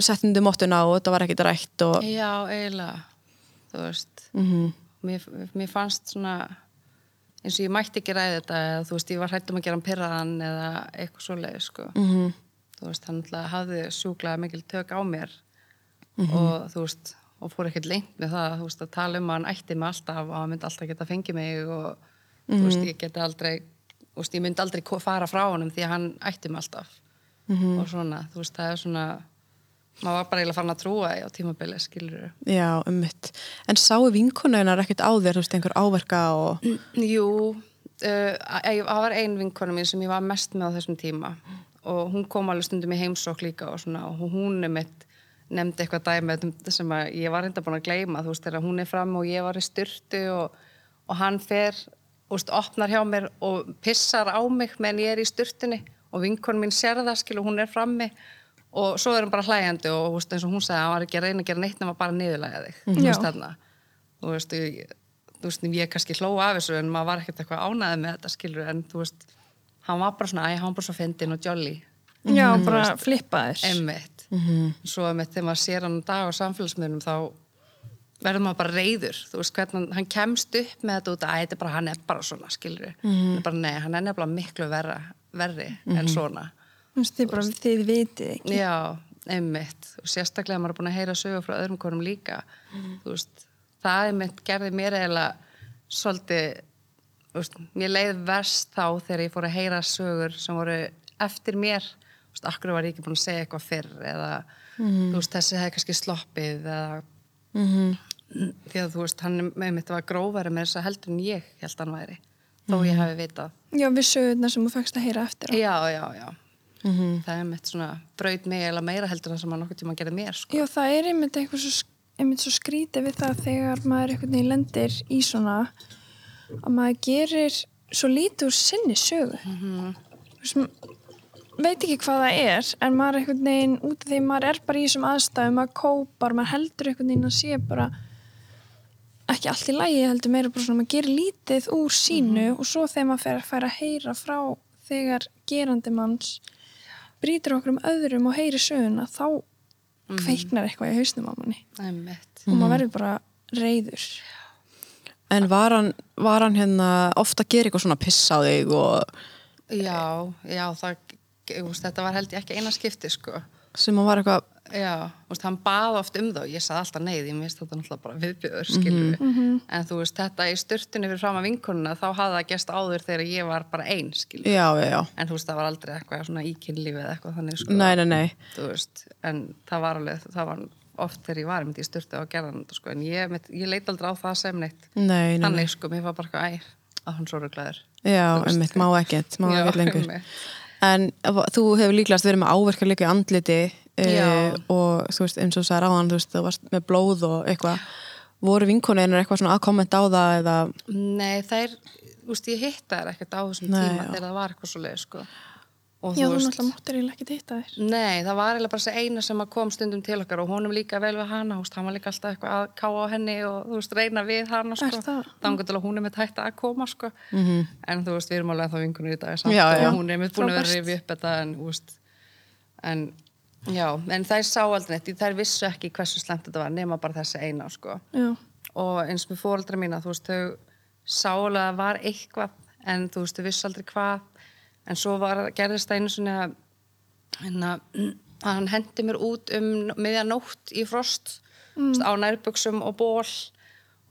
settindu 0.00 0.40
móttuna 0.42 0.80
og 0.88 0.96
þetta 0.98 1.12
var 1.14 1.22
ekkit 1.26 1.44
rætt 1.46 1.84
og, 1.86 2.02
Já, 2.02 2.32
eiginlega 2.50 3.04
þú 3.70 3.84
veist 3.86 4.26
Mhm. 4.34 4.72
mér, 5.04 5.20
mér 5.54 5.68
fannst 5.70 6.08
svona 6.14 6.48
eins 7.44 7.56
og 7.60 7.64
ég 7.64 7.70
mætti 7.72 8.00
ekki 8.02 8.12
ræði 8.16 8.40
þetta 8.40 8.56
eða 8.66 8.84
þú 8.88 8.92
veist, 8.96 9.10
ég 9.14 9.18
var 9.22 9.28
hrættum 9.28 9.56
að 9.56 9.62
gera 9.64 9.76
hann 9.78 9.86
pyrraðan 9.86 10.32
eða 10.42 10.70
eitthvað 10.92 11.24
svoleið, 11.28 11.60
sko 11.62 11.86
Mhm. 11.94 12.32
þú 12.80 12.86
veist, 12.90 13.04
hann 13.06 13.22
alltaf 13.22 13.50
hafði 13.50 13.80
sjúklega 13.94 14.38
mikil 14.38 14.62
tök 14.66 14.90
á 14.90 15.00
mér 15.06 15.30
Mhm. 16.20 16.36
og 16.36 16.70
þú 16.72 16.84
veist 16.84 17.14
og 17.40 17.52
fór 17.54 17.70
ekkert 17.70 17.86
lengt 17.88 18.18
með 18.20 18.30
það, 18.34 18.58
þú 18.60 18.64
veist, 18.68 18.82
að 18.84 18.90
tala 18.92 19.18
um 19.18 19.30
að 19.30 19.36
hann 19.38 19.44
ætti 19.54 19.74
mig 19.76 19.88
alltaf 19.88 20.26
og 20.28 20.34
hann 20.36 20.50
myndi 20.50 20.64
alltaf 20.68 20.88
geta 20.90 21.06
fengið 21.08 21.34
mig 21.34 21.66
og 21.66 21.96
þú 22.48 22.54
Mhm. 22.58 22.64
veist, 22.66 22.84
ég 22.84 22.98
geti 22.98 23.20
aldrei 23.20 23.54
þú 23.60 24.16
veist, 24.20 24.34
ég 24.34 24.42
myndi 24.42 24.60
aldrei 24.60 24.82
fara 25.00 25.26
frá 25.26 25.44
honum 25.50 25.70
því 25.70 25.82
að 25.84 25.88
hann 25.88 26.18
ætti 26.20 26.50
mig 26.50 26.60
alltaf 26.62 26.88
Mhm. 27.48 27.78
og 27.80 27.86
svona, 27.88 28.28
þú 28.34 28.36
veist, 28.42 28.52
það 28.54 28.72
er 28.72 28.76
svona 28.76 29.22
maður 30.02 30.16
var 30.16 30.24
bara 30.30 30.40
eiginlega 30.42 30.54
farin 30.54 30.70
að 30.70 30.82
trúa 30.82 31.08
á 31.24 31.28
tímabili, 31.30 31.78
skilur 31.80 32.30
já, 32.46 32.82
um 32.86 33.00
mitt. 33.00 33.32
En 33.68 33.76
sáu 33.76 34.10
vinkununar 34.12 34.78
ekkit 34.78 35.00
á 35.00 35.10
þér, 35.20 35.32
þú 35.34 35.40
veist, 35.42 35.54
einhver 35.54 35.72
áverka 35.76 36.32
og, 36.34 36.58
Jú, 36.94 37.56
uh, 38.02 38.36
það 38.38 38.86
var 38.86 39.12
ein 39.12 39.36
vinkonu 39.38 39.72
mín 39.72 39.86
sem 39.86 40.00
ég 40.00 40.08
var 40.08 40.20
mest 40.20 40.52
með 40.54 40.72
á 40.72 40.76
þessum 40.76 40.96
tíma 40.96 41.36
og 41.84 42.12
hún 42.12 42.28
kom 42.28 42.46
alveg 42.50 42.64
stundum 42.64 42.92
í 42.92 42.98
heimsók 43.00 43.40
líka 43.40 43.68
og 43.72 43.78
svona 43.80 44.04
og 44.06 44.18
hún 44.30 44.62
er 44.64 44.68
mitt 44.68 45.06
nefndi 45.50 45.84
eitthvað 45.84 46.06
dæmi 46.06 46.36
um 46.46 46.52
sem 46.70 46.92
ég 47.18 47.32
var 47.32 47.46
enda 47.46 47.62
búin 47.64 47.78
að 47.78 47.86
gleyma, 47.88 48.22
þú 48.22 48.34
veist, 48.34 48.44
þegar 48.44 48.64
hún 48.64 48.82
er 48.82 48.88
fram 48.88 49.16
og 49.18 49.26
ég 49.28 49.44
var 49.46 49.58
í 49.58 49.62
styrtu 49.64 50.20
og, 50.34 50.58
og 51.10 51.18
hann 51.18 51.40
fer 51.42 51.76
og 52.30 52.36
veist, 52.36 52.52
opnar 52.54 52.92
hjá 52.92 53.00
mér 53.06 53.30
og 53.42 53.72
pissar 53.82 54.30
á 54.30 54.40
mig 54.46 54.76
meðan 54.78 55.02
ég 55.02 55.16
er 55.16 55.22
í 55.22 55.26
styrtunni 55.26 55.80
og 56.10 56.22
vinkonu 56.24 56.62
mín 56.62 56.74
sér 56.74 57.02
það, 57.02 57.18
skil, 57.18 57.40
og 57.42 57.50
hún 57.50 57.62
er 57.62 57.70
frammi 57.70 58.10
og 58.70 59.00
svo 59.02 59.16
er 59.16 59.26
hún 59.26 59.32
bara 59.32 59.46
hlæjandi 59.46 59.90
og 59.90 60.14
veist, 60.14 60.32
eins 60.32 60.46
og 60.46 60.54
hún 60.54 60.62
sagði 60.62 60.78
að 60.78 60.86
hann 60.86 60.94
var 60.94 61.06
ekki 61.06 61.18
að 61.18 61.26
reyna 61.26 61.42
að 61.42 61.50
gera 61.50 61.64
neitt 61.64 61.82
nema 61.82 61.96
bara 61.98 62.14
niðurlega 62.14 62.62
þig, 62.68 62.80
þú 62.86 62.96
veist, 63.00 63.10
Já. 63.10 63.24
þarna. 63.26 63.50
Þú 64.20 64.34
veist, 64.36 64.54
ég, 64.54 64.96
þú 65.40 65.50
veist, 65.50 65.68
ég 65.80 65.90
kannski 65.90 66.18
hló 66.20 66.30
af 66.38 66.56
þessu 66.60 66.78
en 66.78 66.90
maður 66.92 67.10
var 67.10 67.22
ekkert 67.24 67.42
eitthvað 67.42 67.64
ánæðið 67.66 68.02
með 68.04 68.16
þetta 68.16 68.32
skilur 68.36 68.70
en 68.70 68.82
þú 68.86 69.02
veist, 69.02 69.26
hann 69.88 70.02
var 70.04 70.14
bara 70.18 70.30
svona 70.30 70.46
æ, 70.46 70.50
hann 70.60 70.68
var 70.70 70.78
bara 70.78 70.86
svo 70.86 70.96
fyndin 71.00 71.34
og 71.34 71.42
jolly 71.42 71.74
já, 72.24 72.46
bara 72.64 72.96
flippaðir. 73.00 73.62
Emmitt, 73.70 74.26
svo 74.84 75.06
emmitt 75.10 75.32
þegar 75.34 75.46
maður 75.48 75.62
sér 75.64 75.86
hann 75.86 76.00
dag 76.06 76.28
á 76.28 76.30
samfélagsmiðnum 76.36 77.02
þá 77.04 77.14
verður 78.20 78.44
maður 78.44 78.58
bara 78.60 78.74
reyður 78.76 79.18
þú 79.30 79.40
veist 79.40 79.54
hvernig 79.56 79.94
hann, 79.96 80.08
kemst 80.12 80.56
upp 80.60 80.82
með 80.84 80.98
þetta 80.98 81.14
út 81.14 81.22
að 81.24 81.36
þetta 81.40 81.56
er 81.56 81.60
bara, 81.62 81.74
hann 81.78 81.88
er 81.88 82.00
bara 82.06 82.24
svona, 82.26 82.50
skilur 82.52 82.90
mm 83.00 83.38
bara 83.46 83.56
nei, 83.56 83.76
hann 83.80 83.96
er 83.96 84.04
nefnilega 84.04 84.34
miklu 84.34 84.68
verra, 84.68 84.98
verri 85.32 85.68
en 85.88 86.10
svona. 86.10 86.50
Þú 86.90 87.04
veist, 87.04 87.16
þið 87.16 87.30
bara, 87.30 87.44
þið 87.64 87.84
vitið 87.88 88.32
ekki. 88.34 88.56
Já, 88.58 88.74
einmitt. 89.30 89.92
Og 90.02 90.10
sérstaklega 90.10 90.60
maður 90.60 90.74
er 90.74 90.78
búin 90.80 90.90
að 90.90 90.98
heyra 90.98 91.14
sögur 91.16 91.44
frá 91.46 91.54
öðrum 91.60 91.78
konum 91.80 92.02
líka. 92.04 92.42
Þú 93.04 93.14
veist, 93.14 93.46
það 93.84 94.10
einmitt 94.10 94.42
gerði 94.44 94.72
mér 94.76 94.96
eiginlega 94.98 95.30
svolítið 95.90 96.60
þú 97.30 97.38
veist, 97.38 97.58
mér 97.78 97.92
leið 97.94 98.22
verst 98.26 98.74
þá 98.74 98.84
þegar 99.06 99.24
ég 99.24 99.34
fór 99.34 99.46
að 99.46 99.56
heyra 99.56 99.80
sögur 99.86 100.36
sem 100.36 100.58
voru 100.58 100.76
eftir 101.20 101.58
mér 101.60 101.86
veist, 102.34 102.46
akkur 102.50 102.72
var 102.76 102.86
ég 102.88 102.94
ekki 102.94 103.04
búin 103.06 103.16
að 103.18 103.22
segja 103.24 103.44
eitthvað 103.44 103.66
fyrr 103.68 103.90
eða 104.14 104.30
þú 104.80 105.16
veist, 105.18 105.32
þessi 105.34 105.58
hefði 105.60 105.74
kannski 105.76 105.96
sloppið 105.98 106.68
eða 106.70 107.02
því 108.70 108.82
að 108.84 108.92
þú 108.94 109.00
veist, 109.04 109.22
hann 109.26 109.40
með 109.58 109.72
mitt 109.80 109.90
var 109.90 110.04
grófari 110.06 110.52
með 110.54 110.68
þess 110.68 110.78
að 110.80 110.86
heldur 110.86 111.12
en 111.14 111.22
ég 111.24 111.48
held 111.64 111.80
hann 111.82 111.94
væri 111.96 112.18
þó 112.70 112.76
ég 112.86 113.00
hafi 113.00 113.16
vitað 113.18 113.56
Já, 113.80 113.86
við 113.94 114.06
sögurnar 114.06 114.52
sem 114.54 114.66
þú 114.66 114.72
fækst 114.76 114.96
að 114.98 115.04
heyra 115.06 115.24
eftir 115.26 115.50
á. 115.50 115.54
Já, 115.54 115.74
já, 115.94 116.04
já. 116.18 116.28
Það 117.26 117.34
er 117.36 117.44
mitt 117.46 117.68
svona 117.70 117.88
braut 118.18 118.46
mig 118.50 118.62
eða 118.66 118.82
meira 118.82 119.08
heldur 119.10 119.34
það 119.34 119.40
sem 119.42 119.52
hann 119.54 119.60
nokkuð 119.64 119.78
tíma 119.82 119.94
gerði 119.98 120.14
mér, 120.16 120.38
sko. 120.38 120.56
Já, 120.58 120.64
það 120.70 120.94
er 120.96 121.08
einmitt 121.10 121.36
eitthvað 121.38 121.62
svo, 121.66 121.88
einmitt 122.22 122.42
svo 122.42 122.52
skrítið 122.56 123.06
við 123.06 123.18
það 123.20 123.42
þegar 123.44 123.82
maður 123.92 124.14
einhvern 124.14 124.34
veginn 124.34 124.50
lendir 124.54 124.96
í 125.06 125.20
svona 125.26 125.56
að 126.56 126.70
maður 126.78 126.98
gerir 127.06 127.58
svo 127.94 128.10
lítið 128.10 128.48
úr 128.50 128.56
sinni 128.58 128.96
sögu. 128.98 129.38
Þú 129.44 130.40
veist, 130.40 130.58
m- 130.58 130.96
veit 131.64 131.84
ekki 131.84 131.98
hvað 132.04 132.22
það 132.24 132.38
er, 132.44 132.70
en 132.84 132.96
maður 132.98 133.16
er 133.16 133.20
einhvern 133.20 133.48
veginn 133.48 133.74
út 133.86 134.04
af 134.04 134.12
því 134.12 134.20
maður 134.26 134.46
er 134.50 134.60
bara 134.66 134.78
í 134.80 134.86
þessum 134.86 135.06
aðstæðum, 135.10 135.58
maður 135.58 135.74
kópar, 135.80 136.36
maður 136.36 136.52
heldur 136.54 136.90
einhvern 136.90 137.12
veginn 137.12 137.28
að 137.28 137.36
sé 137.36 137.58
bara 137.70 137.86
ekki 139.30 139.50
allt 139.50 139.70
í 139.70 139.76
lagi, 139.76 140.00
heldur 140.10 140.34
meira 140.34 140.52
bara 140.52 140.64
svona 140.64 140.80
maður 140.80 140.92
gerir 140.96 141.18
lítið 141.20 141.68
úr 141.76 141.94
sínu 141.94 142.46
og 142.56 142.66
svo 142.66 142.86
þegar 142.90 143.08
maður 143.10 143.24
fer 143.26 143.38
að 143.38 143.48
færa 143.50 143.70
að 143.70 143.78
heyra 143.78 144.16
frá 144.18 144.36
þegar 144.90 145.28
gerandi 145.50 145.94
manns 145.94 146.32
brýtur 147.22 147.56
okkur 147.58 147.74
um 147.76 147.82
öðrum 147.86 148.28
og 148.30 148.36
heyri 148.38 148.60
söguna 148.60 149.06
þá 149.10 149.26
kveiknar 150.10 150.66
eitthvað 150.66 150.94
í 150.94 150.98
hausnum 150.98 151.28
á 151.30 151.32
manni. 151.38 151.60
Mitt. 151.94 152.42
og 152.48 152.54
maður 152.56 152.72
verður 152.74 152.94
bara 152.96 153.12
reyður 153.54 154.06
en 155.30 155.46
var 155.50 155.74
hann, 155.76 155.92
var 156.18 156.42
hann 156.42 156.58
hérna 156.58 156.88
ofta 157.20 157.44
að 157.44 157.52
gera 157.54 157.70
eitthvað 157.70 157.84
svona 157.84 158.00
piss 158.00 158.24
á 158.34 158.38
þig 158.42 158.72
og 158.74 159.20
Já, 159.70 160.26
já, 160.50 160.64
það, 160.74 160.96
þú 161.58 161.72
veist, 161.72 161.84
þetta 161.86 162.06
var 162.06 162.16
held 162.18 162.32
ég 162.34 162.42
ekki 162.42 162.56
eina 162.58 162.72
skipti, 162.74 163.10
sko. 163.12 163.42
sem 163.78 163.96
hann 163.96 164.08
var 164.08 164.22
eitthvað, 164.22 164.48
Já, 164.70 165.10
veist, 165.26 165.42
hann 165.42 165.56
bað 165.64 165.96
oft 165.98 166.16
um 166.20 166.28
þá, 166.30 166.44
ég 166.46 166.62
sagði 166.62 166.80
alltaf 166.84 167.02
því 167.02 167.32
mér 167.34 167.48
finnst 167.48 167.58
þetta 167.58 167.78
náttúrulega 167.78 168.02
bara 168.04 168.18
viðbjöður, 168.22 168.68
skilur 168.70 169.06
við. 169.08 169.22
En 169.66 169.86
þú 169.88 169.98
veist, 169.98 170.14
þetta 170.20 170.46
í 170.46 170.58
styrtunni 170.62 171.10
fyrir 171.10 171.22
fram 171.22 171.38
að 171.40 171.46
vinkonuna, 171.48 171.94
þá 171.98 172.06
hafði 172.10 172.36
það 172.36 172.46
gest 172.52 172.70
áður 172.70 173.04
þegar 173.08 173.24
ég 173.26 173.48
var 173.50 173.66
bara 173.72 173.86
ein, 173.90 174.12
skilur 174.14 174.46
við. 174.46 174.54
já, 174.54 174.66
já, 174.78 174.86
já 174.92 175.00
En 175.16 175.30
þú 175.30 175.34
veist, 175.38 175.48
það 175.50 175.58
var 175.58 175.70
aldrei 175.72 175.94
eitthvað 175.96 176.26
svona 176.28 176.44
íkynlífi 176.46 177.02
eða 177.02 177.14
eitthvað 177.16 177.40
þannig, 177.40 177.58
sko. 177.64 177.78
nei, 177.80 177.94
nei, 177.98 178.06
nei, 178.12 178.36
veist, 178.60 179.04
en 179.26 179.42
það 179.66 179.84
var 179.88 180.00
alveg 180.04 180.28
það 180.30 180.50
var 180.52 180.62
oft 181.00 181.22
þegar 181.26 181.42
ég 181.42 181.50
var 181.50 181.66
myndi 181.66 181.82
í 181.82 181.86
styrtu 181.86 182.20
á 182.20 182.24
gerðan 182.30 182.64
sko, 182.76 182.92
en 182.92 183.04
ég, 183.06 183.36
ég 183.56 183.70
leit 183.70 183.88
aldrei 183.90 184.12
á 184.12 184.14
það 184.20 184.38
sem 184.42 184.60
neitt 184.60 184.88
nei, 184.94 185.04
nei, 185.04 185.38
nei. 185.38 185.44
þannig 185.46 185.72
sko, 185.72 185.90
mér 185.92 186.04
var 186.06 186.16
bara 186.18 186.46
eitthvað 186.50 186.76
að 187.08 187.16
hann 187.16 187.28
svo 187.30 187.40
ruglaður 187.40 187.78
já, 188.04 188.26
einmitt, 188.44 188.76
má 188.78 188.86
ekkert, 189.00 189.38
má 189.40 189.48
ekkert 189.56 189.80
lengur 189.80 190.02
einmitt. 190.04 190.34
En 190.86 191.10
þú 191.54 191.64
hefur 191.80 191.96
líklegast 191.96 192.26
verið 192.28 192.42
með 192.42 192.52
áverka 192.54 192.88
líka 192.88 193.04
í 193.06 193.10
andliti 193.10 193.58
uh, 193.68 194.54
og 194.72 195.10
þú 195.12 195.26
veist, 195.26 195.40
eins 195.42 195.56
og 195.58 195.64
þú 195.64 195.68
sagði 195.68 195.82
ráðan, 195.86 196.10
þú 196.12 196.18
veist, 196.20 196.32
þú 196.32 196.44
varst 196.46 196.70
með 196.72 196.86
blóð 196.88 197.26
og 197.28 197.50
eitthvað 197.50 197.82
voru 198.40 198.68
vinkonuðinur 198.70 199.20
eitthvað 199.20 199.42
svona 199.42 199.56
að 199.58 199.64
kommenta 199.66 200.00
á 200.00 200.04
það 200.08 200.34
eða, 200.40 200.56
Nei, 201.20 201.42
þær, 201.44 201.74
þú 202.24 202.32
veist, 202.32 202.48
ég 202.48 202.62
hitta 202.64 203.00
þær 203.02 203.12
ekkert 203.12 203.36
á 203.36 203.42
þessum 203.42 203.72
Nei, 203.74 203.80
tíma 203.84 204.06
já. 204.06 204.10
þegar 204.14 204.26
það 204.26 204.38
var 204.38 204.54
eitthvað 204.54 204.72
svo 204.72 204.82
leið 204.86 205.00
sko. 205.04 205.24
Og 206.00 206.16
Já, 206.16 206.24
þú 206.24 206.32
veist, 206.32 206.46
náttúrulega 206.48 206.70
máttir 206.70 206.96
eiginlega 206.96 207.16
ekki 207.18 207.34
hitta 207.36 207.56
þér 207.60 207.88
Nei, 207.92 208.22
það 208.24 208.36
var 208.38 208.50
eiginlega 208.54 208.72
bara 208.72 208.82
þessi 208.84 209.02
eina 209.04 209.24
sem 209.24 209.42
að 209.44 209.48
kom 209.52 209.72
stundum 209.74 210.02
til 210.04 210.16
okkar 210.22 210.40
og 210.40 210.48
honum 210.48 210.72
líka 210.72 211.00
vel 211.02 211.12
við 211.18 211.26
hana, 211.28 211.58
veist, 211.60 211.74
hann 211.76 211.88
var 211.88 211.96
líka 211.96 212.08
alltaf 212.08 212.30
eitthvað 212.30 212.54
að 212.56 212.68
káa 212.80 213.02
á 213.04 213.06
henni 213.12 213.34
og 213.44 213.58
þú 213.66 213.80
veist, 213.80 213.96
reyna 213.98 214.22
við 214.24 214.52
hana 214.54 214.78
sko. 214.80 214.88
Er 214.88 215.04
það? 215.04 215.28
Þannig 215.44 215.68
til 215.68 215.76
að 215.76 215.84
hún 215.84 216.00
er 216.00 216.06
með 216.06 216.14
tætt 216.16 216.40
að 216.40 216.54
koma 216.56 216.86
sko. 216.88 217.10
-hmm. 217.32 217.66
en 217.92 218.04
þú 218.06 218.16
veist, 218.16 218.32
við 218.32 218.38
erum 218.38 218.54
alveg 218.54 218.72
þá 218.72 218.78
vingunir 218.80 219.12
í 219.12 219.20
dag 219.20 219.38
samt, 219.38 219.54
Já, 219.54 219.66
já. 219.76 219.88
og 219.88 219.98
hún 219.98 220.10
er 220.10 220.18
með 220.18 220.32
búin 220.38 220.48
að 220.48 220.56
vera 220.56 220.72
rifja 220.72 220.96
upp 220.96 221.12
þetta 221.12 221.34
en, 221.42 221.54
þú 221.58 221.66
veist, 221.68 221.92
en 222.82 223.12
já, 223.68 223.88
en 224.08 224.24
þær 224.24 224.42
sá 224.48 224.62
aldrei 224.64 224.96
neitt, 224.96 225.18
þær 225.20 225.36
vissu 225.36 225.66
ekki 225.66 225.90
hversu 225.90 226.20
slemt 226.20 226.48
þetta 226.48 226.64
var 226.64 226.70
nema 226.70 226.96
bara 226.96 227.20
þessi 227.20 227.44
eina 227.44 227.68
sko 227.68 228.00
Já, 228.16 228.36
og 228.74 229.04
eins 229.04 229.28
með 229.28 229.36
fóreldra 229.36 229.76
mína, 229.76 230.00
þú 230.00 230.14
veist, 230.14 230.26
þau 230.26 230.56
sálega 231.04 231.76
var 231.76 232.00
eitthvað 232.00 232.50
en 232.86 233.08
þú 233.12 233.20
veist, 233.26 233.36
þau 233.36 233.44
vissi 233.44 233.66
aldrei 233.68 233.84
hvað 233.84 234.20
en 234.88 234.98
svo 234.98 235.16
var, 235.20 235.48
gerðist 235.56 235.90
það 235.90 236.00
einu 236.00 236.12
svona 236.14 236.36
hérna, 237.40 237.76
að 238.40 238.56
hann 238.56 238.68
hendi 238.72 239.06
mér 239.06 239.20
út 239.20 239.52
um 239.56 239.70
miðja 240.00 240.24
nótt 240.26 240.72
í 240.72 240.84
frost 240.88 241.38
mm. 241.76 242.00
á 242.02 242.10
nærbuksum 242.16 242.80
og 242.84 242.96
ból 243.00 243.26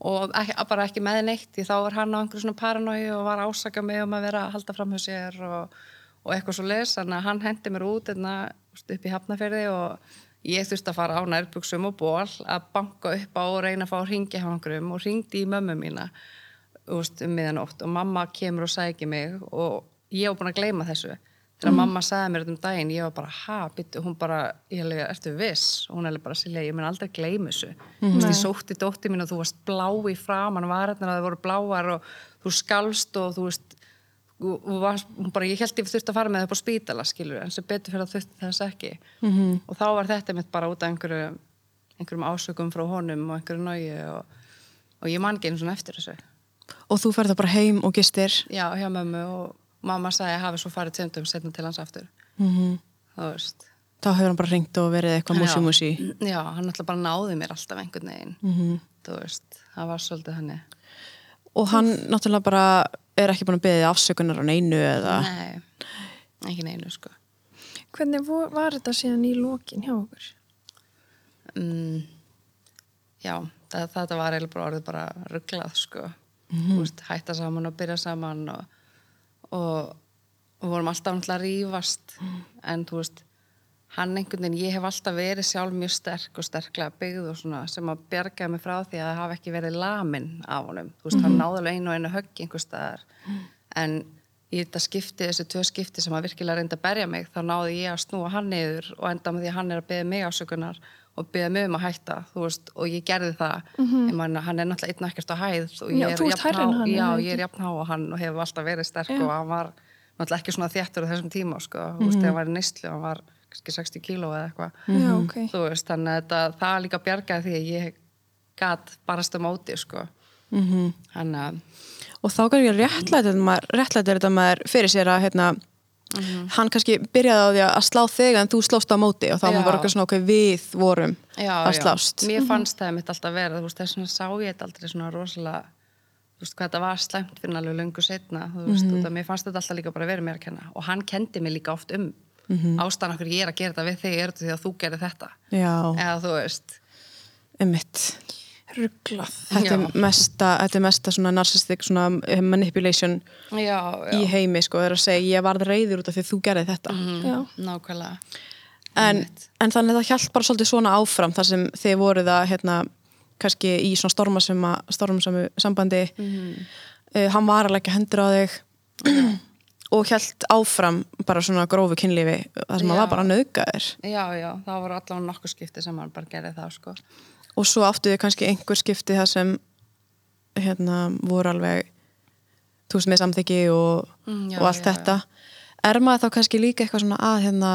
og 0.00 0.32
ekki, 0.36 0.56
bara 0.70 0.86
ekki 0.88 1.02
með 1.04 1.22
neitt 1.26 1.50
því 1.54 1.66
þá 1.68 1.74
var 1.84 1.98
hann 1.98 2.16
á 2.16 2.20
einhverju 2.22 2.46
svona 2.46 2.60
paranói 2.60 3.10
og 3.12 3.26
var 3.26 3.42
ásaka 3.44 3.82
mig 3.84 4.00
um 4.02 4.16
að 4.16 4.26
vera 4.28 4.46
að 4.46 4.56
halda 4.56 4.76
fram 4.76 4.94
hjá 4.94 5.02
sér 5.04 5.38
og, 5.44 5.76
og 6.24 6.34
eitthvað 6.34 6.58
svo 6.60 6.66
les 6.70 6.96
þannig 6.96 7.18
að 7.18 7.26
hann 7.28 7.44
hendi 7.44 7.74
mér 7.74 7.86
út 7.90 8.12
einna, 8.14 8.34
upp 8.80 9.06
í 9.06 9.12
hafnaferði 9.12 9.64
og 9.74 10.18
ég 10.48 10.68
þurfti 10.68 10.92
að 10.92 10.96
fara 10.96 11.20
á 11.20 11.22
nærbuksum 11.28 11.88
og 11.90 11.96
ból 12.00 12.24
að 12.24 12.68
banka 12.72 13.12
upp 13.18 13.36
á 13.36 13.44
og 13.44 13.60
reyna 13.66 13.84
að 13.84 13.92
fá 13.92 13.98
einhverjum 14.00 14.94
og 14.94 15.02
ringdi 15.04 15.44
í 15.44 15.50
mömmu 15.50 15.76
mína 15.76 16.08
um 16.90 17.34
miðanótt 17.36 17.82
og 17.84 17.92
mamma 17.92 18.24
kemur 18.34 18.64
og 18.66 18.72
sækir 18.72 19.10
mig 19.10 19.36
og 19.52 19.89
ég 20.14 20.30
var 20.30 20.38
búin 20.38 20.52
að 20.52 20.60
gleyma 20.60 20.86
þessu. 20.88 21.16
Þegar 21.60 21.74
mamma 21.76 22.00
sagði 22.00 22.28
mér 22.32 22.44
þetta 22.44 22.52
um 22.54 22.60
daginn, 22.64 22.92
ég 22.94 23.04
var 23.04 23.16
bara 23.18 23.32
ha, 23.36 23.58
byttu, 23.76 24.00
hún 24.00 24.14
bara, 24.16 24.38
ég 24.72 24.80
hefði, 24.80 25.00
ertu 25.04 25.32
viss? 25.36 25.66
Og 25.90 25.98
hún 25.98 26.08
hefði 26.08 26.22
bara, 26.24 26.36
Silja, 26.40 26.62
ég 26.64 26.76
mun 26.76 26.86
aldrei 26.88 27.10
gleyma 27.12 27.50
þessu. 27.50 27.74
Þú 27.98 28.12
veist, 28.14 28.30
ég 28.30 28.38
sótti 28.38 28.76
dótti 28.80 29.12
mín 29.12 29.20
og 29.20 29.28
þú 29.28 29.42
varst 29.42 29.58
blá 29.68 29.90
í 30.08 30.14
framan 30.16 30.70
varðnar 30.70 31.12
að 31.12 31.18
það 31.18 31.26
voru 31.26 31.40
bláar 31.44 31.90
og 31.98 32.08
þú 32.40 32.54
skalst 32.56 33.20
og 33.20 33.36
þú 33.36 33.44
veist 33.50 33.76
og, 34.40 34.56
og 34.56 34.80
var, 34.86 35.04
bara, 35.36 35.50
ég 35.50 35.60
held 35.60 35.84
ég 35.84 35.92
þurfti 35.92 36.14
að 36.14 36.16
fara 36.16 36.32
með 36.32 36.40
það 36.40 36.48
upp 36.48 36.56
á 36.56 36.62
spítala, 36.62 37.04
skilur, 37.04 37.42
en 37.44 37.52
sem 37.52 37.68
betur 37.68 37.92
fyrir 37.92 38.06
að 38.06 38.14
þurfti 38.14 38.40
þess 38.40 38.64
ekki. 38.64 38.92
-hmm. 39.20 39.60
og 39.66 39.76
þá 39.76 39.86
var 39.98 40.10
þetta 40.14 40.38
mitt 40.40 40.50
bara 40.50 40.72
út 40.72 40.82
af 40.82 40.88
einhverju 40.88 41.36
einhverjum 42.00 42.24
ásökum 42.24 42.72
frá 42.72 42.86
honum 42.88 43.28
og 43.30 43.36
einhverju 43.36 43.62
náju 43.62 43.96
og, 44.16 44.24
og 45.02 45.08
ég 45.08 45.20
man 45.20 45.36
ekki 45.36 45.50
einu 45.50 45.60
svona 45.60 45.76
eftir 45.76 45.98
þessu. 45.98 46.16
Og 46.88 47.00
þú 47.02 47.12
ferð 47.14 47.34
þá 47.34 47.36
bara 47.42 47.52
heim 47.52 47.80
og 47.84 47.92
gistir. 47.94 48.32
já, 48.48 48.72
hjá 48.72 48.88
mömmu 48.88 49.24
og 49.28 49.56
mamma 49.82 50.12
sagði 50.14 50.36
að 50.36 50.44
hafi 50.44 50.62
svo 50.62 50.70
farið 50.74 50.96
tjöndum 50.98 51.26
setna 51.28 51.52
til 51.54 51.64
hans 51.64 51.78
aftur. 51.82 52.06
Mm 52.38 52.78
þú 53.20 53.30
veist. 53.34 53.66
Þá 54.00 54.10
hefur 54.16 54.30
hann 54.30 54.38
bara 54.40 54.50
ringt 54.50 54.78
og 54.80 54.92
verið 54.94 55.14
eitthvað 55.18 55.40
músi-músi. 55.42 55.90
já, 56.32 56.40
hann 56.40 56.68
alltaf 56.70 56.86
bara 56.88 56.98
náði 56.98 57.36
mér 57.36 57.52
alltaf 57.52 57.78
einhvern 57.78 58.12
veginn. 58.12 58.36
Mhm. 58.40 58.80
þú 59.04 59.20
veist, 59.20 59.60
það 59.74 59.86
var 59.86 59.98
svolítið 59.98 60.34
hann 60.34 60.60
Og 61.54 61.68
hann 61.68 61.86
náttúrulega 62.08 62.42
bara 62.42 62.84
er 63.16 63.32
ekki 63.32 63.44
búin 63.44 63.58
að 63.58 63.66
beðið 63.66 63.88
afsökunar 63.88 64.38
á 64.38 64.44
neinu 64.46 64.76
eða... 64.76 65.14
nei, 65.22 65.62
ekki 66.46 66.62
neinu 66.62 66.90
sko. 66.90 67.10
Hvernig 67.90 68.22
var 68.26 68.76
þetta 68.76 68.92
síðan 68.94 69.24
í 69.26 69.34
lokin 69.34 69.82
hjá 69.82 69.94
okkur? 69.96 70.28
mm, 71.56 72.02
já, 73.24 73.34
það, 73.68 73.88
þetta 73.96 74.18
var 74.20 74.36
eiginlega 74.36 74.54
bara 74.54 74.66
orðið 74.68 74.84
bara 74.86 75.04
rugglað 75.32 75.74
sko. 75.74 76.04
Þú 76.50 76.78
veist, 76.80 77.02
hætta 77.06 77.34
saman 77.34 77.66
og 77.66 77.76
byrja 77.78 77.96
saman 77.96 78.48
og, 78.50 78.78
og, 79.56 79.96
og 80.60 80.72
vorum 80.72 80.90
alltaf 80.92 81.16
náttúrulega 81.16 81.38
að 81.38 81.44
rífast. 81.46 82.16
En 82.66 82.86
þú 82.88 83.00
veist 83.00 83.24
hann 83.96 84.14
einhvern 84.14 84.46
veginn, 84.46 84.60
ég 84.60 84.76
hef 84.76 84.86
alltaf 84.86 85.16
verið 85.16 85.46
sjálf 85.48 85.74
mjög 85.74 85.92
sterk 85.96 86.38
og 86.38 86.46
sterklega 86.46 86.94
byggð 87.00 87.32
og 87.32 87.38
svona 87.40 87.64
sem 87.70 87.90
að 87.90 88.04
bjargaði 88.12 88.52
mig 88.52 88.62
frá 88.62 88.76
því 88.84 89.00
að 89.00 89.08
það 89.08 89.20
hafi 89.20 89.36
ekki 89.38 89.54
verið 89.56 89.78
lamin 89.82 90.28
af 90.46 90.68
honum, 90.68 90.92
þú 91.00 91.08
veist, 91.08 91.24
hann 91.24 91.36
náði 91.40 91.60
alveg 91.62 91.78
einu 91.78 91.90
og 91.90 91.98
einu 91.98 92.12
höggi 92.14 92.46
einhver 92.46 92.62
staðar. 92.62 93.02
En 93.80 93.96
í 94.50 94.60
þetta 94.60 94.82
skipti, 94.82 95.26
þessi 95.26 95.46
tvö 95.50 95.64
skipti 95.66 96.04
sem 96.04 96.14
að 96.14 96.28
virkilega 96.28 96.60
reynda 96.60 96.78
að 96.78 96.84
berja 96.86 97.10
mig, 97.10 97.26
þá 97.34 97.40
náði 97.46 97.76
ég 97.80 97.94
að 97.94 98.02
snúa 98.04 98.30
hann 98.34 98.50
niður 98.50 98.92
og 98.98 99.06
enda 99.10 99.34
með 99.34 99.44
því 99.44 99.50
að 99.50 99.58
hann 99.58 99.74
er 99.74 99.82
að 99.82 99.90
beða 99.90 100.08
mig 100.12 100.26
ásökunar 100.26 100.80
og 101.18 101.28
beða 101.34 101.50
mig 101.52 101.66
um 101.68 101.76
að 101.76 101.84
hætta, 101.88 102.16
veist, 102.34 102.70
og 102.76 102.88
ég 102.88 103.04
gerði 103.06 103.32
það. 103.38 103.72
Ég 103.80 104.14
man 104.16 104.36
hann 104.36 104.62
er 104.62 104.68
náttúrulega 104.70 104.94
einn 104.94 105.06
og 105.06 105.10
ekkert 105.10 105.32
á 105.34 105.36
hæð 105.40 105.74
og 105.82 105.90
ég 105.90 106.04
er 106.06 106.22
jafn 106.30 106.56
há, 106.56 106.62
hann, 106.62 106.90
já, 106.90 107.04
það 107.04 107.24
ég 107.24 107.34
ekki? 107.34 107.42
jafn 107.44 107.64
há 107.64 107.70
og 107.70 107.86
hann 107.90 108.06
og 108.12 108.22
hefur 108.22 108.44
alltaf 108.44 108.66
verið 108.70 108.88
sterk 108.88 109.10
Já. 109.10 109.20
og 109.24 109.32
hann 109.34 109.50
var 109.50 109.72
náttúrulega 110.20 110.38
ekki 110.40 110.54
svona 110.56 110.70
þéttur 110.72 111.06
á 111.06 111.10
þessum 111.10 111.32
tíma, 111.34 111.60
sko, 111.60 111.84
þú 111.98 112.08
veist, 112.08 112.20
þegar 112.20 112.30
hann 112.30 112.38
var 112.38 112.52
í 112.52 112.56
neyslu 112.56 112.88
hann 112.88 113.04
var 113.04 113.22
kannski 113.50 113.74
60 113.74 114.04
kíló 114.06 114.30
eða 114.30 114.46
eitthvað. 114.48 114.80
Já, 114.94 115.10
ok. 115.18 115.36
þú 115.50 115.64
veist, 115.66 115.86
þannig 115.90 116.12
að 116.14 116.20
þetta, 116.22 116.40
það 116.62 116.82
líka 116.86 117.02
bjargaði 117.08 117.46
því 117.46 117.56
að 117.58 117.70
ég 117.74 118.00
gat 118.60 118.96
barast 119.08 119.34
á 119.36 119.40
móti, 119.42 119.76
sko. 119.80 120.06
Mm 120.50 120.92
þannig 121.14 121.40
að 121.40 121.60
Og 122.20 122.28
þá 122.28 122.42
kannski 122.52 122.72
réttlætir 122.76 124.18
þetta 124.18 124.30
maður 124.30 124.60
fyrir 124.68 124.92
sér 124.92 125.08
að 125.08 125.22
hérna, 125.24 125.54
hann 126.56 126.70
kannski 126.72 126.98
byrjaði 127.14 127.42
á 127.42 127.50
því 127.54 127.64
að 127.66 127.84
slá 127.86 128.02
þig 128.10 128.38
en 128.40 128.50
þú 128.50 128.62
slóst 128.66 128.90
á 128.90 128.96
móti 128.98 129.30
og 129.30 129.38
þá 129.40 129.46
var 129.46 129.58
Já. 129.58 129.64
bara 129.66 129.76
eitthvað 129.76 129.92
svona 129.94 130.06
okkur 130.08 130.24
við 130.26 130.64
vorum 130.80 131.16
já, 131.36 131.52
að 131.60 131.76
slást. 131.78 132.24
mér 132.26 132.46
fannst 132.48 132.80
það 132.80 132.96
mitt 132.96 133.12
alltaf 133.12 133.36
veist, 133.36 133.78
þess 133.78 133.96
vegna 133.96 134.10
sá 134.10 134.26
ég 134.42 134.50
þetta 134.50 134.66
aldrei 134.66 134.88
svona 134.90 135.10
rosalega 135.14 135.62
þú 136.40 136.44
veist, 136.46 136.56
hvað 136.56 136.66
þetta 136.66 136.80
var 136.80 137.04
slæmt 137.04 137.38
fyrir 137.40 137.60
alveg 137.60 137.78
löngu 137.78 138.02
setna, 138.02 138.50
þú 138.54 138.66
veist, 138.66 138.88
mm 138.88 138.96
-hmm. 138.96 139.14
mér 139.14 139.24
fannst 139.28 139.46
þetta 139.46 139.62
alltaf 139.62 139.76
líka 139.76 139.92
bara 139.92 140.10
verið 140.10 140.24
mér 140.24 140.34
að 140.40 140.44
kenna 140.46 140.72
og 140.74 140.82
hann 140.84 141.02
kendi 141.04 141.40
mig 141.40 141.52
líka 141.52 141.72
oft 141.72 141.92
um 141.92 142.12
mm 142.50 142.58
-hmm. 142.58 142.82
ástæðan 142.82 143.14
okkur 143.14 143.26
ég 143.26 143.42
er 143.42 143.48
að 143.48 143.58
gera 143.58 143.72
þetta 143.72 143.88
við 143.88 143.98
þig 144.02 144.14
er 144.18 144.30
þetta 144.30 144.44
því 144.44 144.52
að 144.52 144.62
þú 144.64 144.76
gerir 144.78 144.98
þetta 144.98 145.28
Já, 145.50 145.76
eða 145.94 146.16
þú 146.24 146.30
veist, 146.34 146.80
einmitt. 147.60 148.16
Rugglað. 148.76 149.34
Þetta 149.50 149.66
Já. 149.66 149.74
er 149.76 149.98
mesta, 150.06 150.52
þetta 150.62 150.78
er 150.78 150.84
mesta 150.84 151.14
svona 151.14 151.32
narcissistic 151.34 151.82
svona 151.86 152.06
eh, 152.30 152.42
manipulation 152.44 153.18
já, 153.50 153.80
já 153.80 154.14
í 154.16 154.28
heimi 154.30 154.62
sko, 154.62 154.80
er 154.84 154.94
að 154.94 155.02
segja 155.02 155.38
ég 155.38 155.44
varð 155.46 155.66
reyður 155.68 156.04
út 156.04 156.10
af 156.12 156.16
því 156.16 156.26
þú 156.28 156.40
gerði 156.46 156.68
þetta. 156.70 156.96
Já. 157.26 157.36
nákvæmlega 157.58 158.16
En, 158.98 159.22
en 159.62 159.70
þannig 159.72 159.94
að 159.94 160.00
það 160.00 160.08
hjælt 160.08 160.32
bara 160.34 160.46
svolítið 160.48 160.68
svona 160.70 160.94
áfram 160.98 161.34
þar 161.34 161.46
sem 161.46 161.66
þið 161.78 162.00
voruð 162.00 162.30
að 162.32 162.48
hérna, 162.50 162.78
kannski 163.40 163.76
í 163.86 163.92
svona 163.98 164.14
stormasama, 164.16 164.72
stormasamu 164.90 165.44
sambandi 165.60 166.02
uh, 166.10 167.28
hann 167.30 167.46
var 167.46 167.68
að 167.68 167.76
leggja 167.76 167.94
hendur 167.94 168.24
á 168.26 168.28
þig 168.34 168.56
og 169.94 170.10
hjælt 170.10 170.46
áfram 170.52 171.04
bara 171.26 171.42
svona 171.42 171.68
grófu 171.70 171.96
kynlífi 172.02 172.36
þar 172.56 172.82
sem 172.82 172.90
hann 172.90 173.00
var 173.00 173.12
bara 173.14 173.26
nöðgæðir 173.26 173.86
já, 174.02 174.24
já, 174.38 174.50
það 174.66 174.82
voru 174.84 174.98
allavega 174.98 175.26
nokkuð 175.28 175.54
skipti 175.54 175.86
sem 175.86 176.02
hann 176.02 176.12
bara 176.14 176.30
gerði 176.30 176.52
það, 176.58 176.74
sko 176.76 176.96
og 177.60 177.68
svo 177.68 177.84
áttu 177.86 178.10
þið 178.12 178.20
kannski 178.22 178.48
einhver 178.48 178.78
skipti 178.80 179.16
þar 179.18 179.28
sem 179.30 179.50
hérna 180.60 181.00
voru 181.22 181.52
alveg 181.52 181.88
þú 182.90 182.98
veist 182.98 183.10
með 183.12 183.20
samþyggi 183.22 183.60
og, 183.74 184.08
Mm, 184.26 184.48
já, 184.52 184.58
og 184.60 184.66
allt 184.68 184.84
já, 184.84 184.92
þetta. 184.92 185.14
Er 185.84 185.98
maður 186.04 186.22
þá 186.26 186.30
kannski 186.36 186.58
líka 186.60 186.84
eitthvað 186.84 187.00
svona 187.04 187.16
að 187.24 187.42
hérna 187.46 187.70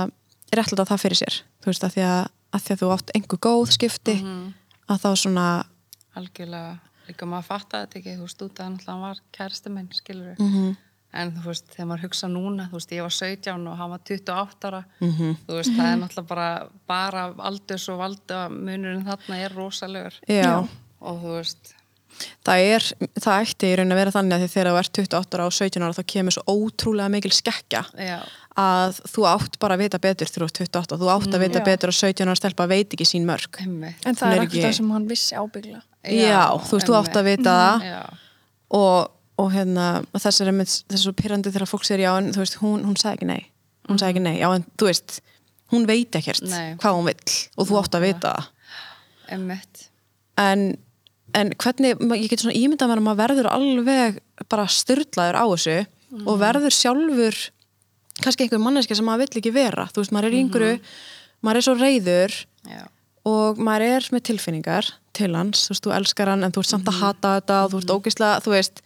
réttlega 0.55 0.85
það 0.87 1.01
fyrir 1.01 1.17
sér? 1.19 1.37
Þú 1.63 1.71
veist 1.71 1.83
að 1.87 1.93
því 1.95 2.03
að, 2.05 2.27
að, 2.53 2.61
því 2.65 2.71
að 2.75 2.81
þú 2.81 2.89
átt 2.95 3.11
einhver 3.15 3.39
góð 3.47 3.71
skipti 3.75 4.15
Mhm. 4.21 4.53
að 4.89 4.99
þá 5.03 5.09
svona 5.23 5.45
algjörlega, 6.15 6.79
líka 7.09 7.25
maður 7.27 7.47
fattaði 7.49 7.85
þetta 7.87 7.99
ekki. 7.99 8.15
Þú 8.15 8.25
veist, 8.27 8.41
út 8.45 8.59
að 8.59 8.85
hann 8.85 9.01
var 9.01 9.17
kæristi 9.33 9.69
minn 9.71 9.89
skilur 9.91 10.35
Mhm. 10.39 10.77
En 11.15 11.31
þú 11.37 11.45
veist, 11.49 11.65
þegar 11.73 11.87
maður 11.91 12.03
hugsa 12.07 12.27
núna 12.31 12.67
þú 12.71 12.79
veist, 12.79 12.91
ég 12.95 13.05
var 13.05 13.15
17 13.15 13.67
og 13.71 13.77
hann 13.79 13.93
var 13.95 14.03
28 14.09 14.67
ára. 14.71 14.83
Þú 14.99 15.55
veist, 15.59 15.73
það 15.77 15.87
er 15.93 15.97
náttúrulega 16.03 16.27
bara 16.33 16.49
bara 16.87 17.25
aldurs 17.51 17.87
og 17.93 18.01
valda 18.03 18.43
munurinn 18.51 19.05
þarna 19.07 19.39
er 19.45 19.55
rosalegur. 19.57 20.19
Já, 20.29 20.53
og 21.01 21.19
þú 21.23 21.35
veist, 21.39 21.73
það 22.47 22.65
er 22.71 22.85
það 23.19 23.41
ætti 23.43 23.67
í 23.71 23.75
raun 23.79 23.91
að 23.91 23.99
vera 23.99 24.11
þannig 24.15 24.35
að 24.45 24.49
þegar 24.53 24.71
þú 24.71 24.79
ert 24.81 24.99
28 25.01 25.35
ára 25.39 25.45
og 25.49 25.55
17 25.57 25.83
ára 25.83 25.97
þá 25.97 26.03
kemur 26.13 26.35
svo 26.37 26.43
ótrúlega 26.55 27.11
mikil 27.11 27.31
skekkja 27.35 27.81
já, 27.99 28.19
að 28.55 29.01
þú 29.11 29.25
átt 29.27 29.57
bara 29.59 29.75
að 29.75 29.81
vita 29.83 29.99
betur 29.99 30.29
ert 30.29 30.37
28 30.61 30.95
þú 31.01 31.09
átt 31.11 31.35
að 31.35 31.43
vita 31.43 31.59
Já. 31.59 31.65
betur 31.67 31.91
að 31.91 31.97
17 31.99 32.29
ára 32.31 32.37
stelpa 32.39 32.67
veit 32.71 32.95
ekki 32.95 33.07
sín 33.09 33.27
mörg 33.27 33.59
einmitt. 33.59 33.99
En 34.07 34.15
Hún 34.15 34.21
það 34.21 34.31
er 34.31 34.37
er 34.37 34.45
ekki- 34.45 34.61
ekkert 34.61 34.69
það 34.69 34.77
sem 34.79 34.93
hann 34.95 35.07
vissi 35.11 35.35
ábyggla. 35.35 35.81
já, 36.07 36.43
þú 36.63 36.71
veist, 36.79 36.87
þú 36.87 36.95
átt 37.01 37.19
að 37.19 37.27
vita 37.33 37.55
það. 37.59 37.83
Já, 37.89 38.01
og, 38.79 39.11
og 39.41 39.51
hérna 39.51 39.87
þess 40.15 40.41
er 40.41 40.51
einmitt, 40.51 40.73
þess 40.91 41.05
svo 41.07 41.13
pyrrandi 41.17 41.51
þegar 41.51 41.69
fólk 41.69 41.85
sér 41.87 42.03
já 42.05 42.11
en 42.17 42.31
þú 42.35 42.43
veist, 42.43 42.59
hún, 42.61 42.85
hún 42.87 42.99
sagði 42.99 43.17
ekki 43.17 43.29
nei. 43.31 43.43
Hún 43.89 43.99
sagði 44.01 44.15
ekki 44.15 44.25
nei, 44.25 44.35
já 44.39 44.47
en 44.55 44.67
þú 44.79 44.89
veist 44.89 45.19
hún 45.73 45.87
veit 45.89 46.15
ekkert 46.17 46.45
Nei. 46.45 46.75
hvað 46.81 46.97
hún 46.99 47.09
vill 47.09 47.35
og 47.57 47.67
þú 47.69 47.79
átt 47.81 47.97
að 47.97 48.05
vita 48.05 48.33
en, 50.37 50.63
en 51.33 51.51
hvernig, 51.57 52.01
ég 52.19 52.29
get 52.29 52.43
svona 52.43 52.57
ímyndað 52.57 52.91
mér 52.91 53.01
að 53.01 53.07
maður 53.07 53.21
verður 53.23 53.51
alveg 53.51 54.19
bara 54.51 54.67
styrlaður 54.69 55.39
á 55.41 55.45
þessu 55.49 55.77
og 56.25 56.37
verður 56.39 56.75
sjálfur 56.75 57.39
kannski 58.21 58.45
einhver 58.45 58.61
manneska 58.63 58.95
sem 58.95 59.07
maður 59.07 59.25
vill 59.25 59.41
ekki 59.41 59.51
vera. 59.55 59.87
Þú 59.91 60.03
veist, 60.03 60.13
maður 60.15 60.29
er 60.29 60.35
í 60.35 60.43
einhverju 60.43 60.75
maður 61.45 61.59
er 61.59 61.65
svo 61.65 61.73
reyður 61.79 62.35
já, 62.69 62.83
og 63.27 63.59
maður 63.59 63.87
er 63.97 64.07
með 64.13 64.23
tilfinningar 64.29 64.91
til 65.17 65.31
hans, 65.35 65.65
þú 65.65 65.73
veist, 65.73 65.85
þú 65.87 65.95
elskar 65.97 66.31
hann 66.31 66.45
en 66.45 66.53
þú 66.55 66.63
ert 66.63 66.71
samt 66.71 66.91
að 66.91 67.01
hata 67.01 67.33
þetta 67.39 67.59
og 67.65 67.73
þú 67.73 67.81
ert 67.81 67.93
ógislega, 67.97 68.39
þú 68.45 68.53
veist 68.53 68.81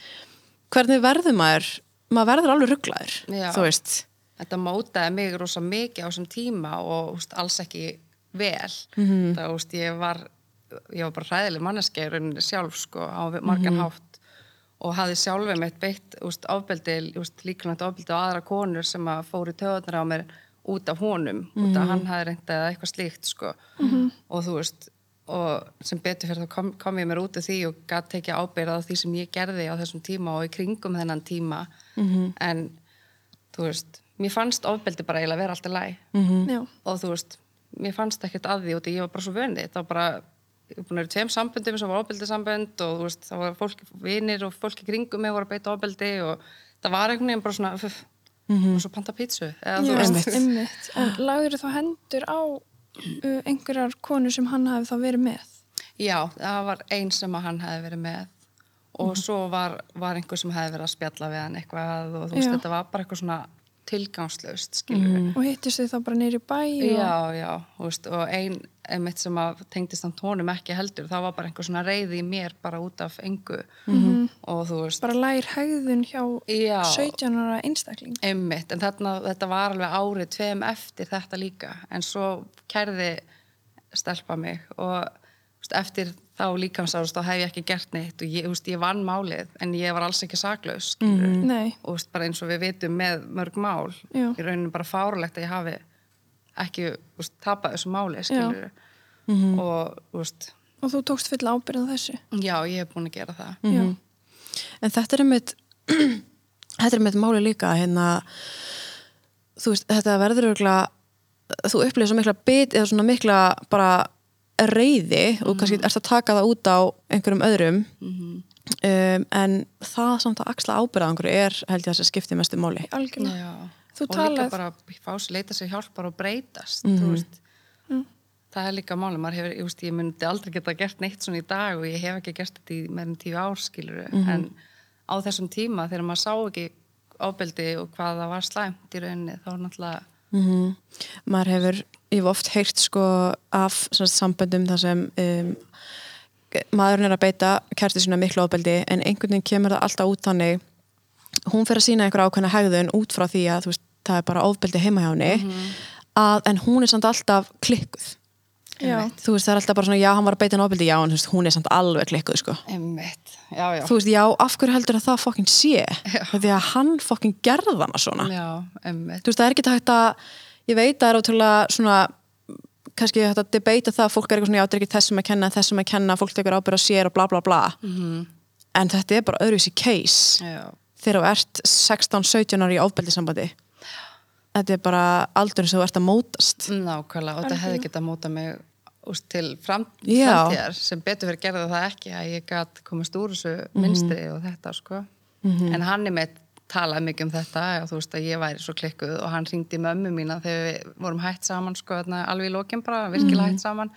hvernig 0.74 1.02
verður 1.04 1.36
maður 1.38 1.70
maður 2.10 2.30
verður 2.34 2.54
alveg 2.56 2.70
rugglaður, 2.74 3.16
þú 3.56 3.62
veist 3.66 3.94
þetta 4.40 4.58
mótaði 4.58 5.14
mig 5.14 5.36
rosa 5.38 5.62
mikið 5.62 6.06
á 6.06 6.10
þessum 6.10 6.28
tíma 6.32 6.78
og 6.82 7.16
úst, 7.18 7.34
alls 7.38 7.60
ekki 7.60 8.00
vel 8.34 8.70
Mhm. 8.98 9.36
það, 9.36 9.54
úst, 9.56 9.74
ég 9.74 9.98
var 10.00 10.28
ég 10.94 11.02
var 11.04 11.12
bara 11.12 11.26
hræðileg 11.26 11.62
manneski 11.66 12.02
í 12.06 12.10
rauninni 12.12 12.42
sjálf 12.46 12.76
sko, 12.78 13.00
á 13.02 13.26
margan 13.42 13.74
Mhm. 13.74 13.82
hátt 13.82 14.20
og 14.82 14.96
hafði 14.96 15.16
sjálfið 15.18 15.60
mitt 15.60 15.80
beitt 15.80 16.16
úst, 16.22 16.46
ofbeldi, 16.48 17.14
líklægt 17.44 17.82
ofbeldi 17.82 18.14
á 18.14 18.22
aðra 18.30 18.42
konur 18.46 18.84
sem 18.86 19.04
að 19.06 19.26
fóru 19.26 19.52
töðunar 19.54 19.98
á 19.98 20.04
mér 20.06 20.26
út 20.68 20.88
af 20.90 21.00
honum, 21.00 21.50
út 21.56 21.74
Mhm. 21.74 21.78
af 21.78 21.88
hann 21.88 22.06
hafði 22.06 22.26
reyndið 22.28 22.56
eða 22.56 22.70
eitthvað 22.76 22.94
slíkt 22.96 23.26
sko. 23.26 23.54
og 24.30 24.44
þú 24.46 24.54
veist 24.60 24.90
og 25.30 25.86
sem 25.86 26.02
betur 26.04 26.32
fyrir 26.32 26.44
þá 26.46 26.52
kom, 26.56 26.72
kom 26.82 27.00
ég 27.02 27.08
mér 27.10 27.22
út 27.22 27.38
af 27.40 27.46
því 27.46 27.58
og 27.70 27.80
gæti 27.90 28.16
tekið 28.18 28.40
ábyrðað 28.42 28.82
á 28.82 28.86
því 28.88 28.98
sem 29.04 29.18
ég 29.20 29.32
gerði 29.36 29.68
á 29.70 29.80
þessum 29.80 30.02
tíma 30.06 30.38
og 30.40 30.48
í 30.48 30.54
kringum 30.56 30.98
þennan 30.98 31.22
tíma. 31.28 31.62
En 32.42 32.66
þú 33.56 33.68
veist, 33.70 34.02
mér 34.20 34.34
fannst 34.34 34.66
ofbeldi 34.68 35.06
bara 35.08 35.22
eiginlega 35.22 35.38
að 35.38 35.44
vera 35.46 35.56
alltaf 35.56 35.74
læg 35.76 35.96
Já. 36.50 36.60
og 36.86 37.00
þú 37.02 37.14
veist, 37.14 37.38
mér 37.80 37.96
fannst 37.96 38.24
ekkert 38.26 38.50
að 38.50 38.66
því 38.66 38.76
og 38.80 38.88
ég 38.92 39.00
var 39.06 39.14
bara 39.14 39.26
svo 39.26 39.34
vöndi, 39.36 39.66
það 39.70 39.82
var 39.84 39.90
bara 39.94 40.08
ég 40.70 40.78
var 40.78 40.86
búin 40.86 41.00
að 41.00 41.02
vera 41.02 41.10
í 41.10 41.14
tveim 41.16 41.32
samböndum 41.34 41.78
sem 41.82 41.90
var 41.90 42.04
ofbeldisambönd 42.04 42.84
og 42.86 42.96
þú 43.00 43.08
veist, 43.08 43.24
það 43.26 43.44
var 43.44 43.56
fólk, 43.58 43.84
vinir 44.04 44.44
og 44.46 44.54
fólk 44.54 44.84
í 44.84 44.88
kringum 44.90 45.22
mig 45.24 45.34
voru 45.34 45.48
að 45.48 45.54
beita 45.56 45.74
ofbeldi 45.74 46.12
og 46.26 46.44
það 46.84 46.94
var 46.94 47.14
einhvern 47.14 47.32
veginn 47.32 47.46
bara 47.46 47.58
svona 47.58 47.72
fuff, 47.82 48.04
og 48.50 48.82
svo 48.82 48.90
panta 48.94 49.14
pítsu. 49.14 49.50
Eða 49.62 49.82
þú 49.82 49.94
Já, 49.94 49.98
veist, 50.00 50.30
einmitt. 50.34 50.92
En 50.98 51.16
lagður 51.26 51.58
þá 51.62 51.68
hendur 51.76 52.28
á 52.30 52.40
einhverjar 53.46 53.96
konur 54.02 54.32
sem 54.32 54.46
hann 54.52 54.68
hafi 54.68 54.90
þá 54.92 54.98
verið 55.02 55.24
með? 55.30 55.46
já, 56.00 56.18
það 56.38 56.66
var 56.66 56.84
einn 56.92 57.12
sem 57.12 57.34
hann 57.34 57.60
hefði 57.64 57.82
verið 57.88 58.00
með 58.08 58.28
og 59.00 59.16
svo 59.18 59.38
var, 59.52 59.78
var 59.96 60.16
einhver 60.20 60.38
sem 60.42 60.52
hefði 60.52 60.74
verið 60.76 60.84
að 60.88 60.94
spjalla 60.96 61.30
við 61.32 61.42
hann 61.44 61.56
eitthvað 61.60 62.16
og 62.20 62.26
þú 62.30 62.36
veist, 62.36 62.52
þetta 62.52 62.70
var 62.74 62.88
bara 62.92 63.04
eitthvað 63.06 63.22
svona 63.22 63.40
tilgangslaust, 63.90 64.82
skilur 64.84 65.16
við. 65.16 65.30
og 65.34 65.48
hittist 65.48 65.82
þið 65.82 65.94
þá 65.94 65.98
bara 66.08 66.20
neyri 66.20 66.42
bæ 66.42 66.60
og... 66.60 66.84
Já, 66.86 67.16
já, 67.38 67.52
veist, 67.82 68.10
og 68.12 68.26
ein 68.28 68.60
einmitt 68.90 69.22
sem 69.22 69.38
að 69.40 69.64
tengdist 69.74 70.06
hann 70.06 70.16
tónum 70.18 70.50
ekki 70.50 70.76
heldur, 70.78 71.08
það 71.10 71.26
var 71.28 71.36
bara 71.38 71.50
einhver 71.50 71.68
svona 71.68 71.84
reyði 71.86 72.20
í 72.22 72.26
mér 72.26 72.56
bara 72.64 72.80
út 72.82 73.02
af 73.06 73.20
engu. 73.26 73.60
Og 74.50 74.62
þú 74.70 74.82
veist, 74.86 75.04
bara 75.04 75.18
lær 75.18 75.50
hegðun 75.54 76.06
hjá 76.10 76.24
Já. 76.50 76.80
17 76.96 77.38
ára 77.38 77.60
einstakling. 77.66 78.18
Einmitt, 78.26 78.72
en 78.74 78.82
þarna, 78.82 79.20
þetta 79.28 79.52
var 79.52 79.76
alveg 79.76 79.98
árið 80.00 80.32
tveim 80.38 80.66
eftir 80.66 81.10
þetta 81.12 81.42
líka, 81.42 81.76
en 81.94 82.06
svo 82.06 82.30
kærði 82.72 83.12
stelpa 83.98 84.38
mig 84.38 84.62
og 84.78 85.19
eftir 85.76 86.14
þá 86.40 86.46
líkamsárust 86.58 87.16
þá 87.18 87.24
hef 87.28 87.40
ég 87.42 87.50
ekki 87.50 87.64
gert 87.68 87.94
neitt 87.94 88.22
og 88.24 88.28
ég, 88.32 88.48
veist, 88.48 88.68
ég 88.72 88.80
vann 88.80 89.04
málið 89.06 89.50
en 89.62 89.74
ég 89.76 89.94
var 89.94 90.06
alls 90.08 90.24
ekki 90.24 90.40
saklaus 90.40 90.94
mm 91.04 91.44
nei, 91.50 91.74
og 91.84 91.98
veist, 91.98 92.10
bara 92.16 92.26
eins 92.30 92.42
og 92.42 92.50
við 92.50 92.60
vitum 92.64 92.96
með 92.96 93.26
mörg 93.28 93.58
mál 93.60 93.92
Já. 94.16 94.30
í 94.32 94.46
rauninu 94.46 94.72
bara 94.72 94.88
fárlegt 94.88 95.38
að 95.38 95.44
ég 95.46 95.52
hafi 95.52 95.76
ekki 96.60 96.86
veist, 97.20 97.34
tapað 97.44 97.76
þessu 97.76 97.92
máli 97.94 98.24
skilur 98.24 98.70
og 99.60 100.00
þú 100.12 100.22
veist, 100.24 100.50
og 100.82 100.94
þú 100.96 101.02
tókst 101.12 101.30
fulla 101.30 101.54
ábyrð 101.54 101.86
á 101.86 101.92
þessu? 101.92 102.16
Já, 102.42 102.56
ég 102.66 102.82
hef 102.82 102.94
búin 102.96 103.10
að 103.10 103.18
gera 103.20 103.36
það. 103.38 103.52
Já, 103.76 103.84
En 104.82 104.92
þetta 104.96 105.16
er 105.16 105.22
einmitt 105.24 105.52
þetta 106.80 106.90
er 106.90 106.98
einmitt 106.98 107.20
máli 107.20 107.44
líka 107.44 107.74
hérna 107.78 108.08
þú 109.60 109.76
veist, 109.76 109.86
þetta 109.92 110.16
verður 110.24 110.50
örgulega 110.54 110.88
þú 111.70 111.84
upplifir 111.86 112.10
svo 112.10 112.18
mikla 112.18 112.34
bit 112.48 112.74
eða 112.74 112.90
svona 112.90 113.06
mikla 113.08 113.38
bara 113.70 113.92
reyði 114.68 115.26
og 115.46 115.58
kannski 115.60 115.80
ert 115.80 115.98
að 116.00 116.06
taka 116.10 116.36
það 116.38 116.50
út 116.52 116.70
á 116.70 116.80
einhverjum 117.16 117.44
öðrum. 117.48 117.82
Um, 118.86 119.24
en 119.34 119.54
það 119.82 120.16
samt 120.22 120.42
að 120.44 120.50
axla 120.52 120.78
ábyrða 120.78 121.08
einhverju 121.10 121.36
er 121.42 121.56
held 121.72 121.88
ég 121.88 121.92
að 121.94 122.00
það 122.04 122.10
skipti 122.12 122.38
mestu 122.38 122.60
máli. 122.62 122.84
Algjörlega. 122.94 123.38
Já. 123.40 123.70
Þú 123.98 124.06
og 124.06 124.16
talar- 124.16 124.36
líka 124.38 124.50
bara 124.54 124.72
fá 125.04 125.14
sér, 125.20 125.32
leita 125.36 125.54
sér 125.58 125.72
hjálpar 125.74 126.06
og 126.06 126.18
breytast 126.18 126.86
þú 126.86 127.14
veist. 127.16 127.40
Það 128.50 128.66
er 128.68 128.74
líka 128.74 128.96
máli, 128.98 129.18
hefur, 129.22 129.52
ég, 129.54 129.64
veist, 129.64 129.82
ég 129.86 129.94
myndi 129.94 130.26
aldrei 130.26 130.52
geta 130.54 130.74
gert 130.74 131.02
neitt 131.02 131.22
svona 131.22 131.38
í 131.38 131.46
dag 131.46 131.78
og 131.78 131.86
ég 131.86 132.00
hef 132.02 132.16
ekki 132.18 132.34
gert 132.34 132.56
þetta 132.58 132.74
í 132.74 132.90
meðan 132.90 133.18
tíu 133.22 133.36
ár 133.38 133.60
skilur 133.62 134.08
en 134.10 134.50
á 135.10 135.16
þessum 135.22 135.50
tíma 135.50 135.86
þegar 135.90 136.06
maður 136.06 136.24
sá 136.24 136.34
ekki 136.48 136.72
ábeldi 137.20 137.68
og 137.82 137.92
hvað 137.94 138.22
það 138.22 138.32
var 138.34 138.48
slæmt 138.48 138.96
í 138.96 139.02
rauninni 139.04 139.36
þá 139.44 139.50
er 139.54 139.60
náttúrulega 139.66 140.04
mm 140.36 140.76
maður 141.30 141.52
hefur, 141.54 141.80
ég 142.12 142.22
hef 142.22 142.30
oft 142.30 142.52
heyrt 142.54 142.82
sko 142.82 143.04
af 143.56 143.76
svona, 143.92 144.12
samböndum 144.12 144.66
þar 144.70 144.82
sem 144.82 145.04
um, 145.24 145.52
maðurinn 146.76 147.10
er 147.10 147.16
að 147.16 147.24
beita 147.24 147.52
kærti 147.78 148.04
svona 148.04 148.20
miklu 148.22 148.44
ofbeldi 148.44 148.80
en 148.90 149.04
einhvern 149.06 149.36
veginn 149.36 149.46
kemur 149.46 149.76
það 149.76 149.86
alltaf 149.86 150.14
út 150.14 150.26
þannig. 150.26 150.64
Hún 151.54 151.68
fer 151.70 151.80
að 151.80 151.86
sína 151.86 152.08
einhver 152.08 152.26
ákveðna 152.26 152.54
hegðun 152.54 152.94
út 152.98 153.14
frá 153.14 153.28
því 153.30 153.44
að 153.54 153.70
veist, 153.70 153.84
það 154.08 154.22
er 154.22 154.28
bara 154.32 154.46
ofbeldi 154.50 154.82
heima 154.82 155.04
hjá 155.06 155.12
henni 155.12 155.54
að, 156.18 156.42
en 156.50 156.62
hún 156.66 156.84
er 156.84 156.92
samt 156.92 157.06
alltaf 157.06 157.52
klikkuð 157.62 158.08
þú 159.20 159.34
veist, 159.36 159.48
það 159.48 159.54
er 159.54 159.60
alltaf 159.62 159.78
bara 159.80 159.90
svona, 159.90 160.00
já, 160.00 160.10
hann 160.16 160.28
var 160.28 160.38
að 160.38 160.42
beita 160.44 160.56
henni 160.56 160.66
ofbeldi 160.66 160.88
já, 160.90 160.96
en 161.04 161.16
veist, 161.16 161.30
hún 161.34 161.50
er 161.50 161.56
samt 161.56 161.72
alveg 161.76 162.12
klikkuð 162.12 162.40
sko. 162.42 162.56
já, 163.52 163.66
já, 163.76 163.82
þú 163.90 163.98
veist, 163.98 164.12
já, 164.14 164.22
af 164.46 164.56
hverju 164.60 164.76
heldur 164.78 165.00
að 165.00 165.08
það 165.08 165.24
fokkin 165.26 165.50
sé? 165.52 165.84
Því 166.32 166.54
að 166.56 166.70
hann 166.74 166.94
fokkin 167.04 167.36
gerði 167.46 167.76
hana 167.82 168.00
svona. 168.02 168.30
Já, 168.32 168.48
þú 168.86 169.32
veist, 169.32 169.40
það 169.40 169.46
er 169.48 169.56
ekki 169.58 169.68
hægt 169.70 169.94
að 169.96 170.08
ég 170.70 170.80
veit 170.80 170.96
að 170.96 171.04
það 171.04 171.12
er 171.12 171.20
ótrúlega 171.20 171.76
svona 171.76 172.00
kannski 173.00 173.24
hægt 173.24 173.40
að 173.42 173.52
debata 173.56 173.94
það, 173.96 174.12
fólk 174.16 174.28
er 174.28 174.38
eitthvað 174.40 174.52
svona 174.52 174.60
já, 174.60 174.66
þetta 174.66 174.78
er 174.78 174.84
ekki 174.84 174.96
þessum 174.96 175.22
að 175.22 175.28
kenna, 175.30 175.50
þessum 175.56 175.82
að 175.82 175.90
kenna, 175.94 176.18
fólk 176.20 176.36
tekur 176.36 176.58
ábyrða 176.58 176.82
sér 176.84 177.10
og 177.10 177.16
bla 177.16 177.28
bla 177.32 177.42
bla. 177.46 177.62
En 178.80 178.92
þetta 178.92 179.18
er 179.18 179.26
bara 179.26 179.42
öðruvísi 179.46 179.74
case 179.76 180.46
já, 180.46 180.68
þegar 181.02 181.20
þú 181.20 181.30
ert 181.32 181.62
16-17 181.66 182.66
ári 182.66 182.78
í 182.78 182.82
ofbeldisambandi 182.84 183.48
þetta 184.56 184.76
er 184.76 184.82
bara 184.84 185.04
aldurinn 185.40 185.72
sem 185.72 185.80
þú 185.80 185.86
ert 185.88 186.00
að 186.00 186.06
mótast. 186.06 186.68
Nákvæmlega 186.70 187.40
og 187.40 187.48
þetta 187.48 187.62
hefði 187.64 187.84
getað 187.88 188.06
móta 188.06 188.32
mig 188.34 188.60
úst, 189.08 189.26
til 189.32 189.56
fram, 189.64 189.86
Já. 190.04 190.28
framtíðar 190.28 190.76
sem 190.78 191.02
betur 191.06 191.32
verið 191.32 191.46
gerði 191.46 191.64
það 191.72 191.88
ekki 191.88 192.14
að 192.20 192.30
ég 192.34 192.46
gætt 192.50 192.84
komast 192.88 193.16
úr 193.16 193.34
þessu 193.34 193.56
minstri 193.80 194.22
og 194.34 194.44
þetta 194.44 194.76
sko. 194.76 195.02
En 195.48 195.82
hann 195.88 196.08
er 196.08 196.16
með 196.16 196.38
talaði 196.70 197.08
mikið 197.10 197.26
um 197.26 197.34
þetta 197.34 197.66
og 197.82 197.90
þú 197.90 198.00
veist 198.00 198.16
að 198.18 198.30
ég 198.30 198.42
væri 198.44 198.64
svo 198.64 198.76
klikkuð 198.78 199.18
og 199.18 199.34
hann 199.34 199.48
ringdi 199.50 199.80
mömmu 199.82 200.12
mína 200.14 200.40
þegar 200.44 200.66
við 200.68 200.96
vorum 201.06 201.22
hætt 201.24 201.48
saman 201.48 201.78
sko 201.80 202.02
alveg 202.04 202.50
í 202.50 202.54
lokin 202.54 202.84
bara, 202.86 203.08
virkilega 203.14 203.54
hætt 203.54 203.64
saman. 203.64 203.94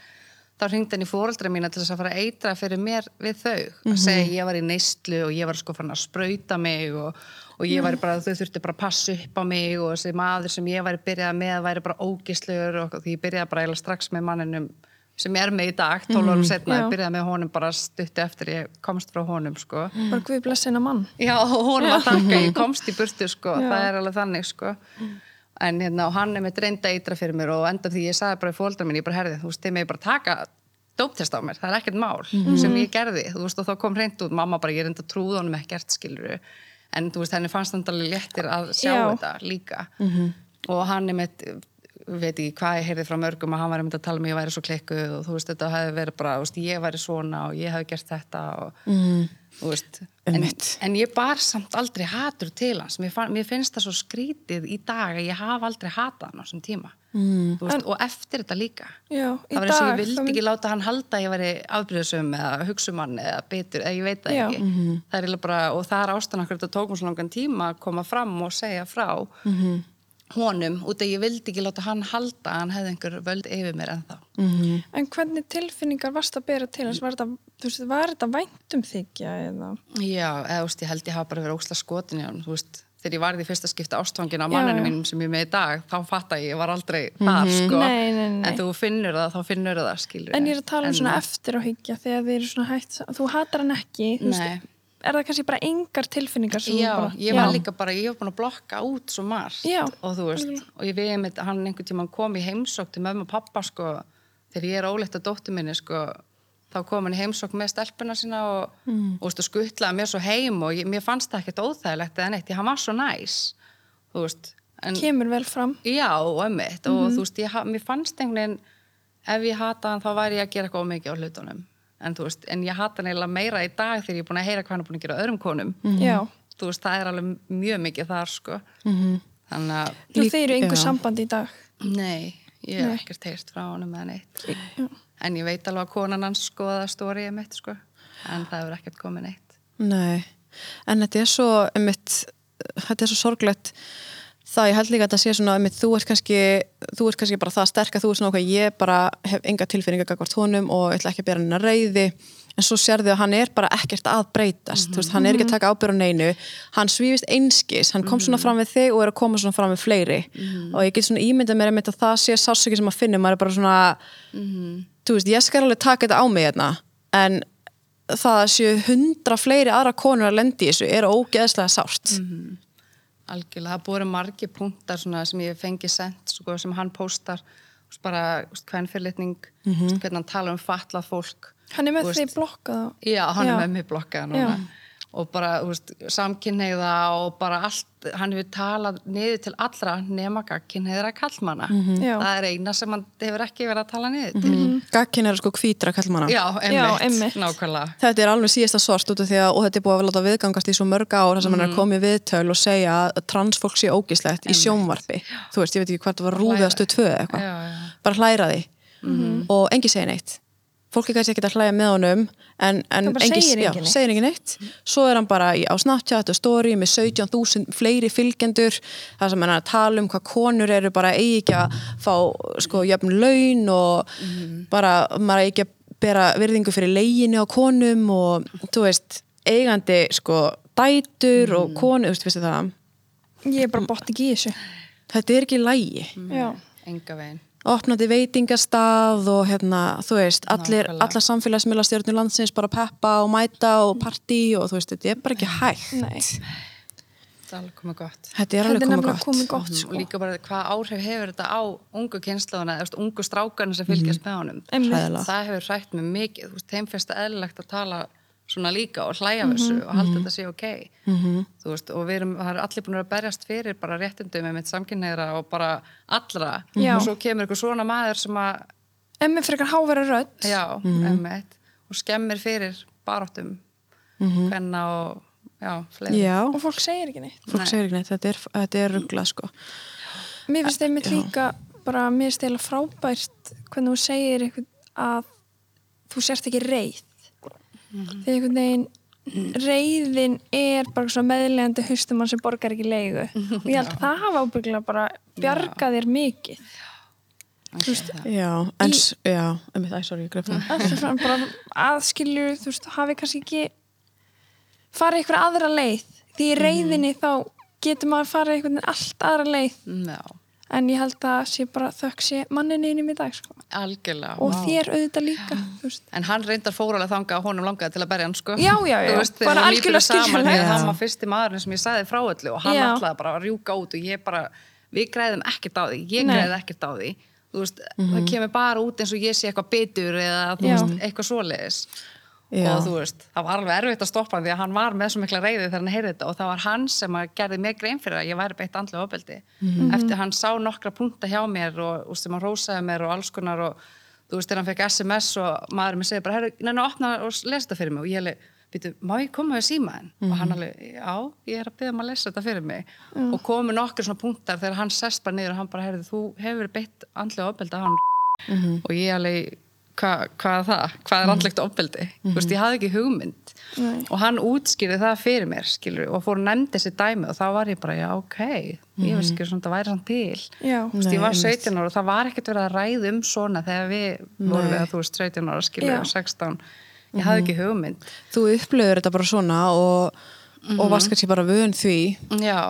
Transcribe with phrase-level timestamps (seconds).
[0.61, 3.41] Þá ringdi hann í fóreldra mína til þess að fara að eitra fyrir mér við
[3.41, 3.63] þau.
[3.91, 6.95] Að segja að ég var í neyslu og ég var sko farin að sprauta mig
[6.95, 7.19] og,
[7.59, 10.55] og ég var bara, þau þurfti bara að passa upp á mig og þessi maður
[10.55, 14.29] sem ég væri byrjað með væri bara ógislegur og því ég byrjaði bara strax með
[14.31, 14.71] manninum
[15.17, 16.81] sem ég er með í dag, 12 árum setna Já.
[16.83, 19.85] ég byrjaði með honum bara stutti eftir ég komst frá honum sko.
[20.11, 21.05] Bara guð blessina mann.
[21.21, 23.69] Já, hún var þakka, ég komst í burtu sko, Já.
[23.69, 24.75] það er alveg þannig sko.
[25.63, 28.55] En hérna, hann er með reynda eitra fyrir mér og enda því ég sagði bara
[28.55, 30.37] í fóldra mín, ég bara herði, þú veist, þið með bara taka
[30.99, 32.25] dóptest á mér, það er ekkert mál
[32.59, 35.13] sem ég gerði, þú veist, og þá kom reynd út mamma bara, ég reynda að
[35.13, 36.41] trúða honum ekkert, skiluru
[36.93, 39.03] en þú veist, henni fannst hann alveg léttir að sjá Já.
[39.13, 39.87] þetta líka.
[40.73, 41.47] Og hann er með
[42.07, 44.33] veit ekki hvað ég heyrði frá mörgum að hann var einmitt að tala um að
[44.33, 47.03] ég væri svo klikkuð og þú veist þetta hefði verið bara, þú veist, ég væri
[47.03, 48.83] svona og ég hefði gert þetta og
[49.59, 50.01] þú veist,
[50.31, 50.49] en,
[50.87, 52.99] en ég bar samt aldrei hatur til hans.
[53.03, 56.41] Mér, fann, mér finnst það svo skrítið í dag að ég hafa aldrei hatað hann
[56.41, 56.93] á þessum tíma.
[57.13, 57.59] Mm.
[57.61, 58.87] veist, og eftir þetta líka.
[59.13, 61.51] Já, það var eins og ég vildi þá ekki láta hann halda að ég væri
[61.79, 64.45] afbyrðisum eða hugsumann eða bitur, eða ég veit það Já.
[64.47, 64.71] ekki.
[65.13, 67.69] Það er eiginlega bara, og það er ástæðan okkur þetta tók mér svo langan tíma
[67.75, 69.09] að koma fram og segja frá
[70.37, 73.77] honum út að ég vildi ekki láta hann halda að hann hefði einhver völd yfir
[73.79, 74.19] mér ennþá.
[74.99, 77.03] En hvernig tilfinningar varst að bera til hans?
[77.05, 77.29] Var þetta,
[77.63, 79.73] þú veist, var þetta væntum þykja eða?
[80.01, 82.55] Já, eða þú veist, ég held ég hafa bara verið óksla skotin í hann, þú
[82.57, 85.51] veist, þegar ég varði í fyrsta skipta ástfangin á manninu mínum sem ég með í
[85.51, 88.45] dag, þá fatta ég, ég var aldrei þar, sko, Nei, nei, nei.
[88.47, 91.17] en þú finnur það, þá finnur það, skilur en ég er að tala um svona
[91.19, 94.69] eftir á hyggja þegar þið eru svona hægt þú hatar hann ekki, þú veist
[95.03, 98.33] er það kannski bara engar tilfinningar Já, bara, ég var líka bara, ég var búin
[98.33, 99.85] að blokka út svo margt Já.
[100.01, 103.27] og þú veist, og ég við með hann einhvern tímann kom í heimsók til mömmu
[103.27, 103.95] og pappa sko,
[104.55, 106.05] þegar ég er óleitt að dóttur minni sko,
[106.73, 109.19] þá kom hann í heimsók með stelpuna sína og, mm.
[109.21, 112.47] og, og skuttlaði mér svo heim og ég, mér fannst það ekkert óþægilegt eða neitt,
[112.49, 113.39] því hann var svo næs
[114.13, 115.75] þú veist, en kemur vel fram.
[115.87, 118.61] Já, ömmitt og þú veist, ég, mér fannst einhvern veginn
[119.33, 121.63] ef ég hata hann þá væri ég að gera eitthvað ómikið á hlutunum
[122.03, 124.41] en þú veist, en ég hata hann eiginlega meira í dag þegar ég er búin
[124.43, 125.75] að heyra hvað hann er búin að gera öðrum konum.
[126.03, 126.19] Já,
[126.59, 127.33] þú veist, það er alveg
[127.63, 128.61] mjög mikið þar sko.
[129.53, 130.83] Þannig að, þú Lík- þeir eru einhver já.
[130.87, 131.49] samband í dag?
[131.83, 134.45] Nei ég hef ekkert heyrt frá honum eða neitt.
[135.23, 137.75] En ég veit alveg að konan hans skoða stórið mitt sko,
[138.31, 139.57] en það hefur ekkert komið neitt.
[139.83, 140.23] Nei,
[140.87, 142.15] en þetta er svo einmitt,
[142.87, 143.73] þetta er svo sorglegt
[144.53, 146.39] það ég held líka að þetta sé svona þú ert kannski,
[146.99, 148.99] þú ert kannski bara það sterk að þú ert svona okkar, ég bara
[149.29, 152.07] hef enga tilfinninga gagvart honum og ætla ekki að bera hennar reyði
[152.53, 155.47] en svo sérðu að hann er bara ekkert að breytast þú veist, hann er ekki
[155.47, 156.27] að taka ábyrð á neinu
[156.77, 159.73] hann svífist einskis, hann kom svona fram við þig og er að koma svona fram
[159.73, 160.19] við fleiri.
[160.75, 163.41] Og ég get svona ímyndað mér að það sé sásöki sem að finna, maður er
[163.41, 163.79] bara svona
[165.09, 166.69] þú veist, ég skal alveg taka þetta á mig hérna,
[167.17, 167.41] en
[168.13, 172.19] það að séu hundra fleiri aðra konur að lendi þessu er ógeðslega sárt
[173.29, 177.43] algjörlega, það búið margi punktar svona sem ég fengi sendt sko, sem hann veist,
[178.03, 178.23] bara
[178.71, 182.81] hvern fyrirlitning hvernig hann tala um fatlað fólk Hann er með Þú því veist, blokkað.
[183.09, 183.53] Já, hann Já.
[183.55, 184.57] er með mig blokkað núna
[185.13, 187.85] og bara, þú veist, samkynheiða og bara allt,
[188.17, 191.69] hann hefur talað niður til allra nema gagkynheiðra kallmanna.
[192.01, 192.15] Já.
[192.23, 194.53] Það er eina sem hann hefur ekki verið að tala niður til.
[194.55, 194.79] mm.
[194.95, 197.37] gagkin er sko hvítra kallmanna Já, einmitt.
[197.37, 197.93] nákvæmlega.
[198.01, 200.25] Þetta er alveg síðasta sort út af því að og þetta er búið að láta
[200.27, 203.77] viðgangast í svo mörg ár þar sem hann er komið viðtöl og segja að transfólk
[203.77, 205.21] sé ógislegt í sjónvarpi.
[205.53, 208.63] Þú veist, ég veit ekki hvað það var rúðastu tvö eða eitthvað, bara hlæra því.
[209.53, 210.39] Og engi segir neitt
[210.93, 212.23] fólk er kannski ekki að hlæja með honum
[212.63, 213.93] en, en Það bara engi, segir já, enginn neitt.
[213.93, 214.55] segir engin neitt.
[214.95, 218.77] Svo er hann bara í, á Snapchat og Story með 17.000 fleiri fylgjendur.
[219.21, 222.15] Þar sem hann er að tala um hvað konur eru bara eigi ekki að fá
[222.67, 224.13] sko jöfn laun og
[224.73, 230.01] bara maður eigi ekki að bera virðingu fyrir leginu á konum og þú veist, eigandi
[230.15, 230.45] sko
[230.79, 232.71] dætur og konur, þú veist, veistu það?
[233.53, 234.53] Ég er bara bótt ekki í þessu
[235.13, 236.49] þetta er ekki lægi Já,
[236.89, 237.41] Enga veginn.
[237.69, 243.99] Opnandi veitingastað og hérna, þú veist, allir, allar samfélagsmiðlastjórnir landsins bara peppa og mæta og
[244.03, 245.93] partí og þú veist, þetta er bara ekki hægt.
[246.03, 246.21] Nei.
[247.53, 248.29] Það er alveg komið gott.
[248.33, 249.25] þetta er Þetta alveg komið gott.
[249.27, 249.93] komið gott Og sko.
[249.99, 251.61] líka bara hvað áhrif hefur þetta á
[252.01, 254.63] ungu kynslaðuna, ungu strákarna sem fylgjast með honum.
[254.73, 255.19] Einmitt.
[255.29, 257.99] Það hefur hrætt mig mikið, þú veist, þeim fyrst að eðlilegt að tala
[258.53, 260.65] svona líka og hlæja af þessu og halda þetta sé ok.
[261.07, 261.47] -hmm.
[261.65, 264.53] Þú veist, og við erum, það er allir búin að berjast fyrir bara réttindum með
[264.59, 266.63] mitt samkynneira og bara allra.
[266.77, 266.97] Já.
[266.97, 268.63] Og svo kemur eitthvað svona maður sem að,
[269.23, 271.43] En með frekar hávera rödd já, mm
[271.93, 273.59] og skemmir fyrir baráttum
[274.23, 275.23] hvenna og,
[275.61, 276.23] já, fleiri.
[276.23, 277.67] já, og fólk segir ekki neitt fólk Nei.
[277.69, 279.51] segir ekki neitt, þetta er, þetta er ruggla sko
[280.49, 281.53] Mér finnst einmitt líka
[281.87, 284.67] bara, mér finnst eiginlega frábært hvernig þú segir eitthvað
[285.03, 285.29] að
[286.13, 286.63] þú sérst ekki
[287.93, 288.87] reið þegar einhvern veginn
[289.63, 293.27] reyðin er bara svona meðlegandi haustumann sem borgar ekki leigu.
[293.61, 295.05] Og ég held að það hafa ábygglega bara
[295.39, 296.65] bjargað þér mikið.
[297.73, 298.49] Þú veist, já,
[298.85, 301.23] en, Í- já, einmitt, æ, sorry, ég greip það.
[301.23, 301.37] Bara
[301.87, 303.63] aðskilju þú veist, hafi kannski ekki
[304.93, 306.03] farið eitthvað aðra leið.
[306.37, 307.31] Því í reyðinni þá
[307.87, 309.79] getur maður farið eitthvað allt aðra leið.
[310.11, 310.21] Já,
[310.73, 313.55] en ég held að sé bara þökk sé manninu innum í dag sko.
[313.77, 314.37] algjörlega.
[314.41, 314.59] og vá.
[314.67, 315.59] þér auðvitað líka.
[316.17, 318.57] En hann reyndar fórulega þanga að honum langaði til að berja hann sko.
[318.61, 319.11] Já, já, já.
[319.11, 322.55] Þú veist, þegar nýbyrjuð algjörlega saman, hann var fyrsti maðurinn sem ég sagði frá öllu
[322.55, 322.87] og hann Já.
[322.93, 324.43] ætlaði bara að rjúka út og ég bara,
[324.93, 327.13] við græðum ekkert á því, ég græði ekkert á því.
[327.53, 330.95] Þú veist, það kemur bara út eins og ég sé eitthvað bitur eða þú veist,
[331.05, 331.81] eitthvað svoleiðis.
[332.53, 332.69] Já.
[332.75, 335.13] Og þú veist, það var alveg erfitt að stoppa hann því að hann var með
[335.15, 337.79] svo mikla reyði þegar hann heyrði þetta og það var hann sem að gerði mig
[337.81, 339.39] grein fyrir að ég væri beitt andlega ofbeldi.
[339.97, 343.31] Eftir hann sá nokkra punta hjá mér og, og sem hann rósaði mér og alls
[343.33, 343.87] konar og
[344.29, 347.33] þú veist, þegar hann fekk SMS og maðurinn mér segir bara, herru, neina, opna og
[347.49, 348.05] lesa þetta fyrir mig.
[348.05, 350.13] Og ég alveg, býtu, má ég koma við símaðin?
[350.29, 351.17] Og hann alveg, já,
[351.53, 352.95] ég er að byrja um að lesa þetta fyrir mig.
[353.33, 356.23] Og komu nokkur svona punktar þegar hann sest bara niður og hann bara, herru, þú
[356.41, 358.01] hefur beitt andlega ofbeldi af hann.
[358.85, 359.59] Og ég alveg,
[360.01, 360.95] hva, hvað það?
[361.09, 362.05] Hvað er andlegt ofbeldi?
[362.25, 363.99] Þú veist, ég hafði ekki hugmynd Nei.
[364.13, 367.45] og hann útskýrði það fyrir mér, skilur og fór að nefndi þessi dæmi og þá
[367.57, 370.99] var ég bara, já, ok ég veist ekki svona, það væri svona til já, Þú
[370.99, 371.65] veist, Nei, ég var einmitt.
[371.65, 374.09] 17 ára og það var ekkert verið að ræða um svona þegar við
[374.53, 374.73] vorum Nei.
[374.75, 375.99] við að þú veist 17 ára skilur Já.
[376.01, 376.61] og 16
[377.13, 380.23] ég hafði ekki hugmynd þú upplöður þetta bara svona og,
[380.79, 381.97] og varst kannski bara vön því
[382.41, 382.61] já,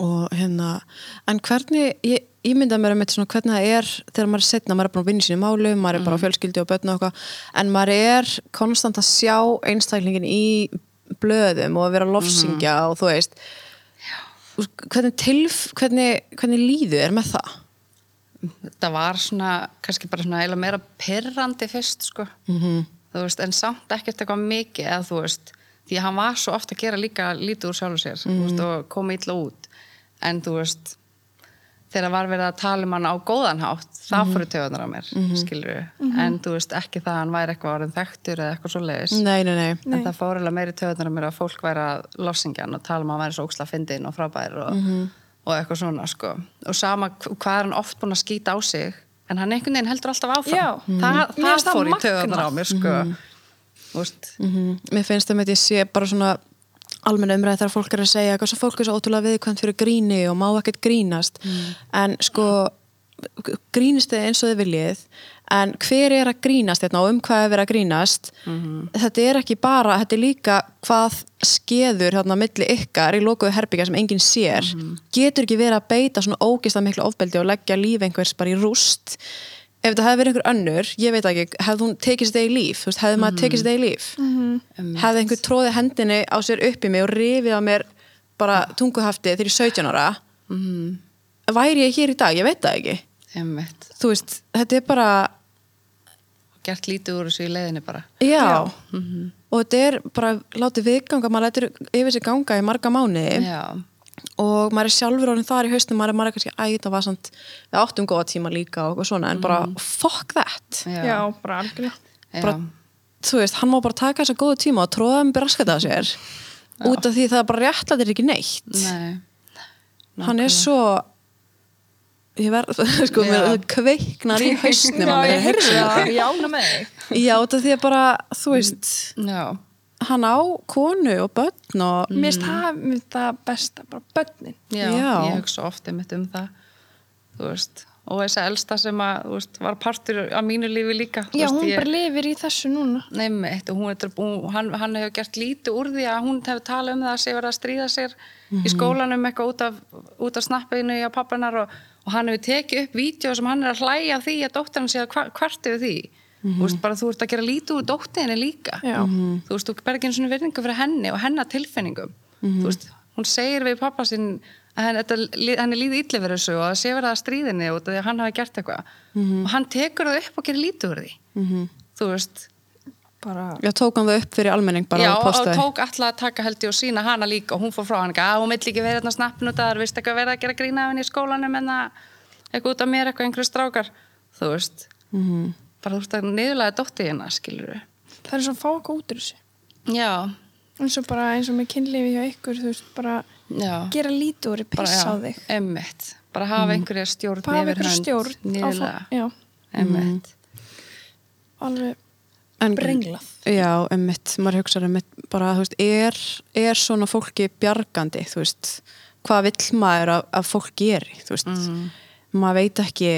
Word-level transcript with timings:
og 0.00 0.28
hérna, 0.32 0.80
en 1.28 1.40
hvernig 1.44 1.94
ég, 2.06 2.26
ég 2.46 2.56
mynda 2.56 2.78
mér 2.80 2.94
að 2.94 3.00
með 3.02 3.14
svona 3.14 3.30
hvernig 3.30 3.56
það 3.56 3.70
er 3.76 3.88
þegar 4.10 4.30
maður 4.32 4.44
er 4.44 4.48
setna, 4.48 4.76
maður 4.76 4.88
er 4.88 4.94
bara 4.94 5.04
að 5.04 5.10
vinna 5.10 5.24
í 5.24 5.26
sínu 5.26 5.40
málu 5.42 5.72
maður 5.76 5.98
er 5.98 6.06
bara 6.06 6.16
á 6.16 6.22
fjölskyldi 6.22 6.62
og 6.62 6.70
börnu 6.70 6.94
og 6.94 7.02
eitthvað 7.02 7.24
en 7.60 7.74
maður 7.74 7.92
er 7.96 8.30
konstant 8.56 9.00
að 9.00 9.10
sjá 9.10 9.36
einstaklingin 9.68 10.24
í 10.24 10.44
blöðum 11.18 11.78
og 11.78 11.88
að 11.88 11.96
vera 11.96 12.08
lofsingja 12.08 12.76
og 12.90 12.98
þú 13.00 13.10
veist. 13.10 13.36
Hvernig 14.60 15.16
tilf 15.20 15.60
hvernig, 15.78 16.22
hvernig 16.36 16.60
líðu 16.60 17.00
er 17.00 17.14
með 17.16 17.34
það? 17.34 17.54
Það 18.80 18.96
var 18.96 19.20
svona 19.20 19.52
kannski 19.84 20.08
bara 20.10 20.24
svona 20.24 20.42
eiginlega 20.42 20.64
meira 20.64 20.82
perrandi 21.00 21.68
fyrst 21.68 22.08
sko. 22.08 22.26
-hmm. 22.48 22.84
þú 23.12 23.24
veist, 23.24 23.40
en 23.40 23.52
samt 23.52 23.88
ekkert 23.88 24.20
eitthvað 24.20 24.46
mikið 24.52 24.86
eða 24.86 25.08
þú 25.08 25.22
veist, 25.22 25.52
því 25.88 25.96
að 25.96 26.04
hann 26.06 26.16
var 26.16 26.36
svo 26.36 26.52
ofta 26.54 26.74
að 26.74 26.80
gera 26.80 26.96
líka 26.96 27.34
lítið 27.34 27.68
úr 27.68 27.76
sjálfur 27.76 28.00
sér 28.00 28.16
þú 28.16 28.42
veist, 28.44 28.60
og 28.60 28.88
koma 28.88 29.12
illa 29.12 29.34
út 29.34 29.68
en 30.22 30.40
þú 30.44 30.56
veist 30.60 30.96
þegar 31.90 32.12
var 32.14 32.28
verið 32.30 32.46
að 32.46 32.58
tala 32.60 32.86
um 32.86 32.92
hann 32.94 33.06
á 33.10 33.14
góðan 33.26 33.60
hátt 33.64 33.96
það 34.06 34.28
fóru 34.34 34.46
töðunar 34.52 34.84
á 34.86 34.88
mér, 34.92 35.06
skilur 35.40 35.80
en 36.22 36.36
þú 36.38 36.52
veist, 36.54 36.72
ekki 36.78 37.00
það 37.02 37.12
að 37.14 37.18
hann 37.20 37.32
væri 37.34 37.54
eitthvað 37.54 37.74
orðin 37.74 37.94
þekktur 37.96 38.42
eða 38.44 38.52
eitthvað 38.54 38.74
svo 38.76 38.82
leiðis 38.86 39.14
en 39.86 40.04
það 40.06 40.18
fór 40.20 40.38
alveg 40.38 40.54
meiri 40.60 40.72
töðunar 40.78 41.10
á 41.10 41.16
mér 41.16 41.26
að 41.30 41.38
fólk 41.40 41.62
væri 41.66 41.82
að 41.88 42.04
lossingjan 42.28 42.74
og 42.78 42.82
tala 42.86 43.02
um 43.04 43.10
að 43.10 43.16
hann 43.18 43.24
væri 43.24 43.36
svo 43.40 43.46
óksla 43.48 43.66
fyndin 43.66 44.06
og 44.06 44.14
frábær 44.14 44.54
og, 44.68 44.76
og 45.46 45.54
eitthvað 45.56 45.80
svona 45.82 46.06
sko. 46.06 46.30
og 46.70 46.74
sama 46.78 47.08
hv- 47.10 47.34
hvað 47.42 47.58
er 47.58 47.64
hann 47.66 47.74
oft 47.82 47.98
búin 48.00 48.14
að 48.14 48.22
skýta 48.22 48.54
á 48.54 48.58
sig 48.62 48.94
en 49.30 49.38
hann 49.38 49.50
einhvern 49.52 49.74
veginn 49.74 49.86
heldur 49.90 50.10
alltaf 50.10 50.30
áfram. 50.38 50.54
Já. 50.58 50.68
Það 51.00 51.34
finnst 51.34 51.66
það 51.66 51.74
fór 51.74 51.86
í 51.86 51.90
magnað. 51.90 52.06
töðunar 52.06 52.46
á 52.46 52.50
mér 52.54 52.66
sko. 52.70 52.94
Mm 54.38 54.78
mér 54.94 55.02
finnst 55.06 55.26
það 55.30 55.36
með 55.40 55.48
því 55.50 55.54
að 55.56 55.60
sé 55.64 55.84
bara 55.92 56.06
svona 56.06 56.30
almenna 57.08 57.38
umræði 57.38 57.62
þegar 57.62 57.74
fólk 57.76 57.94
er 57.96 58.04
að 58.04 58.12
segja 58.12 58.38
svo 58.44 58.58
fólk 58.60 58.80
er 58.80 58.88
svo 58.88 58.98
ótrúlega 58.98 59.28
viðkvæmt 59.28 59.64
fyrir 59.64 59.78
gríni 59.78 60.20
og 60.30 60.36
má 60.40 60.48
ekkert 60.58 60.80
grínast. 60.84 61.40
En 61.96 62.16
sko 62.20 62.46
grínist 63.74 64.12
þið 64.12 64.26
eins 64.26 64.40
og 64.40 64.50
þið 64.50 64.60
viljið 64.62 65.04
en 65.52 65.72
hver 65.82 66.14
er 66.14 66.30
að 66.30 66.40
grínast 66.46 66.84
hérna 66.84 67.02
og 67.02 67.10
um 67.10 67.20
hvað 67.26 67.44
er 67.44 67.50
verið 67.52 67.64
að 67.64 67.70
grínast? 67.72 68.30
Þetta 68.96 69.24
er 69.26 69.38
ekki 69.40 69.56
bara, 69.60 69.98
þetta 70.00 70.16
er 70.16 70.22
líka 70.22 70.58
hvað 70.86 71.18
skeður 71.44 72.16
hérna 72.20 72.36
milli 72.38 72.68
ykkar 72.76 73.18
í 73.18 73.22
lokuðu 73.24 73.52
herbyggja 73.56 73.88
sem 73.90 73.98
enginn 74.00 74.22
sér. 74.22 74.64
Getur 75.12 75.44
ekki 75.44 75.58
verið 75.60 75.80
að 75.80 75.88
beita 75.90 76.22
svona 76.24 76.40
ógislega 76.40 76.86
miklu 76.86 77.08
ofbeldi 77.08 77.40
og 77.42 77.48
leggja 77.50 77.76
líf 77.76 78.06
einhvers 78.06 78.36
bara 78.38 78.54
í 78.54 78.60
rúst 78.60 79.18
ef 79.80 79.94
þetta 79.94 80.04
hefði 80.06 80.20
verið 80.20 80.30
einhver 80.34 80.48
önnur, 80.50 80.90
ég 81.00 81.14
veit 81.14 81.26
ekki 81.30 81.44
hefði 81.64 81.84
hún 81.86 81.94
tekið 82.04 82.28
sér 82.28 82.34
þetta 82.36 82.46
í 82.50 82.54
líf, 82.54 82.82
þú 82.82 82.90
veist, 82.90 83.02
hefði 83.04 83.20
maður 83.22 83.38
tekið 83.40 83.60
sér 83.62 83.68
þetta 83.70 83.80
í 83.80 83.84
líf? 83.86 84.08
Hefði 85.00 85.22
einhver 85.24 85.40
tróði 85.46 85.72
hendinni 85.76 86.18
á 86.28 86.36
sér 86.44 86.64
upp 86.68 86.84
í 86.84 86.90
mig 86.92 87.04
og 87.06 87.12
rifið 87.14 87.56
á 87.56 87.60
mér 87.64 87.86
bara 88.40 88.58
tunguhafti 88.76 89.32
þegar 89.32 89.48
ég 89.48 89.54
er 89.54 89.70
17 89.70 89.90
ára? 89.90 90.06
Væri 91.50 91.86
ég 91.86 91.96
hér 91.96 92.12
í 92.12 92.16
dag, 92.20 92.36
ég 92.36 92.46
veit 92.46 92.60
það 92.62 92.76
ekki. 92.80 92.96
Einmitt. 93.40 93.86
þú 94.00 94.08
veist, 94.10 94.40
þetta 94.56 94.76
er 94.80 94.86
bara 94.88 95.08
Gert 96.66 96.86
lítið 96.90 97.16
úr 97.16 97.28
þessu 97.30 97.46
í 97.46 97.52
leiðinni 97.54 97.80
bara. 97.80 98.02
já, 98.20 98.68
og 99.50 99.62
þetta 99.62 99.78
er 99.86 99.94
bara 100.12 100.34
látið 100.60 100.90
viðganga, 100.90 101.30
maður 101.32 101.46
lætur 101.46 101.66
yfir 101.96 102.12
sig 102.12 102.22
ganga 102.26 102.58
í 102.60 102.64
marga 102.66 102.90
mánuði. 102.92 103.38
Já. 103.48 103.62
Og 104.40 104.72
maður 104.76 104.88
er 104.90 104.94
sjálfur 104.96 105.32
orðin 105.34 105.46
þar 105.48 105.68
í 105.68 105.72
haustum 105.74 105.98
maður 106.00 106.12
er, 106.14 106.18
maður 106.20 106.30
er 106.32 106.36
kannski, 106.38 106.52
æ, 106.56 106.64
það 106.80 106.94
var 106.96 107.06
samt 107.06 107.30
við 107.36 107.80
áttum 107.82 108.08
góða 108.10 108.26
tíma 108.32 108.52
líka 108.54 108.86
og 108.94 109.02
svona 109.08 109.32
en 109.34 109.40
bara, 109.44 109.58
fuck 109.82 110.32
that 110.36 110.82
Já. 110.88 111.00
Já, 111.04 111.18
bara 111.42 111.58
algjörlega. 111.64 111.96
Já. 112.30 112.40
bara, 112.44 112.54
þú 113.26 113.40
veist, 113.42 113.58
hann 113.60 113.72
má 113.74 113.78
bara 113.84 113.98
taka 114.00 114.22
þessa 114.24 114.38
góða 114.40 114.60
tíma 114.64 114.86
og 114.86 114.92
tróða 114.96 115.22
með 115.28 115.36
braskata 115.40 115.76
á 115.76 115.78
sér 115.84 116.12
út 116.88 117.04
af 117.04 117.12
því 117.12 117.26
það 117.34 117.46
bara 117.50 117.64
réttlætir 117.68 118.12
ekki 118.14 118.24
neitt 118.24 118.76
Nei. 118.80 119.18
hann 120.24 120.40
er 120.40 120.52
svo 120.54 120.76
ég 122.40 122.48
verð, 122.54 122.78
sko, 123.10 123.24
Já. 123.26 123.32
mér 123.34 123.42
það 123.50 123.64
kveiknar 123.74 124.44
í 124.46 124.52
hausnum 124.62 125.10
á 125.12 125.18
mér 125.20 125.34
að 125.34 125.42
hugsa 125.50 125.72
um 125.74 125.90
þetta. 125.90 126.04
ég 126.14 126.22
ána 126.30 126.48
með 126.54 126.68
þig. 126.70 127.18
já, 127.26 127.34
út 127.42 127.56
af 127.58 127.64
því 127.66 127.74
að 127.74 127.82
bara, 127.84 128.04
þú 128.40 128.54
veist 128.54 128.92
Já. 129.20 129.42
Hann 130.08 130.24
á 130.24 130.36
konu 130.70 131.14
og 131.26 131.30
börn 131.36 131.82
og 131.84 132.10
Mér 132.10 132.30
finnst 132.30 132.42
það, 132.46 132.80
finnst 132.86 133.10
það 133.14 133.38
besta, 133.46 133.84
bara 133.90 134.02
börnin. 134.16 134.54
Já, 134.72 134.88
Já. 134.88 135.12
ég 135.28 135.38
hugsa 135.42 135.62
ofta 135.68 135.92
mitt 135.92 136.12
um 136.16 136.26
það 136.32 136.48
þú 137.40 137.48
veist, 137.50 137.84
og 138.10 138.18
þessi 138.24 138.40
elsta 138.42 138.76
sem 138.80 139.00
að, 139.04 139.18
þú 139.28 139.34
veist, 139.36 139.58
var 139.62 139.76
partur 139.80 140.18
af 140.32 140.44
mínu 140.44 140.68
lífi 140.72 140.94
líka 140.96 141.22
Já, 141.30 141.44
veist, 141.46 141.54
hún 141.54 141.68
ég, 141.68 141.76
bara 141.78 141.92
lifir 141.94 142.26
í 142.30 142.34
þessu 142.40 142.70
núna. 142.72 143.02
Neymitt, 143.16 143.70
og 143.70 143.76
hún 143.76 143.92
er, 143.92 144.10
hún, 144.16 144.48
hann, 144.54 144.72
hann 144.80 144.96
hefur 144.98 145.12
gert 145.20 145.36
lítið 145.40 145.76
úr 145.78 145.92
því 145.94 146.08
að 146.10 146.24
hún 146.26 146.40
hefur 146.48 146.64
talað 146.70 146.96
um 146.98 147.04
það 147.06 147.12
að 147.14 147.22
sé 147.24 147.36
verið 147.36 147.50
að 147.52 147.58
stríða 147.60 147.88
sér 147.94 148.16
í 148.64 148.72
skólanum 148.72 149.28
eitthvað 149.28 149.52
út 149.54 149.64
af, 149.68 149.78
út 150.18 150.36
af 150.40 150.48
snappinu 150.48 150.96
í 150.98 151.04
að 151.06 151.14
pappanar 151.14 151.60
og, 151.62 151.76
og 152.06 152.12
hann 152.16 152.32
hefur 152.32 152.44
tekið 152.48 152.82
upp 152.88 152.98
vídeo 152.98 153.34
sem 153.38 153.46
hann 153.52 153.62
er 153.64 153.76
að 153.76 153.84
hlæja 153.84 154.18
því 154.26 154.36
að 154.48 154.56
dóttir 154.58 154.80
hann 154.82 154.90
sé 154.90 155.04
að 155.04 155.12
hva- 155.14 155.30
hvart 155.38 155.70
yfir 156.40 156.52
því 156.52 156.58
þú 156.60 156.66
veist, 156.66 156.80
bara 156.80 156.96
þú 156.96 157.10
ert 157.12 157.24
að 157.24 157.32
gera 157.34 157.44
lítið 157.44 157.76
úr 157.76 157.86
dóttirinni 157.88 158.36
líka. 158.38 158.80
Já. 158.84 159.00
þú 159.46 159.56
veist, 159.56 159.68
þú 159.68 159.84
ber 159.84 159.98
ekki 159.98 160.08
einu 160.08 160.16
svona 160.16 160.32
virðingu 160.32 160.64
fyrir 160.64 160.78
henni 160.78 161.12
og 161.12 161.20
hennar 161.20 161.48
tilfinningum. 161.52 162.14
Þú 162.40 162.64
veist, 162.64 162.86
hún 163.16 163.28
segir 163.28 163.66
við 163.66 163.80
pappa 163.80 164.06
sinn 164.08 164.28
að 164.76 164.86
henni, 164.86 165.02
þetta, 165.02 165.14
henni 165.60 165.76
líði 165.80 166.00
ítli 166.04 166.22
fyrir 166.22 166.38
þessu 166.38 166.54
og 166.56 166.64
að 166.70 166.78
sé 166.80 166.94
verið 166.96 167.10
að 167.10 167.20
stríðinni 167.20 167.68
út 167.74 167.84
af 167.84 167.92
því 167.92 167.98
að 168.00 168.08
hann 168.08 168.22
hafi 168.24 168.36
gert 168.38 168.62
eitthvað. 168.62 168.94
Og 169.20 169.50
hann 169.52 169.68
tekur 169.76 170.08
það 170.10 170.22
upp 170.22 170.40
og 170.40 170.48
gerir 170.48 170.64
lítið 170.64 170.94
úr 170.94 171.02
því. 171.04 171.12
Þú 172.00 172.10
veist, 172.14 172.48
Bara, 173.20 173.50
já, 173.60 173.68
tók 173.76 173.98
hann 174.00 174.06
það 174.08 174.22
upp 174.22 174.32
fyrir 174.32 174.48
almenning 174.54 174.86
bara 174.88 175.02
Já, 175.04 175.10
og 175.12 175.26
og 175.28 175.44
tók 175.52 175.80
alltaf 175.84 176.06
að 176.06 176.14
taka 176.22 176.40
held 176.46 176.62
ég 176.64 176.70
og 176.70 176.76
sína 176.78 177.02
hana 177.04 177.26
líka 177.28 177.52
og 177.52 177.60
hún 177.60 177.68
fór 177.74 177.84
frá 177.84 177.98
hann 178.00 178.14
ekki, 178.14 178.24
að 178.24 178.40
hún 178.40 178.48
vill 178.54 178.64
ekki 178.70 178.80
vera 178.80 178.96
hérna 178.96 179.12
snappin 179.12 179.50
út 179.50 179.58
að 179.58 179.60
það 179.60 179.72
er 179.74 179.80
vist 179.82 179.98
eitthvað 180.00 180.16
verið 180.16 180.32
að 180.32 180.40
bara 185.82 185.96
þú 185.96 186.02
veist 186.02 186.14
að 186.18 186.28
niðurlega 186.36 186.76
dótti 186.80 187.06
hérna 187.08 187.30
skilur 187.32 187.74
það 188.26 188.36
er 188.38 188.44
svo 188.46 188.54
að 188.54 188.60
fá 188.62 188.68
okkur 188.74 189.00
út 189.00 189.12
úr 189.14 189.20
þessu. 189.20 189.36
Já, 189.96 190.10
eins 190.80 190.96
og 191.00 191.06
bara 191.08 191.28
eins 191.36 191.48
og 191.52 191.56
með 191.58 191.68
kynlífi 191.74 192.10
hjá 192.14 192.24
ykkur, 192.30 192.58
þú 192.60 192.68
veist, 192.70 192.84
bara 192.96 193.14
já. 193.48 193.74
gera 193.94 194.10
lítið 194.12 194.52
úr, 194.52 194.64
bara, 194.74 194.84
pissa 194.86 195.08
á 195.08 195.14
já, 195.16 195.22
þig. 195.24 195.40
emmitt 195.56 196.10
bara 196.32 196.46
hafa 196.46 196.74
einhverja 196.76 197.06
stjórn 197.10 197.42
Bara 197.42 197.62
hafa 197.64 197.74
hönd 197.80 197.96
stjórn. 197.96 198.36
niðurlega, 198.44 199.00
Já, 199.10 199.24
emmitt 199.80 200.34
alveg 201.60 201.96
En- 202.60 202.74
brenglað. 202.76 203.24
Já, 203.48 203.86
emmitt, 203.90 204.34
maður 204.36 204.58
hugsaður 204.60 204.84
emmitt 204.90 205.06
bara, 205.32 205.54
þú 205.56 205.62
veist, 205.62 205.76
er, 205.80 206.16
er 206.60 206.74
svona 206.76 207.06
fólki 207.08 207.46
bjargandi, 207.48 208.20
þú 208.28 208.42
veist? 208.42 208.82
Hvað 209.24 209.46
vill 209.48 209.78
maður 209.80 210.12
að, 210.18 210.26
að 210.36 210.44
fólk 210.50 210.68
geri 210.76 211.16
þú 211.24 211.32
veist, 211.38 211.48
maður 212.36 212.58
veit 212.60 212.82
ekki 212.84 213.10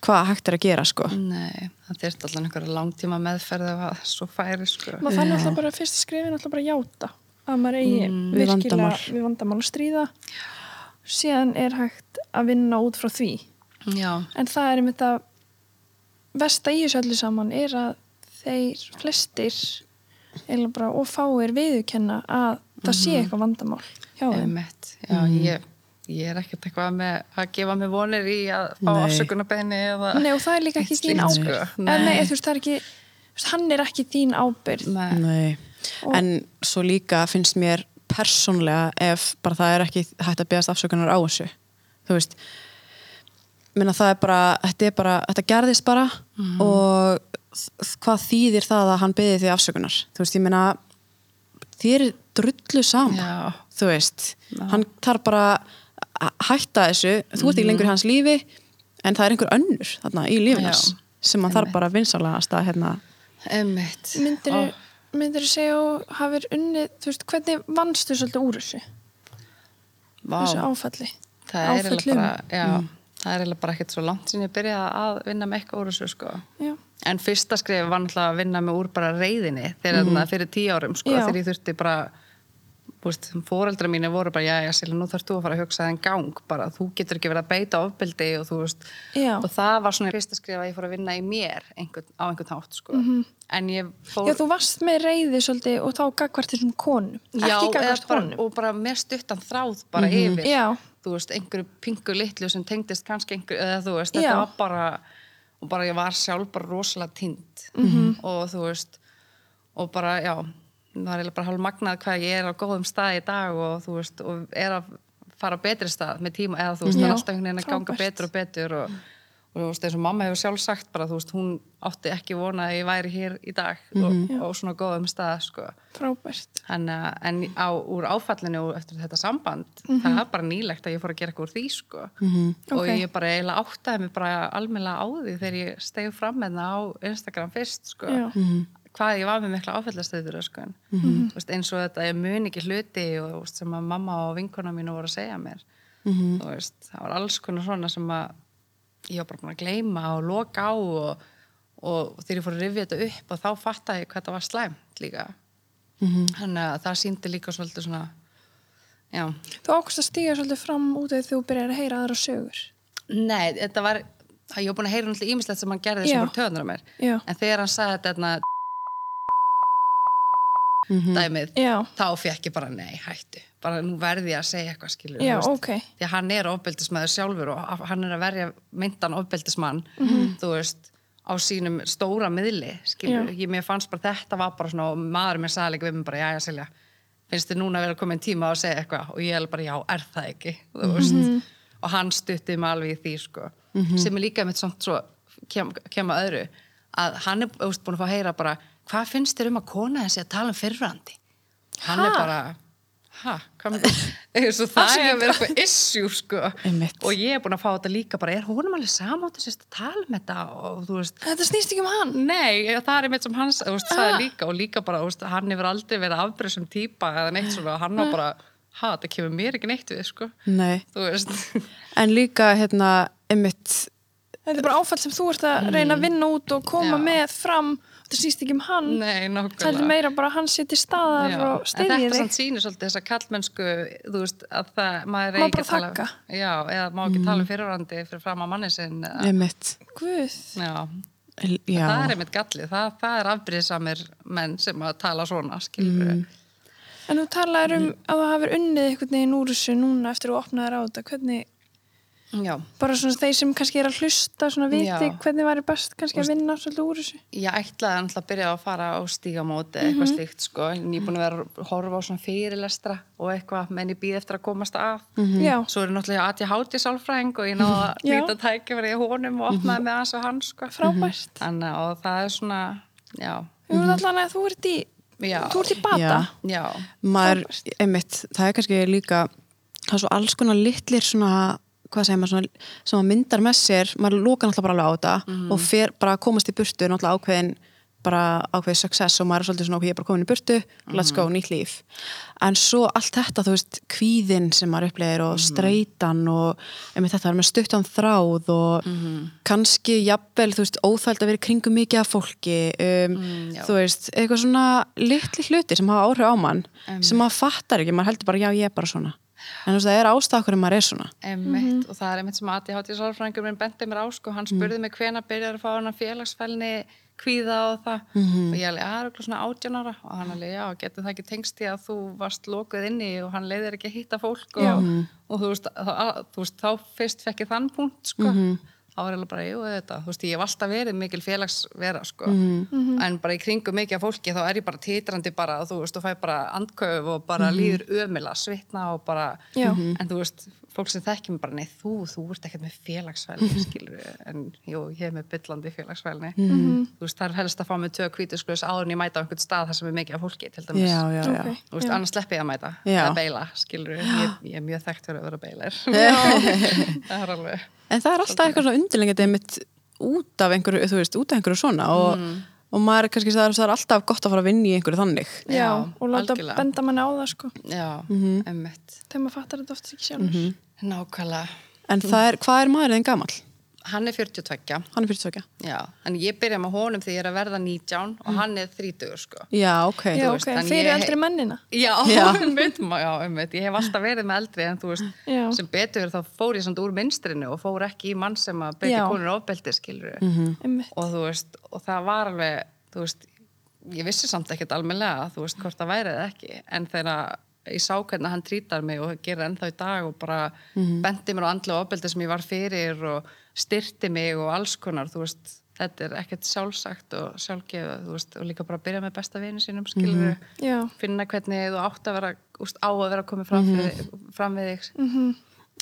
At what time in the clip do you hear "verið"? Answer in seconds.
87.32-87.42, 216.02-216.24, 330.72-330.98, 384.06-384.28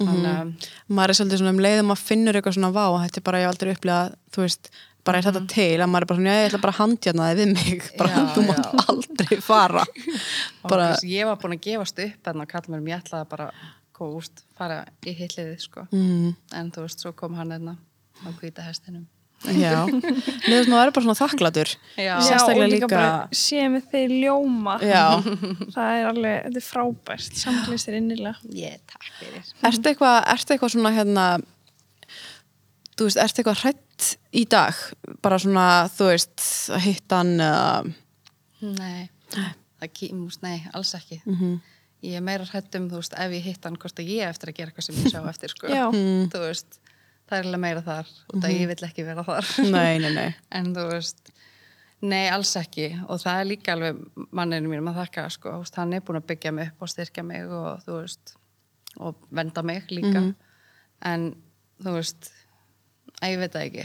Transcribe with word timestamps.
þannig 0.01 0.31
að 0.31 0.69
Maður 0.89 1.13
er 1.13 1.19
svolítið 1.19 1.41
svona 1.43 1.55
um 1.55 1.65
leiðum 1.65 1.93
að 1.93 2.05
finnur 2.07 2.39
eitthvað 2.39 2.57
svona 2.57 2.73
vá, 2.73 2.87
þetta 3.03 3.21
er 3.21 3.27
bara, 3.27 3.41
ég 3.43 3.51
aldrei 3.51 3.73
upplegað, 3.75 4.15
þú 4.33 4.45
veist, 4.47 4.71
bara 5.05 5.19
er 5.21 5.27
þetta 5.29 5.43
til, 5.49 5.81
að 5.81 5.89
maður 5.91 6.05
er 6.05 6.11
bara 6.11 6.19
svona, 6.21 6.33
já, 6.37 6.41
ég 6.45 6.49
ætla 6.51 6.63
bara 6.65 6.75
að 6.75 6.81
handjana 6.83 7.29
þig 7.31 7.39
við 7.41 7.53
mig, 7.57 7.85
bara, 8.01 8.11
Já, 8.15 8.25
þú 8.35 8.47
mátt 8.49 8.65
já. 8.67 8.87
aldrei 8.95 9.39
fara. 9.45 9.85
bara, 10.73 10.89
ég 11.09 11.29
var 11.31 11.39
búin 11.43 11.57
að 11.57 11.63
gefast 11.69 12.03
upp 12.07 12.33
en 12.35 12.43
að 12.45 12.51
kalla 12.55 12.75
mér 12.75 12.83
um 12.85 12.91
ég 12.93 13.01
ætlaði 13.05 13.31
bara 13.37 13.51
úst, 14.01 14.45
fara 14.57 14.83
í 15.05 15.13
hitliði 15.13 15.59
sko. 15.61 15.83
mm, 15.93 16.29
en 16.57 16.69
þú 16.73 16.87
veist, 16.87 17.03
svo 17.05 17.11
kom 17.13 17.35
hann 17.37 17.53
einna 17.53 17.75
á 18.25 18.29
hvíta 18.41 18.65
hestinum 18.65 19.05
já. 19.45 19.85
Leðum 20.49 20.71
maður 20.73 20.91
er 20.91 20.93
bara 20.97 21.05
svona 21.07 21.17
þakklatur. 21.17 21.71
Já. 21.97 22.03
Já, 22.05 22.15
Sérstaklega 22.27 22.65
og 22.67 22.73
líka, 22.75 22.89
líka- 22.89 22.97
bara 22.97 23.29
sé 23.41 23.63
með 23.73 23.87
þeir 23.93 24.11
ljóma. 24.25 24.75
Já. 24.85 25.05
Það 25.73 25.93
er 25.97 26.09
alveg, 26.11 26.35
þetta 26.47 26.61
er 26.61 26.67
frábært, 26.67 27.39
samtlistir 27.41 27.97
innilega. 27.97 28.37
ég, 28.53 28.77
takk 28.93 29.07
fyrir 29.17 29.49
Ertu 29.71 29.93
eitthvað, 29.95 30.19
ertu 30.35 30.53
eitthvað 30.57 30.75
svona 30.75 30.93
hérna 30.97 31.25
þú 33.01 33.09
veist, 33.09 33.21
ertu 33.25 33.41
eitthvað 33.41 33.63
hrætt 33.65 33.81
í 34.37 34.45
dag 34.51 34.77
bara 35.23 35.39
svona, 35.43 35.67
þú 35.93 36.13
veist 36.13 36.47
að 36.75 36.87
hitta 36.87 37.21
hann 37.23 37.35
eða 37.41 37.97
Nei, 38.61 39.09
kýmust, 39.97 40.43
nei, 40.45 40.61
alls 40.77 40.95
ekki. 40.99 41.23
Mhm. 41.25 41.61
Ég 42.05 42.17
er 42.17 42.25
meira 42.25 42.47
hrætt 42.49 42.77
um, 42.79 42.87
þú 42.89 43.01
veist, 43.03 43.13
ef 43.13 43.33
ég 43.37 43.45
hitt 43.45 43.67
hann, 43.67 43.77
hvort 43.77 43.99
að 44.01 44.09
ég 44.09 44.25
eftir 44.25 44.49
að 44.49 44.57
gera 44.57 44.71
eitthvað 44.73 44.87
sem 44.87 45.01
ég 45.03 45.13
sjá 45.13 45.21
eftir, 45.33 45.53
sko. 45.53 45.69
Já. 45.69 45.85
Þú 46.33 46.41
veist, 46.47 46.79
það 47.29 47.37
er 47.37 47.49
alveg 47.49 47.63
meira 47.67 47.83
þar, 47.85 48.13
og 48.29 48.41
það 48.41 48.55
ég 48.57 48.71
vill 48.71 48.87
ekki 48.89 49.05
vera 49.05 49.25
þar. 49.27 49.51
nei, 49.77 49.99
nei, 50.01 50.11
nei 50.17 50.29
en 50.57 50.71
þú 50.77 50.87
veist, 50.95 51.33
nei, 52.01 52.23
alls 52.33 52.55
ekki. 52.61 52.89
Og 53.07 53.21
það 53.21 53.43
er 53.43 53.51
líka 53.51 53.77
alveg 53.77 54.01
manninu 54.33 54.73
mínum 54.73 54.93
að 54.93 55.03
þakka, 55.03 55.27
sko. 55.37 55.57
Hann 55.77 55.97
er 55.97 56.05
búin 56.07 56.21
að 56.23 56.29
byggja 56.33 56.55
mig 56.57 56.73
upp 56.73 56.87
og 56.87 56.93
styrkja 56.95 57.27
mig 57.29 57.53
og, 57.53 57.85
þú 57.85 57.99
veist, 57.99 58.35
og 58.97 59.21
venda 59.37 59.65
mig 59.73 59.93
líka. 59.93 60.25
En, 61.13 61.31
þú 61.85 61.99
veist, 61.99 62.33
ég 63.29 63.39
veit 63.43 63.53
það 63.53 63.65
ekki. 63.67 63.85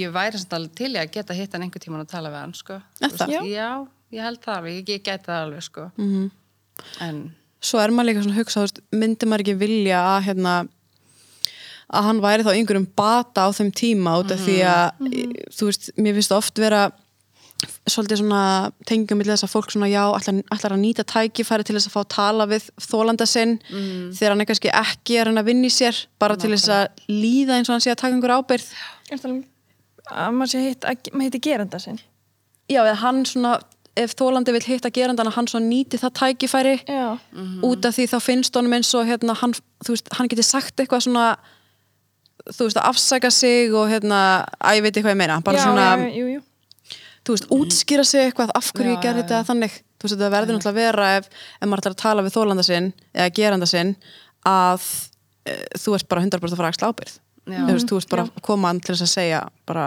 Ég 0.00 0.12
væri 0.14 0.38
samt 0.40 0.52
alveg 0.56 0.76
til 0.80 0.92
í 0.94 1.00
að 1.00 1.10
geta 1.12 1.34
hitt 1.36 1.52
hann 1.52 1.62
einhver 1.66 1.82
tíman 1.82 2.00
og 2.00 2.08
tala 2.08 2.30
við 2.32 2.40
hann, 2.40 2.54
sko. 2.56 2.78
Þú 3.00 3.10
það? 3.12 3.26
veist, 3.34 3.50
Já, 3.52 3.68
ég 4.16 4.22
held 4.22 4.40
það 4.46 4.56
alveg, 4.56 4.78
ég, 4.78 4.88
ég 4.94 5.02
geti 5.04 5.28
það 5.28 5.42
alveg, 5.44 5.66
sko. 5.66 5.90
Mhm. 6.00 6.30
En, 7.00 7.20
svo 7.60 7.80
er 7.80 7.90
maður 7.90 8.08
líka 8.10 8.22
svona 8.24 8.36
að 8.36 8.40
hugsa, 8.42 8.60
þú 8.60 8.66
veist, 8.66 8.80
myndi 8.92 9.28
maður 9.28 9.44
ekki 9.46 9.58
vilja 9.60 10.00
að 10.16 10.22
hérna 10.30 10.54
að 11.86 12.02
hann 12.08 12.20
væri 12.24 12.42
þá 12.46 12.52
einhverjum 12.56 12.86
bata 12.98 13.46
á 13.46 13.48
þeim 13.54 13.70
tíma 13.76 14.16
út 14.18 14.32
af 14.34 14.40
því 14.42 14.56
að 14.66 14.86
þú 15.54 15.68
veist, 15.68 15.90
mér 16.00 16.16
finnst 16.18 16.34
oft 16.34 16.58
vera 16.58 16.80
svolítið 17.88 18.20
svona 18.20 18.40
tengjum 18.88 19.20
með 19.20 19.30
þess 19.32 19.46
að 19.46 19.52
fólk 19.54 19.70
svona 19.72 19.88
já, 19.88 20.02
ætlar, 20.12 20.40
ætlar 20.52 20.74
að 20.76 20.82
nýta 20.82 21.04
tækifæri 21.08 21.64
til 21.64 21.76
þess 21.78 21.88
að 21.88 21.94
fá 21.94 22.00
að 22.02 22.10
tala 22.16 22.46
við 22.50 22.66
þólanda 22.84 23.26
sinn 23.30 23.54
þegar 23.68 24.34
hann 24.34 24.44
er 24.44 24.50
kannski 24.50 24.72
ekki 24.72 25.16
er 25.20 25.30
hann 25.30 25.40
að 25.40 25.48
vinna 25.48 25.70
í 25.70 25.72
sér 25.72 26.02
bara 26.20 26.36
til 26.36 26.52
þess 26.52 26.68
að 26.68 27.06
líða 27.08 27.56
eins 27.56 27.70
og 27.70 27.76
hann 27.76 27.86
sé 27.86 27.94
að 27.94 28.02
taka 28.02 28.12
einhver 28.14 28.36
ábyrð 28.36 28.68
að 30.06 30.36
maður 30.36 30.52
sé 30.52 30.60
hitt, 30.66 30.84
að 30.84 31.16
heiti 31.22 31.40
geranda 31.48 31.80
sinn? 31.82 31.98
já, 32.68 32.82
eða 32.82 33.00
hann 33.00 33.24
svona 33.26 33.56
ef 33.96 34.12
þólandi 34.18 34.52
vil 34.56 34.64
hitta 34.66 34.90
gerandan 34.92 35.30
að 35.30 35.38
hann 35.38 35.48
svona 35.48 35.68
nýti 35.70 35.98
það 36.00 36.16
tækifæri 36.20 36.74
Já. 36.84 37.16
út 37.64 37.86
af 37.88 37.96
því 37.96 38.08
þá 38.12 38.16
finnst 38.20 38.58
honum 38.58 38.76
eins 38.76 38.92
og 38.98 39.06
hérna, 39.08 39.36
hann, 39.40 39.54
veist, 39.88 40.10
hann 40.18 40.28
geti 40.28 40.44
sagt 40.44 40.76
eitthvað 40.82 41.06
svona 41.06 41.28
þú 42.52 42.68
veist, 42.68 42.76
að 42.76 42.90
afsaka 42.90 43.30
sig 43.32 43.72
og 43.74 43.88
hérna, 43.90 44.18
að 44.60 44.78
ég 44.78 44.84
veit 44.84 44.92
eitthvað 44.92 45.14
ég 45.14 45.20
meina 45.22 45.40
bara 45.46 45.62
já, 45.62 45.64
svona, 45.64 45.86
já, 46.04 46.12
jú, 46.20 46.26
jú. 46.36 46.42
Þú 47.26 47.36
veist, 47.36 47.50
útskýra 47.56 48.06
sig 48.06 48.28
eitthvað 48.28 48.54
af 48.56 48.70
hverju 48.72 48.92
Já, 48.92 48.94
ég 48.94 49.04
gerði 49.04 49.24
þetta 49.24 49.42
þannig 49.50 49.76
þú 49.76 50.06
veist, 50.06 50.14
þetta 50.14 50.32
verður 50.36 50.56
náttúrulega 50.56 50.72
að 50.72 50.80
vera 50.80 51.10
ef, 51.18 51.28
ef 51.58 51.68
maður 51.68 51.82
ætlar 51.82 51.96
að 51.96 52.02
tala 52.02 52.24
við 52.26 52.36
þólanda 52.36 52.66
sinn 52.66 52.88
eða 53.12 53.28
geranda 53.40 53.68
sinn 53.70 53.94
að 54.46 54.88
e, 55.46 55.56
þú 55.80 55.96
ert 55.98 56.08
bara 56.12 56.24
100% 56.26 56.54
að 56.54 56.60
fara 56.60 56.70
að 56.70 56.74
axla 56.74 56.90
ábyrð 56.92 57.18
þú 57.46 57.72
veist, 57.72 57.90
þú 57.90 58.00
veist 58.00 58.12
bara 58.12 58.26
að 58.26 58.42
koma 58.46 58.72
til 58.80 58.94
þess 58.94 59.06
að 59.06 59.12
segja 59.12 59.42
bara, 59.68 59.86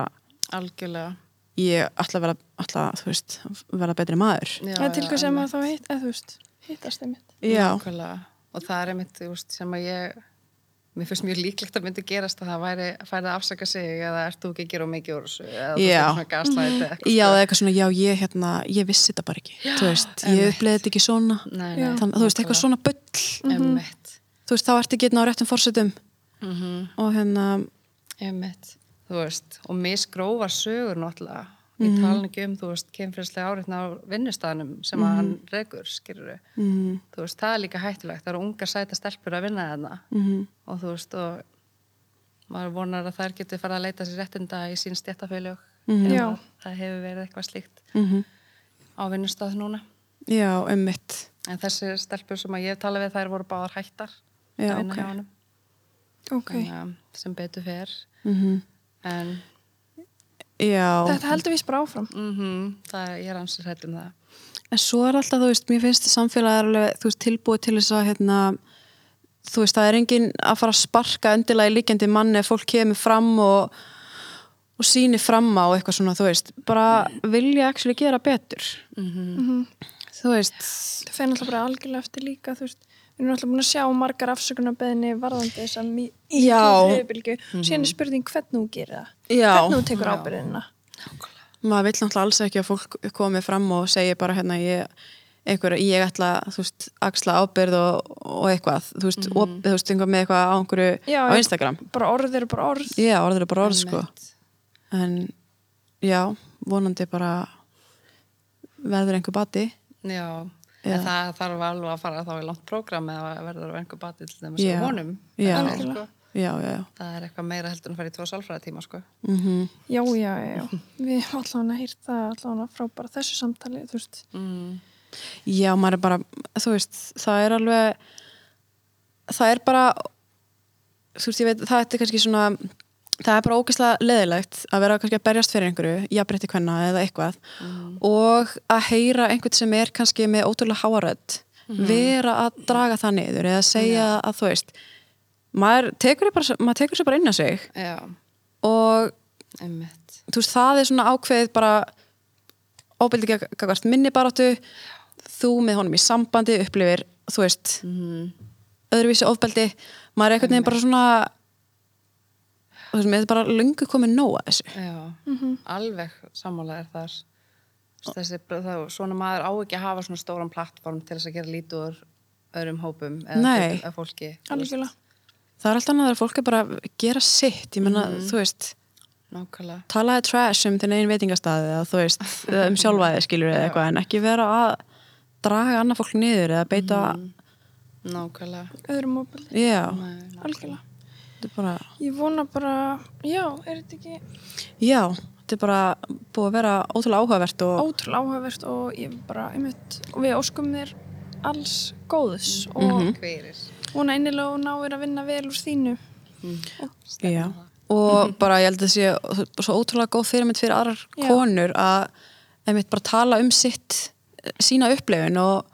algjörlega. 0.55 1.15
ég 1.59 1.99
ætla 1.99 2.19
að 2.19 2.25
vera 2.25 2.37
ætla, 2.63 2.85
þú 2.99 3.09
veist, 3.09 3.39
verða 3.73 3.97
betri 3.99 4.19
maður 4.19 4.55
er 4.75 4.93
til 4.95 5.05
hvað 5.07 5.23
sem 5.23 5.29
einmitt. 5.31 5.45
að 5.45 5.53
þá 5.53 5.71
hitt, 5.71 5.89
eða 5.89 5.99
þú 5.99 6.11
veist, 6.13 6.35
hittast 6.69 7.03
þeim 7.03 7.13
mitt. 7.15 7.37
já, 7.43 7.67
Nákvæmlega. 7.75 8.19
Og 8.49 8.65
það 8.65 8.81
er 8.81 8.91
einmitt, 8.93 9.11
þú 9.17 9.31
veist, 9.33 9.53
sem 9.53 9.75
að 9.77 9.85
ég, 9.85 10.21
mér 10.99 11.07
finnst 11.09 11.23
mjög 11.25 11.39
líklegt 11.41 11.77
að 11.79 11.85
myndi 11.87 12.03
gerast 12.09 12.41
að 12.43 12.49
það 12.51 12.61
væri 12.65 12.87
að 12.99 13.09
færa 13.09 13.29
að 13.31 13.37
afsaka 13.39 13.67
sig 13.69 13.87
eða 14.05 14.21
ert 14.29 14.39
þú 14.43 14.51
ekki 14.53 14.65
að 14.65 14.71
gera 14.73 14.87
mikið 14.93 15.15
úr 15.15 15.27
þessu 15.29 15.45
eða 15.49 15.69
þú 15.73 15.85
Já. 15.85 15.99
fyrir 15.99 16.09
svona 16.09 16.27
gaslæti 16.33 16.75
eða 16.79 16.89
eitthvað. 16.89 17.13
já, 17.15 17.25
eða 17.29 17.41
eitthvað 17.43 17.59
svona, 17.61 17.73
já, 17.79 17.85
ég 17.99 18.21
hérna 18.23 18.51
ég 18.79 18.89
vissi 18.89 19.11
þetta 19.13 19.25
bara 19.29 19.43
ekki, 19.43 19.55
þú 19.79 19.89
veist, 19.89 20.25
ég 20.29 20.53
uppleiði 20.53 20.79
þetta 20.79 20.91
ekki 20.93 21.03
svona 21.07 21.39
Nei, 21.51 21.71
Já. 21.79 21.87
nei. 21.89 21.97
Þann, 22.03 22.13
þú 22.19 22.25
veist, 22.27 22.39
eitthvað 22.43 22.59
svona 22.61 22.79
bull 22.89 23.53
Einmitt. 23.55 24.13
þú 24.45 24.55
veist, 24.57 24.67
þá 24.69 24.73
ertu 24.83 24.97
ekki 24.99 25.09
einn 25.09 25.21
á 25.21 25.23
réttum 25.31 25.49
fórsetum 25.49 25.91
Mm 26.39 26.87
og 26.97 27.13
hérna 27.15 27.45
Einmitt. 28.19 28.75
Þú 29.09 29.15
veist, 29.23 29.59
og 29.67 29.75
misgrófa 29.75 30.47
sögur 30.51 30.95
náttúrulega. 31.01 31.47
Ég 31.79 31.93
tala 32.01 32.25
ekki 32.27 32.43
um, 32.43 32.55
þú 32.59 32.69
veist, 32.73 32.89
kemfyrslega 32.91 33.51
áriðna 33.53 33.77
á 33.79 33.85
vinnustæðanum 34.11 34.71
sem 34.83 35.03
að 35.05 35.13
hann 35.15 35.29
rekur, 35.53 35.85
skilur 35.87 36.33
mm, 36.57 36.97
Þú 37.15 37.21
veist, 37.23 37.39
það 37.39 37.53
er 37.55 37.61
líka 37.63 37.79
hættulegt. 37.79 38.23
Það 38.25 38.33
eru 38.33 38.41
ungar 38.43 38.67
sæta 38.67 38.95
stelpur 38.99 39.37
að 39.37 39.45
vinna 39.47 39.67
þarna. 39.71 39.99
mm, 40.11 40.41
og 40.67 40.81
þú 40.81 40.91
veist 40.91 41.13
og 41.15 41.41
maður 42.49 42.73
vonar 42.75 43.05
að 43.07 43.15
þær 43.19 43.35
getur 43.37 43.61
fara 43.61 43.77
að 43.79 43.85
leita 43.87 44.05
sér 44.09 44.19
réttinda 44.23 44.59
í 44.73 44.75
sín 44.79 44.95
stjættafélög 44.99 45.57
Mhm. 45.89 46.11
Já. 46.13 46.37
það 46.61 46.75
hefur 46.77 46.99
verið 47.01 47.21
eitthvað 47.23 47.47
slíkt 47.47 47.81
mm 47.95 48.23
á 48.99 49.03
vinnustaf 49.09 49.53
núna 49.55 49.79
já, 50.27 50.51
ummitt 50.69 51.29
en 51.47 51.57
þessi 51.57 51.93
stelpur 51.97 52.37
sem 52.37 52.51
að 52.51 52.61
ég 52.65 52.75
hef 52.75 52.79
talað 52.83 53.05
við 53.07 53.13
þær 53.15 53.29
voru 53.31 53.43
báðar 53.49 53.71
hættar 53.77 54.11
Já, 54.59 54.73
að 54.75 54.77
vinna 54.77 54.91
ok. 54.93 54.97
hjá 54.99 55.07
honum 55.07 55.27
Ok. 56.31 56.51
Þannig 56.51 56.73
að 56.75 56.91
sem 57.17 57.33
betur 57.33 57.63
fer 57.63 57.89
mm 58.25 58.61
en 59.09 59.31
já, 60.59 60.87
Þetta 61.09 61.31
heldur 61.33 61.53
við 61.55 61.65
bara 61.67 61.83
áfram. 61.83 62.07
mm 62.13 62.63
það 62.91 63.13
ég 63.19 63.29
er 63.33 63.39
ansið 63.41 63.69
hætt 63.69 63.85
um 63.87 63.93
það. 63.99 64.09
En 64.69 64.77
svo 64.77 65.05
er 65.07 65.17
alltaf, 65.17 65.41
þú 65.41 65.47
veist, 65.49 65.69
mér 65.71 65.81
finnst 65.81 66.09
samfélagið 66.11 66.59
er 66.59 66.67
alveg, 66.67 66.97
þú 67.01 67.09
veist, 67.09 67.21
tilbúið 67.25 67.61
til 67.65 67.77
þess 67.79 67.93
að 67.97 68.03
hérna, 68.11 68.39
þú 69.49 69.63
veist, 69.63 69.77
það 69.79 69.87
er 69.89 69.97
engin 69.97 70.27
að 70.45 70.59
fara 70.61 70.75
að 70.75 70.81
sparka 70.83 71.31
endilega 71.33 71.71
í 71.71 71.75
líkjandi 71.79 72.09
manni 72.11 72.41
ef 72.43 72.51
fólk 72.51 72.67
kemur 72.69 72.99
fram 72.99 73.31
og 73.41 73.79
og 74.79 74.87
síni 74.87 75.17
fram 75.19 75.49
á 75.59 75.75
eitthvað 75.75 75.97
svona, 75.97 76.13
þú 76.15 76.27
veist 76.29 76.53
bara 76.63 76.85
vilja 77.27 77.67
actually 77.67 77.97
gera 77.99 78.19
betur. 78.19 78.63
Mm 78.95 79.65
þú 80.19 80.33
veist, 80.35 80.55
Það 81.07 81.15
fer 81.15 81.27
náttúrulega 81.31 81.51
bara 81.51 81.65
algjörlega 81.67 82.03
eftir 82.03 82.23
líka, 82.27 82.53
þú 82.55 82.65
veist. 82.67 82.79
Við 83.19 83.25
erum 83.25 83.33
náttúrulega 83.35 83.51
búin 83.51 83.59
að 83.59 83.67
sjá 83.67 83.81
margar 83.99 84.29
afsökunarbeðinni 84.31 85.09
varðandi 85.19 85.51
þess 85.57 85.79
að 85.81 85.87
hriðbylgu. 86.31 87.33
Síðan 87.59 87.83
er 87.83 87.89
spurning 87.91 88.23
hvernig 88.31 88.53
þú 88.55 88.61
gerir 88.71 88.93
það. 88.95 89.09
já 89.35 89.49
Hvernig 89.57 89.75
þú 89.75 89.87
tekur 89.89 90.11
ábyrðina. 90.13 90.61
maður 91.61 91.83
vill 91.89 91.95
náttúrulega 91.99 92.21
alls 92.23 92.39
ekki 92.45 92.59
að 92.61 92.67
fólk 92.69 92.95
komi 93.17 93.41
fram 93.43 93.65
og 93.75 93.89
segi 93.91 94.13
bara 94.15 94.37
hérna 94.37 94.55
ég, 94.61 94.87
einhver, 95.49 95.75
ég 95.83 96.05
ætla 96.07 96.29
þú 96.47 96.61
veist, 96.63 96.87
axla 97.03 97.35
ábyrð 97.43 97.75
og, 97.75 98.13
og 98.23 98.47
eitthvað 98.53 98.87
þú 98.95 99.09
veist, 99.09 99.27
op, 99.35 99.49
þú 99.65 99.73
veist, 99.75 99.91
einhver 99.91 100.07
með 100.13 100.23
eitthvað 100.23 100.47
á 100.47 100.55
einhverju 100.55 100.87
Já, 101.11 101.19
á 101.19 101.31
já. 101.35 101.37
Instagram 101.43 101.77
Bara 101.91 102.11
orð 102.15 102.35
eru 102.39 102.47
bara 102.47 102.69
orð. 102.71 102.87
já, 102.95 103.17
orður 103.19 103.43
er 103.43 103.49
bara 103.51 103.65
orð 103.67 103.79
sko 103.83 104.01
en 104.95 105.17
já, 105.99 106.21
vonandi 106.63 107.05
bara 107.11 107.33
verður 108.79 109.19
einhver 109.19 109.35
bati 109.35 109.65
Já. 110.07 110.47
En 110.83 111.03
það 111.03 111.33
þarf 111.39 111.65
alveg 111.69 111.91
að 111.93 112.01
fara 112.03 112.23
þá 112.27 112.31
í 112.37 112.45
langt 112.47 112.63
prógram 112.69 113.09
eða 113.11 113.31
verður 113.47 113.73
að 113.73 113.79
einhver 113.81 114.01
bati 114.01 114.27
til 114.29 114.51
Já. 114.59 114.77
að 114.77 114.85
honum 114.85 115.11
Já. 115.35 115.55
Það 115.55 115.71
er, 115.71 115.81
sko, 115.83 116.05
já, 116.39 116.51
já, 116.51 116.69
já 116.69 116.83
það 116.99 117.15
er 117.17 117.25
eitthvað 117.27 117.49
meira 117.49 117.73
heldur 117.73 117.89
en 117.89 117.95
að 117.95 117.99
fara 118.01 118.11
í 118.11 118.15
tvo 118.15 118.27
sálfræða 118.29 118.63
tíma 118.67 118.85
sko. 118.85 119.01
mm 119.27 119.63
Já, 119.89 120.01
já, 120.03 120.33
já, 120.45 120.53
já. 120.55 120.79
Við 120.99 121.15
erum 121.17 121.41
allavega 121.41 121.73
að 121.73 121.81
hýrt 121.83 121.99
það 122.07 122.21
allavega 122.29 122.69
frá 122.77 122.87
bara 123.01 123.13
þessu 123.17 123.39
samtali, 123.39 123.83
mm. 124.33 124.79
Já, 125.49 125.73
maður 125.75 125.97
er 125.97 126.03
bara, 126.05 126.19
þú 126.61 126.75
veist, 126.75 126.99
það 127.17 127.45
er 127.45 127.55
alveg, 127.57 128.09
það 129.33 129.53
er 129.55 129.61
bara, 129.65 129.85
þú 131.17 131.31
veist, 131.31 131.41
ég 131.41 131.49
veit, 131.49 131.63
það 131.65 131.81
er 131.81 132.01
kannski 132.03 132.21
svona, 132.21 132.43
það 133.25 133.35
er 133.35 133.45
bara 133.45 133.57
ógeðslega 133.59 134.05
leðilegt 134.05 134.61
að 134.71 134.83
vera 134.83 134.97
kannski 135.01 135.17
að 135.17 135.25
berjast 135.27 135.53
fyrir 135.53 135.69
einhverju, 135.69 136.07
jafnrétti 136.15 136.49
hvenna 136.51 136.77
eða 136.87 137.03
eitthvað. 137.03 137.37
Og 138.05 138.55
að 138.71 138.81
heyra 138.89 139.29
einhvern 139.33 139.57
sem 139.57 139.75
er 139.77 139.91
kannski 139.95 140.27
með 140.31 140.47
ótrúlega 140.49 140.83
háarödd, 140.83 141.39
vera 141.89 142.35
að 142.45 142.63
draga 142.69 142.97
það 142.99 143.15
niður 143.19 143.49
eða 143.51 143.65
segja 143.65 144.07
að 144.25 144.39
þú 144.39 144.49
veist, 144.49 144.73
maður 145.51 145.89
tekur, 146.01 146.33
bara, 146.33 146.59
maður 146.59 146.81
tekur 146.83 146.99
sér 146.99 147.09
bara 147.09 147.19
inn 147.19 147.31
á 147.31 147.33
sig. 147.35 147.65
Já, 147.75 147.95
og 148.65 149.11
einmitt. 149.59 150.21
þú 150.29 150.41
veist, 150.41 150.55
það 150.55 150.81
er 150.81 150.89
svona 150.89 151.09
ákveðið 151.13 151.51
bara 151.55 151.73
óbyldi 152.99 153.31
gagvart 153.31 153.87
minni 153.87 154.11
baráttu. 154.13 154.53
Þú 155.39 155.53
með 155.63 155.77
honum 155.79 155.95
í 155.95 155.99
sambandi 156.01 156.57
upplifir, 156.59 157.05
þú 157.31 157.43
veist 157.43 157.75
mm. 157.85 158.23
öðruvísi 158.95 159.27
ofbeldi, 159.27 159.69
maður 160.19 160.31
er 160.31 160.35
einhvern 160.35 160.55
veginn 160.55 160.67
bara 160.67 160.81
svona 160.83 161.03
þú 162.91 162.99
veist, 162.99 163.09
mér 163.13 163.25
er 163.25 163.29
bara 163.31 163.47
löngu 163.47 163.87
komið 163.89 164.15
nóg 164.15 164.37
að 164.39 164.51
þessu. 164.51 164.69
Já, 164.75 164.95
alveg 165.77 166.15
sammála 166.33 166.79
er 166.83 166.87
þar. 166.93 167.17
Þú 167.99 168.15
veist, 168.15 168.31
þessi, 168.31 168.41
það, 168.69 168.85
svona 168.95 169.19
maður 169.19 169.45
á 169.45 169.51
ekki 169.51 169.77
að 169.79 169.85
hafa 169.85 170.05
svona 170.07 170.21
stóran 170.21 170.51
plattform 170.53 171.01
til 171.03 171.17
þess 171.17 171.29
að 171.29 171.37
gera 171.39 171.53
lítið 171.53 171.85
úr 171.89 172.01
öðrum 172.59 172.81
hópum 172.81 173.21
eða 173.29 173.93
fólki 173.93 174.33
það 175.59 175.71
er 175.71 175.79
alltaf 175.79 175.93
annað 175.93 176.11
að 176.13 176.19
fólk 176.19 176.37
er 176.39 176.45
bara 176.47 176.59
að 176.65 176.75
gera 177.01 177.23
sitt. 177.23 177.75
Ég 177.75 177.83
menna, 177.85 178.05
þú 178.29 178.39
veist, 178.39 178.73
Nákvæmlega, 179.29 179.83
talaði 179.93 180.25
trash 180.25 180.65
um 180.65 180.77
þinn 180.81 180.95
einn 180.95 181.09
veitingastæði 181.11 181.73
eða 181.75 181.87
þú 181.89 181.99
veist, 181.99 182.23
um 182.65 182.77
sjálfæði 182.81 183.25
skilur 183.27 183.51
eða 183.51 183.65
eitthvað, 183.67 183.89
en 183.91 184.01
ekki 184.01 184.21
vera 184.23 184.47
að 184.55 184.69
draga 185.45 185.81
annað 185.83 185.99
fólk 185.99 186.15
niður 186.17 186.55
eða 186.55 186.69
beita 186.71 187.01
nákvæmlega. 188.09 188.79
Öðrum 188.89 189.17
móbili. 189.19 189.45
já, 189.53 189.83
Nei, 189.99 190.39
Algjörlega. 190.39 190.79
Þetta 191.39 191.51
bara 191.55 191.73
Ég 192.03 192.15
vona 192.19 192.45
bara, 192.45 192.73
já, 193.25 193.45
er 193.65 193.81
þetta 193.81 193.97
ekki 193.97 194.19
já, 194.85 195.01
þetta 195.15 195.55
er 195.57 195.61
bara 195.63 195.81
búið 196.35 196.47
að 196.49 196.57
vera 196.59 196.73
ótrúlega 196.93 197.21
áhugavert 197.23 197.65
og 197.65 197.81
ótrúlega 197.87 198.21
áhugavert 198.23 198.67
og 198.69 198.99
ég 198.99 199.15
bara, 199.27 199.49
einmitt, 199.55 199.99
og 200.13 200.21
við 200.25 200.35
óskum 200.37 200.69
þér 200.75 200.93
alls 201.49 201.75
góðs 202.11 202.67
og 202.75 203.15
Hverir 203.17 203.55
vona 203.93 204.15
innilega 204.19 204.51
og 204.53 204.59
náir 204.61 204.93
að 204.97 205.03
vinna 205.05 205.23
vel 205.25 205.45
úr 205.47 205.55
þínu. 205.55 205.95
já, 207.23 207.45
og 207.89 208.35
bara 208.39 208.59
ég 208.61 208.69
held 208.69 208.83
að 208.83 208.85
það 208.85 208.93
sé 208.93 209.63
svo 209.65 209.77
ótrúlega 209.79 210.13
góð 210.13 210.27
fyrirmynd 210.29 210.59
fyrir 210.59 210.75
aðrar 210.75 211.01
Já. 211.17 211.27
konur 211.27 211.73
að 211.75 212.09
einmitt 212.69 212.89
bara 212.91 213.07
tala 213.09 213.39
um 213.41 213.49
sitt 213.51 214.11
sína 214.61 214.91
upplifun 214.93 215.39
og, 215.41 215.65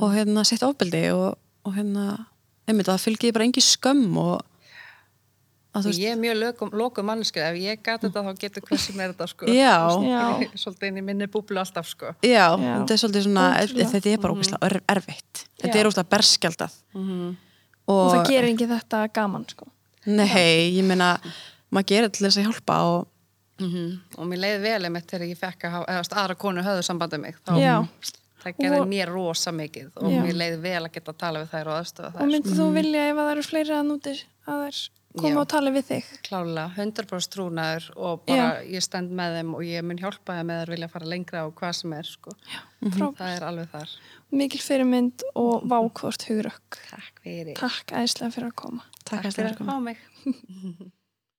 og 0.00 0.12
hérna 0.14 0.44
sitt 0.46 0.62
ofbeldi 0.62 1.08
og, 1.12 1.34
og 1.66 1.74
hérna 1.74 2.26
einmitt 2.70 2.88
að 2.88 2.94
það 2.96 3.04
fylgir 3.08 3.34
bara 3.34 3.48
engi 3.48 3.64
skömm 3.64 4.16
og 4.20 4.36
veist 5.74 6.00
Ég 6.02 6.10
er 6.12 6.18
mjög 6.18 6.36
lokum, 6.40 6.70
lokum 6.74 7.06
mannskið, 7.06 7.42
ef 7.46 7.58
ég 7.62 7.82
gæti 7.86 8.08
þetta 8.08 8.22
þá 8.26 8.32
getur 8.42 8.62
hvað 8.66 8.80
sem 8.82 9.00
er 9.00 9.12
þetta 9.12 9.26
sko. 9.30 9.46
Já. 9.46 9.74
Já. 10.02 10.22
Ég 10.42 10.56
Svolítið 10.64 10.88
inn 10.90 10.98
í 10.98 11.04
minni 11.06 11.28
búblu 11.30 11.60
alltaf 11.62 11.86
sko. 11.86 12.14
Já, 12.26 12.48
Já. 12.58 12.72
þetta 12.80 12.96
er 12.96 13.02
svolítið 13.04 13.26
svona, 13.28 13.44
Ótrúlega. 13.60 13.90
þetta 13.94 14.10
er 14.14 14.18
bara 14.24 14.34
ógeðslega 14.34 14.66
er, 14.70 14.80
erfitt. 14.96 15.44
Þetta 15.62 15.76
Já. 15.76 15.80
er 15.80 15.90
ógeðslega 15.90 16.10
berskjaldað. 16.16 16.74
og 17.90 18.10
það 18.14 18.26
gerir 18.32 18.50
ekki 18.54 18.68
þetta 18.70 19.04
gaman 19.20 19.46
sko. 19.50 19.68
Nei, 20.06 20.70
ég 20.74 20.84
meina, 20.88 21.12
maður 21.70 21.88
gerir 21.92 22.10
til 22.14 22.26
þess 22.26 22.40
að 22.40 22.48
hjálpa 22.50 22.80
og 22.90 23.06
Og 23.60 24.24
mér 24.24 24.38
leiði 24.40 24.60
vel 24.62 24.86
einmitt 24.88 25.04
þegar 25.10 25.26
ég 25.28 25.36
fekk 25.36 25.66
að 25.68 25.72
hafa, 25.74 25.96
aðra 26.22 26.34
konu 26.40 26.62
höfðu 26.64 26.84
sambandið 26.86 27.20
mig. 27.20 27.34
Þá, 27.44 27.50
Já. 27.60 27.74
Það 28.40 28.54
gerði 28.56 28.78
Og- 28.80 28.86
mér 28.88 29.10
rosa 29.12 29.52
mikið 29.52 29.90
og 30.00 30.06
Já. 30.14 30.22
mér 30.24 30.32
leiði 30.40 30.60
vel 30.62 30.80
að 30.86 30.92
geta 30.94 31.12
að 31.12 31.18
tala 31.20 31.42
við 31.42 31.50
þær 31.52 31.68
og 31.68 31.74
aðstöða 31.76 32.06
og 32.08 32.14
þær. 32.16 32.30
myndið 32.32 32.54
þú 32.56 32.68
vilja 32.72 33.02
ef 33.10 33.16
að 33.20 33.26
það 33.26 33.32
eru 33.34 33.44
fleiri 33.50 33.74
að 33.76 33.84
núti 33.90 34.14
að 34.48 34.62
þær 34.64 34.78
koma 35.16 35.30
Já. 35.32 35.38
og 35.42 35.48
tala 35.50 35.72
við 35.74 35.86
þig 35.88 36.10
Klálega, 36.28 36.66
100% 36.76 37.32
trúnaður 37.34 37.88
og 37.96 38.22
bara 38.28 38.60
ég 38.62 38.84
stend 38.84 39.10
með 39.16 39.38
þeim 39.40 39.50
og 39.58 39.64
ég 39.66 39.82
mun 39.86 39.98
hjálpa 39.98 40.36
þeim 40.38 40.52
þær 40.54 40.72
vilja 40.76 40.88
fara 40.92 41.10
lengra 41.10 41.42
og 41.48 41.54
hvað 41.58 41.72
sem 41.80 41.96
er 41.98 42.10
sko. 42.12 42.34
Frá, 42.94 43.06
Það 43.18 43.34
er 43.34 43.46
alveg 43.48 43.72
þar. 43.74 43.96
mikil 44.30 44.60
fyrirmynd 44.62 45.26
og 45.34 45.66
vákvort 45.72 46.28
hugrökk 46.30 46.78
Takk 46.92 47.24
takk 47.58 47.92
æðislega 47.98 48.30
fyrir 48.36 48.50
að 48.52 48.56
koma 48.62 48.86
takk 49.04 49.26
fyrir 49.26 49.34
fyrir 49.34 49.52
að 49.58 49.66
fá 49.66 49.76
mig. 49.82 49.98